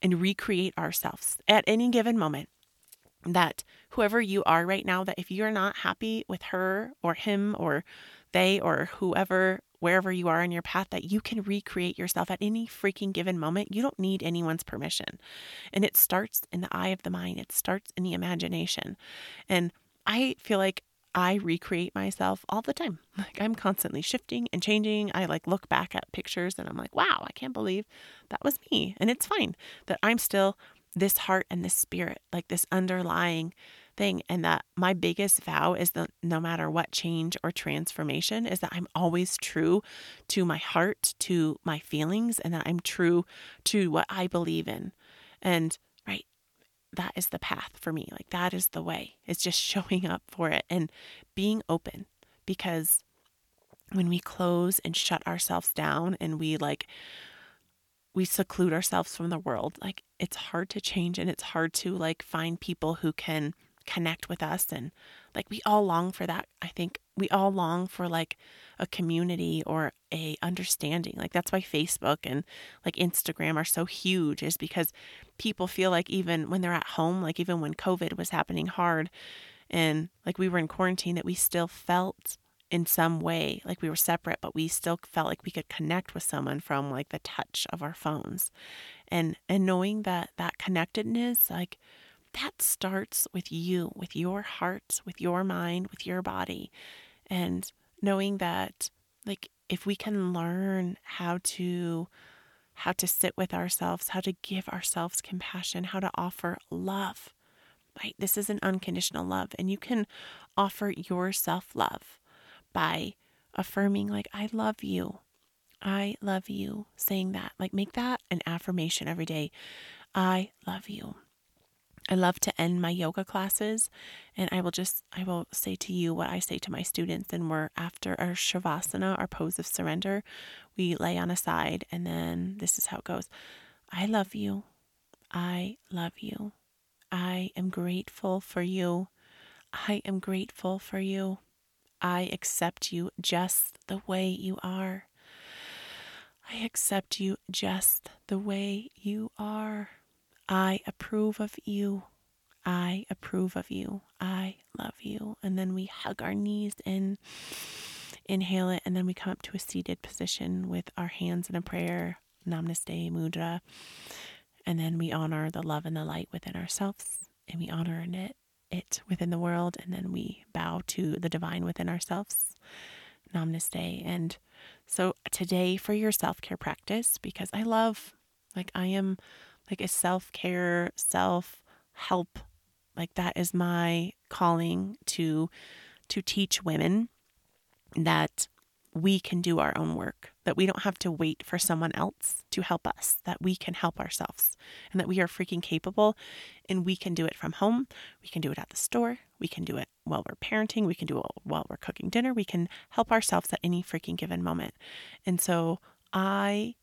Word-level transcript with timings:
and 0.01 0.23
recreate 0.23 0.73
ourselves 0.79 1.37
at 1.47 1.65
any 1.67 1.91
given 1.91 2.17
moment. 2.17 2.49
That 3.27 3.63
whoever 3.91 4.23
you 4.23 4.43
are 4.45 4.65
right 4.65 4.87
now, 4.87 5.05
that 5.05 5.19
if 5.19 5.31
you're 5.31 5.51
not 5.51 5.77
happy 5.77 6.25
with 6.29 6.45
her 6.45 6.93
or 7.03 7.13
him 7.13 7.55
or 7.59 7.85
they 8.33 8.59
or 8.59 8.89
whoever 8.95 9.61
wherever 9.83 10.13
you 10.13 10.29
are 10.29 10.43
in 10.43 10.53
your 10.53 10.63
path 10.63 10.87
that 10.91 11.11
you 11.11 11.21
can 11.21 11.43
recreate 11.43 11.99
yourself 11.99 12.31
at 12.31 12.39
any 12.41 12.67
freaking 12.69 13.13
given 13.13 13.37
moment. 13.37 13.75
You 13.75 13.83
don't 13.83 13.99
need 13.99 14.23
anyone's 14.23 14.63
permission. 14.63 15.19
And 15.73 15.85
it 15.85 15.97
starts 15.97 16.43
in 16.53 16.61
the 16.61 16.69
eye 16.71 16.89
of 16.89 17.03
the 17.03 17.11
mind, 17.11 17.41
it 17.41 17.51
starts 17.51 17.93
in 17.97 18.05
the 18.05 18.13
imagination. 18.13 18.97
And 19.49 19.73
I 20.07 20.37
feel 20.39 20.59
like 20.59 20.85
I 21.15 21.35
recreate 21.35 21.95
myself 21.97 22.45
all 22.49 22.63
the 22.63 22.73
time. 22.73 23.01
Like 23.19 23.41
I'm 23.41 23.55
constantly 23.55 24.03
shifting 24.03 24.49
and 24.53 24.63
changing. 24.63 25.11
I 25.15 25.27
like 25.27 25.47
look 25.47 25.69
back 25.69 25.95
at 25.95 26.11
pictures 26.13 26.55
and 26.59 26.69
I'm 26.69 26.77
like, 26.77 26.95
wow, 26.97 27.25
I 27.27 27.33
can't 27.35 27.53
believe 27.53 27.85
that 28.31 28.43
was 28.43 28.59
me. 28.71 28.97
And 28.99 29.11
it's 29.11 29.27
fine 29.27 29.55
that 29.87 29.99
I'm 30.03 30.19
still 30.19 30.57
this 30.95 31.19
heart 31.19 31.47
and 31.51 31.65
this 31.65 31.75
spirit, 31.75 32.21
like 32.33 32.49
this 32.49 32.67
underlying 32.73 33.53
thing. 33.97 34.23
And 34.29 34.45
that 34.45 34.65
my 34.77 34.93
biggest 34.93 35.43
vow 35.43 35.75
is 35.75 35.91
that 35.93 36.11
no 36.23 36.41
matter 36.41 36.71
what 36.71 36.93
change 36.93 37.37
or 37.43 37.51
transformation, 37.51 38.47
is 38.47 38.61
that 38.61 38.73
I'm 38.73 38.89
always 38.95 39.37
true 39.37 39.83
to 40.29 40.45
my 40.45 40.59
heart, 40.59 41.15
to 41.21 41.59
my 41.65 41.79
feelings, 41.79 42.39
and 42.39 42.53
that 42.55 42.63
I'm 42.67 42.81
true 42.81 43.25
to 43.65 43.91
what 43.91 44.07
I 44.09 44.27
believe 44.27 44.69
in. 44.69 44.93
And 45.41 45.77
right, 46.07 46.25
that 46.93 47.13
is 47.17 47.29
the 47.29 47.39
path 47.39 47.73
for 47.81 47.93
me. 47.93 48.09
Like 48.13 48.31
that 48.31 48.55
is 48.55 48.69
the 48.69 48.83
way. 48.83 49.17
It's 49.27 49.43
just 49.43 49.61
showing 49.63 50.07
up 50.07 50.23
for 50.29 50.51
it 50.51 50.65
and 50.69 50.91
being 51.35 51.63
open 51.69 52.07
because 52.47 53.01
when 53.93 54.09
we 54.09 54.19
close 54.19 54.79
and 54.81 54.97
shut 54.97 55.27
ourselves 55.27 55.73
down 55.73 56.17
and 56.21 56.39
we 56.39 56.57
like 56.57 56.87
we 58.15 58.25
seclude 58.25 58.73
ourselves 58.73 59.17
from 59.17 59.31
the 59.31 59.39
world 59.39 59.79
like 59.83 60.03
it's 60.19 60.37
hard 60.37 60.69
to 60.71 60.81
change 60.81 61.19
and 61.19 61.29
it's 61.31 61.43
hard 61.43 61.73
to 61.73 61.95
like 61.95 62.23
find 62.23 62.61
people 62.61 62.95
who 62.97 63.13
can 63.13 63.55
connect 63.83 64.29
with 64.29 64.43
us 64.43 64.73
and 64.73 64.91
like 65.35 65.49
we 65.51 65.61
all 65.67 65.85
long 65.85 66.13
for 66.13 66.27
that 66.27 66.47
i 66.61 66.69
think. 66.69 66.99
We 67.15 67.29
all 67.29 67.53
long 67.53 67.89
for 67.89 68.09
like 68.09 68.39
a 68.79 68.87
community 68.87 69.63
or 69.67 69.93
a 70.13 70.37
understanding. 70.43 71.15
Like 71.17 71.33
that's 71.33 71.53
why 71.53 71.61
facebook 71.61 72.19
and 72.25 72.45
like 72.85 72.97
instagram 72.97 73.57
are 73.57 73.65
so 73.65 73.85
huge 73.85 74.43
is 74.43 74.57
because 74.57 74.93
people 75.39 75.67
feel 75.67 75.91
like 75.91 76.09
even 76.09 76.49
when 76.51 76.61
they're 76.63 76.73
at 76.73 76.89
home 76.89 77.23
like 77.23 77.39
even 77.39 77.61
when 77.61 77.75
covid 77.75 78.17
was 78.17 78.31
happening 78.31 78.67
hard 78.67 79.11
and 79.71 80.09
like 80.25 80.39
we 80.39 80.49
were 80.49 80.59
in 80.59 80.69
quarantine 80.69 81.15
that 81.17 81.25
we 81.25 81.35
still 81.35 81.69
felt 81.69 82.39
in 82.71 82.87
some 82.87 83.21
way 83.21 83.61
like 83.67 83.83
we 83.83 83.91
were 83.91 83.97
separate 83.97 84.39
but 84.41 84.55
we 84.55 84.67
still 84.67 84.99
felt 85.05 85.29
like 85.29 85.45
we 85.45 85.51
could 85.53 85.69
connect 85.69 86.15
with 86.15 86.23
someone 86.23 86.59
from 86.59 86.91
like 86.91 87.11
the 87.11 87.19
touch 87.21 87.67
of 87.71 87.83
our 87.83 87.95
phones. 87.95 88.51
And 89.09 89.37
and 89.49 89.67
knowing 89.67 90.03
that 90.03 90.31
that 90.39 90.59
connectedness 90.59 91.51
like 91.51 91.79
that 92.41 92.63
starts 92.63 93.27
with 93.33 93.53
you, 93.53 93.93
with 93.95 94.17
your 94.17 94.43
heart, 94.43 95.01
with 95.05 95.21
your 95.21 95.45
mind, 95.45 95.89
with 95.89 96.07
your 96.07 96.23
body. 96.23 96.71
And 97.27 97.71
knowing 98.01 98.39
that 98.39 98.91
like 99.25 99.51
if 99.69 99.87
we 99.87 99.97
can 99.97 100.33
learn 100.33 100.97
how 101.03 101.39
to 101.43 102.09
how 102.75 102.93
to 102.93 103.07
sit 103.07 103.35
with 103.37 103.53
ourselves, 103.53 104.09
how 104.09 104.21
to 104.21 104.33
give 104.43 104.69
ourselves 104.69 105.21
compassion, 105.21 105.85
how 105.85 106.01
to 106.01 106.11
offer 106.15 106.59
love. 106.71 107.33
Right? 108.03 108.15
This 108.19 108.39
is 108.39 108.49
an 108.49 108.59
unconditional 108.63 109.25
love 109.25 109.51
and 109.59 109.71
you 109.71 109.77
can 109.77 110.07
offer 110.57 110.91
yourself 110.91 111.69
love 111.75 112.19
by 112.73 113.15
affirming, 113.55 114.09
like, 114.09 114.29
I 114.33 114.49
love 114.53 114.83
you. 114.83 115.19
I 115.83 116.15
love 116.23 116.49
you. 116.49 116.87
Saying 116.97 117.33
that, 117.33 117.53
like, 117.59 117.75
make 117.75 117.93
that 117.93 118.23
an 118.31 118.41
affirmation 118.47 119.09
every 119.09 119.27
day. 119.27 119.51
I 120.15 120.51
love 120.67 120.89
you. 120.89 121.17
I 122.09 122.15
love 122.15 122.41
to 122.41 122.61
end 122.61 122.83
my 122.83 122.91
yoga 122.91 123.25
classes 123.25 123.89
and 124.37 124.49
I 124.53 124.61
will 124.61 124.71
just 124.71 125.05
I 125.13 125.25
will 125.25 125.47
say 125.53 125.77
to 125.77 125.93
you 125.93 126.13
what 126.13 126.31
I 126.31 126.41
say 126.41 126.59
to 126.59 126.71
my 126.71 126.83
students 126.83 127.33
and 127.33 127.49
we're 127.49 127.71
after 127.77 128.17
our 128.19 128.33
shavasana, 128.33 129.19
our 129.19 129.27
pose 129.29 129.59
of 129.59 129.67
surrender, 129.67 130.25
we 130.77 130.97
lay 130.97 131.17
on 131.17 131.31
a 131.31 131.37
side 131.37 131.85
and 131.93 132.07
then 132.07 132.57
this 132.59 132.79
is 132.79 132.87
how 132.87 132.99
it 132.99 133.05
goes. 133.05 133.29
I 133.91 134.07
love 134.07 134.35
you. 134.35 134.65
I 135.33 135.77
love 135.91 136.19
you. 136.19 136.53
I 137.11 137.51
am 137.57 137.69
grateful 137.69 138.41
for 138.41 138.63
you. 138.63 139.09
I 139.73 140.03
am 140.05 140.19
grateful 140.19 140.79
for 140.79 140.99
you. 140.99 141.39
I 142.01 142.29
accept 142.33 142.93
you 142.93 143.11
just 143.21 143.79
the 143.87 144.03
way 144.07 144.29
you 144.29 144.59
are. 144.63 145.07
I 146.51 146.65
accept 146.65 147.21
you 147.21 147.37
just 147.51 148.11
the 148.27 148.39
way 148.39 148.91
you 148.97 149.31
are. 149.39 149.91
I 150.53 150.81
approve 150.87 151.41
of 151.41 151.55
you. 151.65 152.03
I 152.67 153.07
approve 153.09 153.57
of 153.57 153.71
you. 153.71 154.03
I 154.21 154.57
love 154.79 154.93
you. 155.01 155.39
And 155.43 155.59
then 155.59 155.73
we 155.73 155.87
hug 155.87 156.21
our 156.21 156.35
knees 156.35 156.75
in, 156.85 157.17
inhale 158.27 158.69
it, 158.69 158.83
and 158.85 158.95
then 158.95 159.07
we 159.07 159.15
come 159.15 159.33
up 159.33 159.41
to 159.43 159.57
a 159.57 159.59
seated 159.59 160.03
position 160.03 160.69
with 160.69 160.91
our 160.99 161.07
hands 161.07 161.49
in 161.49 161.57
a 161.57 161.63
prayer, 161.63 162.19
Namaste 162.47 163.11
Mudra. 163.11 163.61
And 164.67 164.79
then 164.79 164.99
we 164.99 165.11
honor 165.11 165.51
the 165.51 165.63
love 165.63 165.87
and 165.87 165.97
the 165.97 166.05
light 166.05 166.29
within 166.33 166.55
ourselves, 166.55 167.31
and 167.49 167.59
we 167.59 167.71
honor 167.71 168.05
it, 168.07 168.37
it 168.71 169.01
within 169.09 169.31
the 169.31 169.39
world, 169.39 169.79
and 169.83 169.91
then 169.91 170.13
we 170.13 170.45
bow 170.53 170.83
to 170.89 171.13
the 171.13 171.31
divine 171.31 171.65
within 171.65 171.89
ourselves. 171.89 172.57
Namaste. 173.35 174.03
And 174.05 174.37
so 174.87 175.17
today 175.31 175.79
for 175.79 175.95
your 175.95 176.13
self 176.13 176.43
care 176.43 176.59
practice, 176.59 177.17
because 177.17 177.49
I 177.55 177.63
love, 177.63 178.13
like, 178.55 178.71
I 178.75 178.87
am 178.87 179.17
like 179.71 179.81
a 179.81 179.89
self 179.89 180.31
care, 180.33 180.91
self 180.97 181.63
help. 181.93 182.39
Like 182.97 183.15
that 183.15 183.35
is 183.37 183.55
my 183.55 184.13
calling 184.29 184.97
to 185.07 185.49
to 186.09 186.23
teach 186.23 186.63
women 186.63 187.09
that 187.97 188.49
we 188.95 189.19
can 189.19 189.41
do 189.41 189.59
our 189.59 189.73
own 189.77 189.95
work, 189.95 190.35
that 190.45 190.57
we 190.57 190.67
don't 190.67 190.83
have 190.83 190.99
to 190.99 191.11
wait 191.11 191.43
for 191.47 191.59
someone 191.59 191.93
else 191.95 192.45
to 192.51 192.61
help 192.61 192.87
us, 192.87 193.19
that 193.25 193.41
we 193.41 193.57
can 193.57 193.73
help 193.73 193.99
ourselves, 193.99 194.57
and 194.93 195.01
that 195.01 195.09
we 195.09 195.21
are 195.21 195.27
freaking 195.27 195.63
capable 195.63 196.17
and 196.69 196.85
we 196.85 196.95
can 196.95 197.15
do 197.15 197.25
it 197.25 197.35
from 197.35 197.53
home. 197.53 197.87
We 198.23 198.29
can 198.29 198.43
do 198.43 198.53
it 198.53 198.59
at 198.59 198.69
the 198.69 198.77
store. 198.77 199.19
We 199.39 199.49
can 199.49 199.65
do 199.65 199.79
it 199.79 199.89
while 200.05 200.23
we're 200.29 200.37
parenting. 200.37 200.85
We 200.85 200.95
can 200.95 201.07
do 201.07 201.19
it 201.19 201.25
while 201.43 201.65
we're 201.71 201.79
cooking 201.79 202.11
dinner. 202.11 202.35
We 202.35 202.45
can 202.45 202.69
help 202.91 203.11
ourselves 203.11 203.53
at 203.53 203.61
any 203.63 203.83
freaking 203.83 204.17
given 204.17 204.43
moment. 204.43 204.75
And 205.25 205.41
so 205.41 205.79
I 206.13 206.75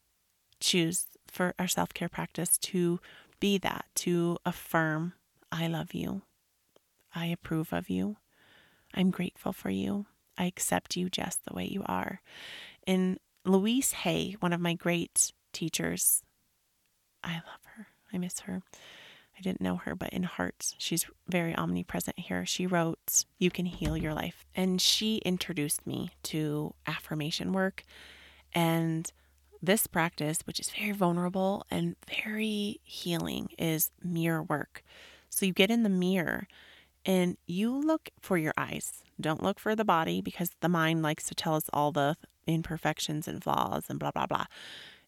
choose 0.59 1.05
for 1.29 1.53
our 1.59 1.67
self 1.67 1.93
care 1.93 2.09
practice 2.09 2.57
to 2.59 2.99
be 3.39 3.57
that, 3.59 3.85
to 3.95 4.37
affirm, 4.45 5.13
I 5.51 5.67
love 5.67 5.93
you. 5.93 6.23
I 7.15 7.27
approve 7.27 7.73
of 7.73 7.89
you. 7.89 8.17
I'm 8.93 9.11
grateful 9.11 9.53
for 9.53 9.69
you. 9.69 10.05
I 10.37 10.45
accept 10.45 10.95
you 10.95 11.09
just 11.09 11.45
the 11.45 11.53
way 11.53 11.65
you 11.65 11.83
are. 11.85 12.21
And 12.87 13.19
Louise 13.45 13.91
Hay, 13.91 14.35
one 14.39 14.53
of 14.53 14.61
my 14.61 14.73
great 14.73 15.31
teachers, 15.53 16.23
I 17.23 17.33
love 17.33 17.65
her. 17.75 17.87
I 18.13 18.17
miss 18.17 18.41
her. 18.41 18.61
I 19.37 19.41
didn't 19.41 19.61
know 19.61 19.77
her, 19.77 19.95
but 19.95 20.09
in 20.09 20.23
heart, 20.23 20.73
she's 20.77 21.05
very 21.27 21.55
omnipresent 21.55 22.19
here. 22.19 22.45
She 22.45 22.67
wrote, 22.67 23.25
You 23.37 23.49
Can 23.49 23.65
Heal 23.65 23.95
Your 23.95 24.13
Life. 24.13 24.45
And 24.53 24.81
she 24.81 25.17
introduced 25.17 25.87
me 25.87 26.11
to 26.23 26.73
affirmation 26.85 27.53
work. 27.53 27.83
And 28.53 29.09
this 29.61 29.87
practice, 29.87 30.39
which 30.45 30.59
is 30.59 30.69
very 30.69 30.91
vulnerable 30.91 31.65
and 31.69 31.95
very 32.23 32.79
healing, 32.83 33.49
is 33.57 33.91
mirror 34.03 34.43
work. 34.43 34.83
So 35.29 35.45
you 35.45 35.53
get 35.53 35.71
in 35.71 35.83
the 35.83 35.89
mirror 35.89 36.47
and 37.05 37.37
you 37.45 37.75
look 37.79 38.09
for 38.19 38.37
your 38.37 38.53
eyes. 38.57 39.03
Don't 39.19 39.43
look 39.43 39.59
for 39.59 39.75
the 39.75 39.85
body 39.85 40.21
because 40.21 40.51
the 40.61 40.69
mind 40.69 41.01
likes 41.01 41.25
to 41.25 41.35
tell 41.35 41.55
us 41.55 41.69
all 41.73 41.91
the 41.91 42.15
imperfections 42.47 43.27
and 43.27 43.43
flaws 43.43 43.85
and 43.89 43.99
blah, 43.99 44.11
blah, 44.11 44.25
blah. 44.27 44.45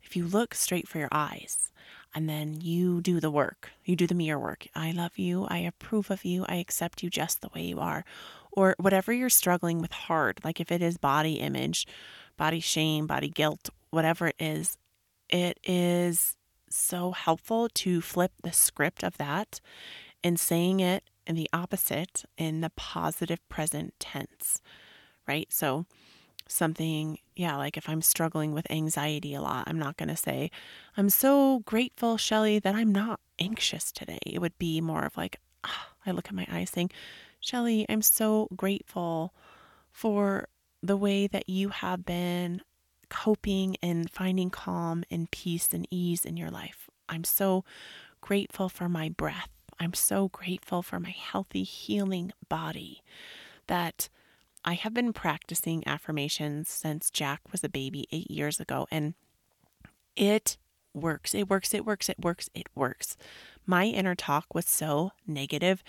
If 0.04 0.16
you 0.16 0.26
look 0.26 0.54
straight 0.54 0.88
for 0.88 1.00
your 1.00 1.10
eyes 1.12 1.72
and 2.14 2.28
then 2.28 2.60
you 2.60 3.02
do 3.02 3.20
the 3.20 3.32
work, 3.32 3.70
you 3.86 3.96
do 3.96 4.08
the 4.08 4.16
mirror 4.16 4.40
work. 4.40 4.68
I 4.76 4.92
love 4.92 5.18
you. 5.18 5.46
I 5.50 5.60
approve 5.60 6.12
of 6.12 6.26
you. 6.26 6.46
I 6.48 6.56
accept 6.56 7.04
you 7.04 7.10
just 7.10 7.42
the 7.42 7.50
way 7.56 7.62
you 7.64 7.80
are. 7.80 8.04
Or 8.52 8.76
whatever 8.78 9.14
you're 9.14 9.30
struggling 9.30 9.80
with 9.80 9.94
hard, 9.94 10.40
like 10.44 10.60
if 10.60 10.72
it 10.72 10.82
is 10.82 10.98
body 10.98 11.36
image, 11.36 11.88
body 12.38 12.60
shame, 12.60 13.08
body 13.08 13.30
guilt, 13.30 13.70
whatever 13.90 14.28
it 14.28 14.36
is, 14.40 14.78
it 15.30 15.60
is 15.64 16.36
so 16.70 17.12
helpful 17.12 17.70
to 17.70 18.02
flip 18.02 18.32
the 18.44 18.52
script 18.52 19.04
of 19.04 19.18
that 19.18 19.60
and 20.24 20.40
saying 20.40 20.80
it 20.80 21.04
in 21.28 21.36
the 21.36 21.50
opposite 21.54 22.24
in 22.38 22.62
the 22.62 22.72
positive 22.72 23.40
present 23.50 23.94
tense, 24.00 24.62
right? 25.28 25.52
So, 25.52 25.86
something, 26.48 27.20
yeah, 27.36 27.56
like 27.56 27.78
if 27.78 27.88
I'm 27.88 28.02
struggling 28.02 28.54
with 28.54 28.70
anxiety 28.70 29.34
a 29.34 29.42
lot, 29.42 29.66
I'm 29.68 29.80
not 29.80 29.98
going 29.98 30.10
to 30.10 30.18
say, 30.18 30.52
I'm 30.98 31.10
so 31.10 31.60
grateful, 31.60 32.18
Shelly, 32.18 32.60
that 32.60 32.76
I'm 32.76 32.92
not 32.92 33.20
anxious 33.40 33.92
today. 33.92 34.20
It 34.26 34.40
would 34.40 34.58
be 34.58 34.82
more 34.82 35.04
of 35.04 35.16
like, 35.16 35.40
ah, 35.64 35.90
I 36.06 36.12
look 36.12 36.28
at 36.28 36.34
my 36.34 36.48
eyes 36.52 36.70
saying, 36.72 36.92
Shelly, 37.40 37.86
I'm 37.88 38.02
so 38.02 38.48
grateful 38.56 39.34
for 39.92 40.48
the 40.82 40.98
way 40.98 41.28
that 41.28 41.48
you 41.48 41.70
have 41.70 42.06
been 42.06 42.62
coping 43.10 43.76
and 43.84 44.10
finding 44.10 44.50
calm 44.50 45.04
and 45.12 45.30
peace 45.32 45.70
and 45.74 45.88
ease 45.92 46.26
in 46.26 46.38
your 46.38 46.50
life. 46.50 46.90
I'm 47.10 47.24
so 47.24 47.64
grateful 48.22 48.70
for 48.70 48.88
my 48.88 49.10
breath. 49.10 49.50
I'm 49.80 49.94
so 49.94 50.30
grateful 50.30 50.82
for 50.82 51.00
my 51.00 51.10
healthy, 51.10 51.64
healing 51.64 52.32
body 52.50 53.02
that 53.68 54.10
I 54.64 54.74
have 54.74 54.94
been 54.94 55.12
practicing 55.12 55.86
affirmations 55.88 56.70
since 56.70 57.10
Jack 57.10 57.42
was 57.52 57.64
a 57.64 57.70
baby 57.70 58.08
eight 58.12 58.30
years 58.30 58.60
ago, 58.60 58.88
and 58.92 59.16
it 60.16 60.58
works. 60.94 61.34
It 61.34 61.50
works. 61.50 61.74
It 61.74 61.86
works. 61.86 62.10
It 62.10 62.20
works. 62.20 62.50
It 62.54 62.68
works. 62.76 63.18
My 63.66 63.86
inner 63.86 64.16
talk 64.16 64.54
was 64.54 64.68
so 64.68 65.12
negative 65.26 65.84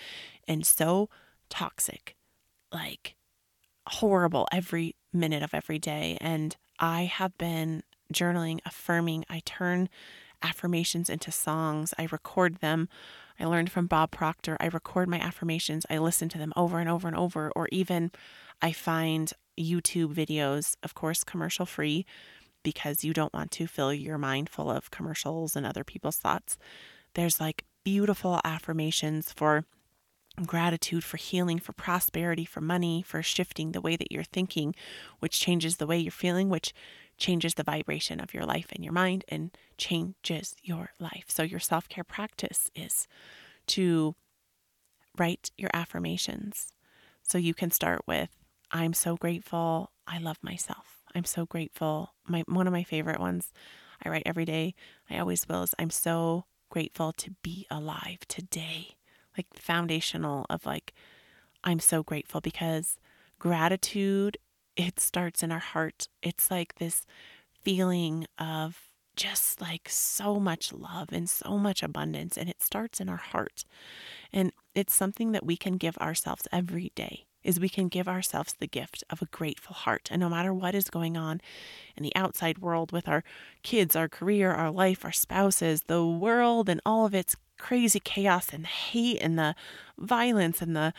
and 0.48 0.66
so 0.66 1.08
toxic, 1.48 2.16
like 2.72 3.14
horrible 3.88 4.46
every 4.52 4.96
minute 5.12 5.42
of 5.42 5.54
every 5.54 5.78
day. 5.78 6.18
And 6.20 6.56
I 6.78 7.04
have 7.04 7.36
been 7.38 7.82
journaling, 8.12 8.60
affirming. 8.66 9.24
I 9.28 9.42
turn 9.44 9.88
affirmations 10.42 11.08
into 11.08 11.30
songs. 11.30 11.94
I 11.98 12.08
record 12.10 12.56
them. 12.56 12.88
I 13.38 13.44
learned 13.44 13.70
from 13.70 13.86
Bob 13.86 14.10
Proctor. 14.10 14.56
I 14.60 14.66
record 14.66 15.08
my 15.08 15.18
affirmations. 15.18 15.86
I 15.88 15.98
listen 15.98 16.28
to 16.30 16.38
them 16.38 16.52
over 16.56 16.78
and 16.78 16.88
over 16.88 17.08
and 17.08 17.16
over. 17.16 17.50
Or 17.56 17.68
even 17.72 18.10
I 18.60 18.72
find 18.72 19.32
YouTube 19.58 20.14
videos, 20.14 20.76
of 20.82 20.94
course, 20.94 21.24
commercial 21.24 21.66
free, 21.66 22.06
because 22.62 23.04
you 23.04 23.12
don't 23.12 23.34
want 23.34 23.50
to 23.52 23.66
fill 23.66 23.92
your 23.92 24.18
mind 24.18 24.48
full 24.48 24.70
of 24.70 24.90
commercials 24.90 25.56
and 25.56 25.66
other 25.66 25.84
people's 25.84 26.16
thoughts. 26.16 26.56
There's 27.14 27.40
like 27.40 27.64
beautiful 27.84 28.40
affirmations 28.44 29.32
for 29.32 29.64
gratitude 30.46 31.04
for 31.04 31.16
healing, 31.16 31.58
for 31.58 31.72
prosperity, 31.72 32.44
for 32.44 32.60
money, 32.60 33.02
for 33.02 33.22
shifting 33.22 33.72
the 33.72 33.80
way 33.80 33.96
that 33.96 34.10
you're 34.10 34.24
thinking, 34.24 34.74
which 35.18 35.40
changes 35.40 35.76
the 35.76 35.86
way 35.86 35.98
you're 35.98 36.10
feeling, 36.10 36.48
which 36.48 36.72
changes 37.18 37.54
the 37.54 37.62
vibration 37.62 38.18
of 38.18 38.32
your 38.32 38.44
life 38.44 38.66
and 38.72 38.82
your 38.82 38.92
mind 38.92 39.24
and 39.28 39.56
changes 39.76 40.56
your 40.62 40.90
life. 40.98 41.24
So, 41.28 41.42
your 41.42 41.60
self 41.60 41.88
care 41.88 42.04
practice 42.04 42.70
is 42.74 43.06
to 43.68 44.14
write 45.18 45.50
your 45.58 45.70
affirmations. 45.74 46.72
So, 47.22 47.38
you 47.38 47.54
can 47.54 47.70
start 47.70 48.02
with, 48.06 48.30
I'm 48.70 48.94
so 48.94 49.16
grateful. 49.16 49.92
I 50.06 50.18
love 50.18 50.38
myself. 50.42 51.02
I'm 51.14 51.24
so 51.24 51.44
grateful. 51.44 52.14
My 52.26 52.42
one 52.48 52.66
of 52.66 52.72
my 52.72 52.84
favorite 52.84 53.20
ones 53.20 53.52
I 54.02 54.08
write 54.08 54.22
every 54.24 54.46
day. 54.46 54.74
I 55.10 55.18
always 55.18 55.46
will 55.46 55.62
is 55.62 55.74
I'm 55.78 55.90
so 55.90 56.46
grateful 56.70 57.12
to 57.12 57.32
be 57.42 57.66
alive 57.70 58.20
today 58.28 58.96
like 59.36 59.46
foundational 59.54 60.46
of 60.50 60.66
like 60.66 60.92
I'm 61.64 61.80
so 61.80 62.02
grateful 62.02 62.40
because 62.40 62.96
gratitude 63.38 64.38
it 64.76 64.98
starts 65.00 65.42
in 65.42 65.52
our 65.52 65.58
heart. 65.58 66.08
It's 66.22 66.50
like 66.50 66.76
this 66.76 67.06
feeling 67.60 68.26
of 68.38 68.88
just 69.14 69.60
like 69.60 69.88
so 69.88 70.40
much 70.40 70.72
love 70.72 71.10
and 71.12 71.28
so 71.28 71.58
much 71.58 71.82
abundance 71.82 72.38
and 72.38 72.48
it 72.48 72.62
starts 72.62 73.00
in 73.00 73.08
our 73.08 73.16
heart. 73.16 73.64
And 74.32 74.52
it's 74.74 74.94
something 74.94 75.32
that 75.32 75.44
we 75.44 75.56
can 75.56 75.76
give 75.76 75.98
ourselves 75.98 76.48
every 76.50 76.92
day 76.94 77.26
is 77.44 77.58
we 77.58 77.68
can 77.68 77.88
give 77.88 78.08
ourselves 78.08 78.54
the 78.58 78.68
gift 78.68 79.02
of 79.10 79.20
a 79.20 79.26
grateful 79.26 79.74
heart. 79.74 80.08
And 80.10 80.20
no 80.20 80.28
matter 80.28 80.54
what 80.54 80.74
is 80.74 80.88
going 80.88 81.16
on 81.16 81.40
in 81.96 82.02
the 82.02 82.14
outside 82.14 82.58
world 82.58 82.92
with 82.92 83.08
our 83.08 83.24
kids, 83.62 83.96
our 83.96 84.08
career, 84.08 84.52
our 84.52 84.70
life, 84.70 85.04
our 85.04 85.12
spouses, 85.12 85.82
the 85.88 86.06
world, 86.06 86.68
and 86.68 86.80
all 86.86 87.04
of 87.04 87.14
its 87.14 87.36
crazy 87.62 88.00
chaos 88.00 88.48
and 88.52 88.66
hate 88.66 89.18
and 89.22 89.38
the 89.38 89.54
violence 89.96 90.60
and 90.60 90.74
the 90.74 90.92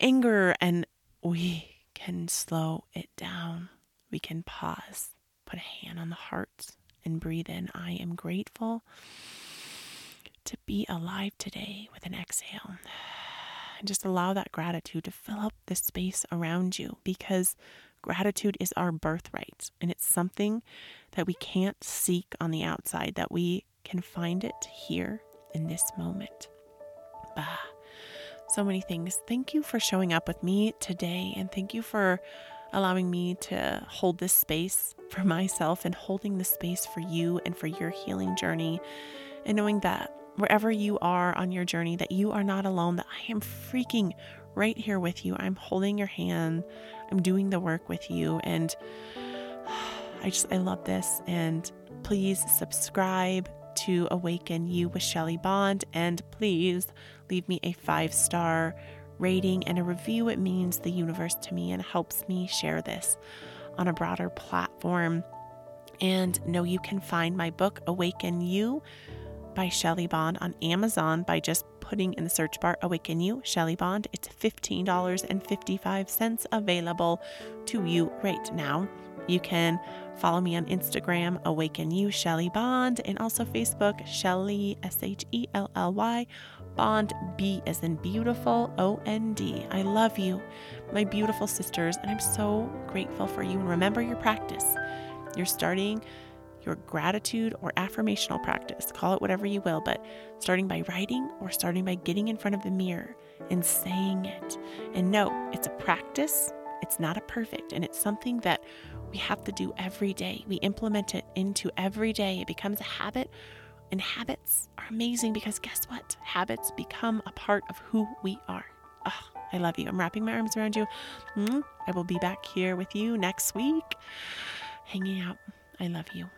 anger, 0.00 0.56
and 0.58 0.86
we 1.22 1.76
can 1.94 2.26
slow 2.26 2.84
it 2.94 3.10
down. 3.18 3.68
we 4.10 4.18
can 4.18 4.42
pause, 4.42 5.10
put 5.44 5.58
a 5.58 5.86
hand 5.86 5.98
on 5.98 6.08
the 6.08 6.16
heart, 6.16 6.72
and 7.04 7.20
breathe 7.20 7.48
in. 7.50 7.68
I 7.74 7.92
am 7.92 8.14
grateful 8.14 8.82
to 10.46 10.56
be 10.64 10.86
alive 10.88 11.36
today 11.38 11.88
with 11.92 12.06
an 12.06 12.14
exhale. 12.14 12.76
And 13.78 13.86
just 13.86 14.04
allow 14.04 14.32
that 14.32 14.52
gratitude 14.52 15.04
to 15.04 15.10
fill 15.10 15.38
up 15.38 15.54
the 15.66 15.76
space 15.76 16.24
around 16.32 16.78
you 16.78 16.96
because 17.04 17.56
gratitude 18.02 18.56
is 18.58 18.72
our 18.76 18.90
birthright 18.90 19.70
and 19.80 19.90
it's 19.90 20.06
something 20.06 20.62
that 21.12 21.26
we 21.26 21.34
can't 21.34 21.84
seek 21.84 22.34
on 22.40 22.50
the 22.50 22.64
outside, 22.64 23.12
that 23.16 23.30
we 23.30 23.64
can 23.84 24.00
find 24.00 24.42
it 24.44 24.66
here 24.88 25.20
in 25.54 25.66
this 25.66 25.84
moment. 25.96 26.48
Bah. 27.36 27.58
So 28.48 28.64
many 28.64 28.80
things. 28.80 29.20
Thank 29.28 29.54
you 29.54 29.62
for 29.62 29.78
showing 29.78 30.12
up 30.12 30.26
with 30.26 30.42
me 30.42 30.74
today 30.80 31.32
and 31.36 31.52
thank 31.52 31.72
you 31.72 31.82
for 31.82 32.20
allowing 32.72 33.08
me 33.08 33.36
to 33.36 33.84
hold 33.88 34.18
this 34.18 34.32
space 34.32 34.94
for 35.08 35.24
myself 35.24 35.84
and 35.84 35.94
holding 35.94 36.38
the 36.38 36.44
space 36.44 36.84
for 36.86 37.00
you 37.00 37.40
and 37.46 37.56
for 37.56 37.68
your 37.68 37.90
healing 37.90 38.36
journey 38.36 38.80
and 39.46 39.56
knowing 39.56 39.80
that 39.80 40.12
wherever 40.36 40.70
you 40.70 40.98
are 41.00 41.36
on 41.36 41.52
your 41.52 41.64
journey 41.64 41.96
that 41.96 42.10
you 42.10 42.32
are 42.32 42.42
not 42.42 42.66
alone 42.66 42.96
that 42.96 43.06
I 43.06 43.30
am 43.30 43.40
freaking 43.40 44.12
right 44.54 44.76
here 44.76 44.98
with 44.98 45.24
you. 45.24 45.36
I'm 45.38 45.54
holding 45.54 45.96
your 45.96 46.08
hand. 46.08 46.64
I'm 47.10 47.22
doing 47.22 47.50
the 47.50 47.60
work 47.60 47.88
with 47.88 48.10
you 48.10 48.40
and 48.42 48.74
I 50.22 50.30
just 50.30 50.52
I 50.52 50.56
love 50.56 50.84
this 50.84 51.22
and 51.28 51.70
please 52.02 52.44
subscribe 52.58 53.48
to 53.86 54.08
Awaken 54.10 54.66
You 54.66 54.88
with 54.88 55.02
Shelly 55.02 55.36
Bond 55.36 55.84
and 55.92 56.22
please 56.30 56.86
leave 57.30 57.48
me 57.48 57.60
a 57.62 57.72
5-star 57.72 58.74
rating 59.18 59.64
and 59.64 59.78
a 59.78 59.82
review. 59.82 60.28
It 60.28 60.38
means 60.38 60.78
the 60.78 60.90
universe 60.90 61.34
to 61.42 61.54
me 61.54 61.72
and 61.72 61.82
helps 61.82 62.26
me 62.28 62.46
share 62.46 62.82
this 62.82 63.16
on 63.78 63.88
a 63.88 63.92
broader 63.92 64.30
platform. 64.30 65.24
And 66.00 66.44
know 66.46 66.64
you 66.64 66.78
can 66.80 67.00
find 67.00 67.36
my 67.36 67.50
book, 67.50 67.80
Awaken 67.86 68.40
You 68.40 68.82
by 69.54 69.68
Shelly 69.68 70.06
Bond, 70.06 70.38
on 70.40 70.54
Amazon 70.62 71.22
by 71.22 71.40
just 71.40 71.66
putting 71.80 72.14
in 72.14 72.24
the 72.24 72.30
search 72.30 72.58
bar 72.60 72.78
Awaken 72.82 73.20
You, 73.20 73.42
Shelly 73.44 73.76
Bond. 73.76 74.08
It's 74.12 74.28
$15.55 74.28 76.46
available 76.52 77.20
to 77.66 77.84
you 77.84 78.10
right 78.22 78.54
now. 78.54 78.88
You 79.26 79.40
can 79.40 79.78
follow 80.20 80.40
me 80.40 80.56
on 80.56 80.66
Instagram, 80.66 81.42
Awaken 81.44 81.90
You, 81.90 82.10
Shelly 82.10 82.50
Bond, 82.50 83.00
and 83.04 83.18
also 83.18 83.44
Facebook, 83.44 84.06
Shelly, 84.06 84.76
S 84.82 84.98
H 85.02 85.24
E 85.32 85.46
L 85.54 85.70
L 85.74 85.92
Y 85.92 86.26
Bond, 86.76 87.12
B 87.36 87.62
as 87.66 87.82
in 87.82 87.96
beautiful, 87.96 88.72
O 88.78 89.00
N 89.06 89.34
D. 89.34 89.66
I 89.70 89.82
love 89.82 90.18
you, 90.18 90.40
my 90.92 91.04
beautiful 91.04 91.46
sisters, 91.46 91.96
and 91.98 92.10
I'm 92.10 92.20
so 92.20 92.70
grateful 92.86 93.26
for 93.26 93.42
you. 93.42 93.52
And 93.52 93.68
remember 93.68 94.02
your 94.02 94.16
practice. 94.16 94.64
You're 95.36 95.46
starting 95.46 96.02
your 96.62 96.74
gratitude 96.74 97.54
or 97.62 97.72
affirmational 97.76 98.42
practice, 98.42 98.92
call 98.92 99.14
it 99.14 99.20
whatever 99.20 99.46
you 99.46 99.60
will, 99.62 99.80
but 99.80 100.04
starting 100.38 100.68
by 100.68 100.82
writing 100.88 101.30
or 101.40 101.50
starting 101.50 101.84
by 101.84 101.94
getting 101.94 102.28
in 102.28 102.36
front 102.36 102.54
of 102.54 102.62
the 102.62 102.70
mirror 102.70 103.16
and 103.50 103.64
saying 103.64 104.26
it. 104.26 104.58
And 104.94 105.10
no, 105.10 105.50
it's 105.52 105.66
a 105.66 105.70
practice, 105.70 106.52
it's 106.82 107.00
not 107.00 107.16
a 107.16 107.22
perfect, 107.22 107.72
and 107.72 107.84
it's 107.84 107.98
something 107.98 108.38
that 108.40 108.62
we 109.10 109.18
have 109.18 109.44
to 109.44 109.52
do 109.52 109.72
every 109.78 110.12
day. 110.12 110.44
We 110.48 110.56
implement 110.56 111.14
it 111.14 111.24
into 111.34 111.70
every 111.76 112.12
day, 112.12 112.40
it 112.40 112.46
becomes 112.46 112.80
a 112.80 112.84
habit 112.84 113.30
and 113.90 114.00
habits 114.00 114.68
are 114.78 114.84
amazing 114.88 115.32
because 115.32 115.58
guess 115.58 115.84
what? 115.88 116.16
Habits 116.22 116.70
become 116.76 117.22
a 117.26 117.32
part 117.32 117.64
of 117.68 117.78
who 117.78 118.06
we 118.22 118.38
are. 118.48 118.64
Oh, 119.06 119.28
I 119.52 119.58
love 119.58 119.78
you. 119.78 119.88
I'm 119.88 119.98
wrapping 119.98 120.24
my 120.24 120.32
arms 120.32 120.56
around 120.56 120.76
you. 120.76 120.86
Mm-hmm. 121.36 121.60
I 121.86 121.90
will 121.92 122.04
be 122.04 122.18
back 122.18 122.44
here 122.44 122.76
with 122.76 122.94
you 122.94 123.16
next 123.18 123.54
week, 123.54 123.84
hanging 124.84 125.20
out. 125.20 125.38
I 125.80 125.88
love 125.88 126.06
you. 126.12 126.28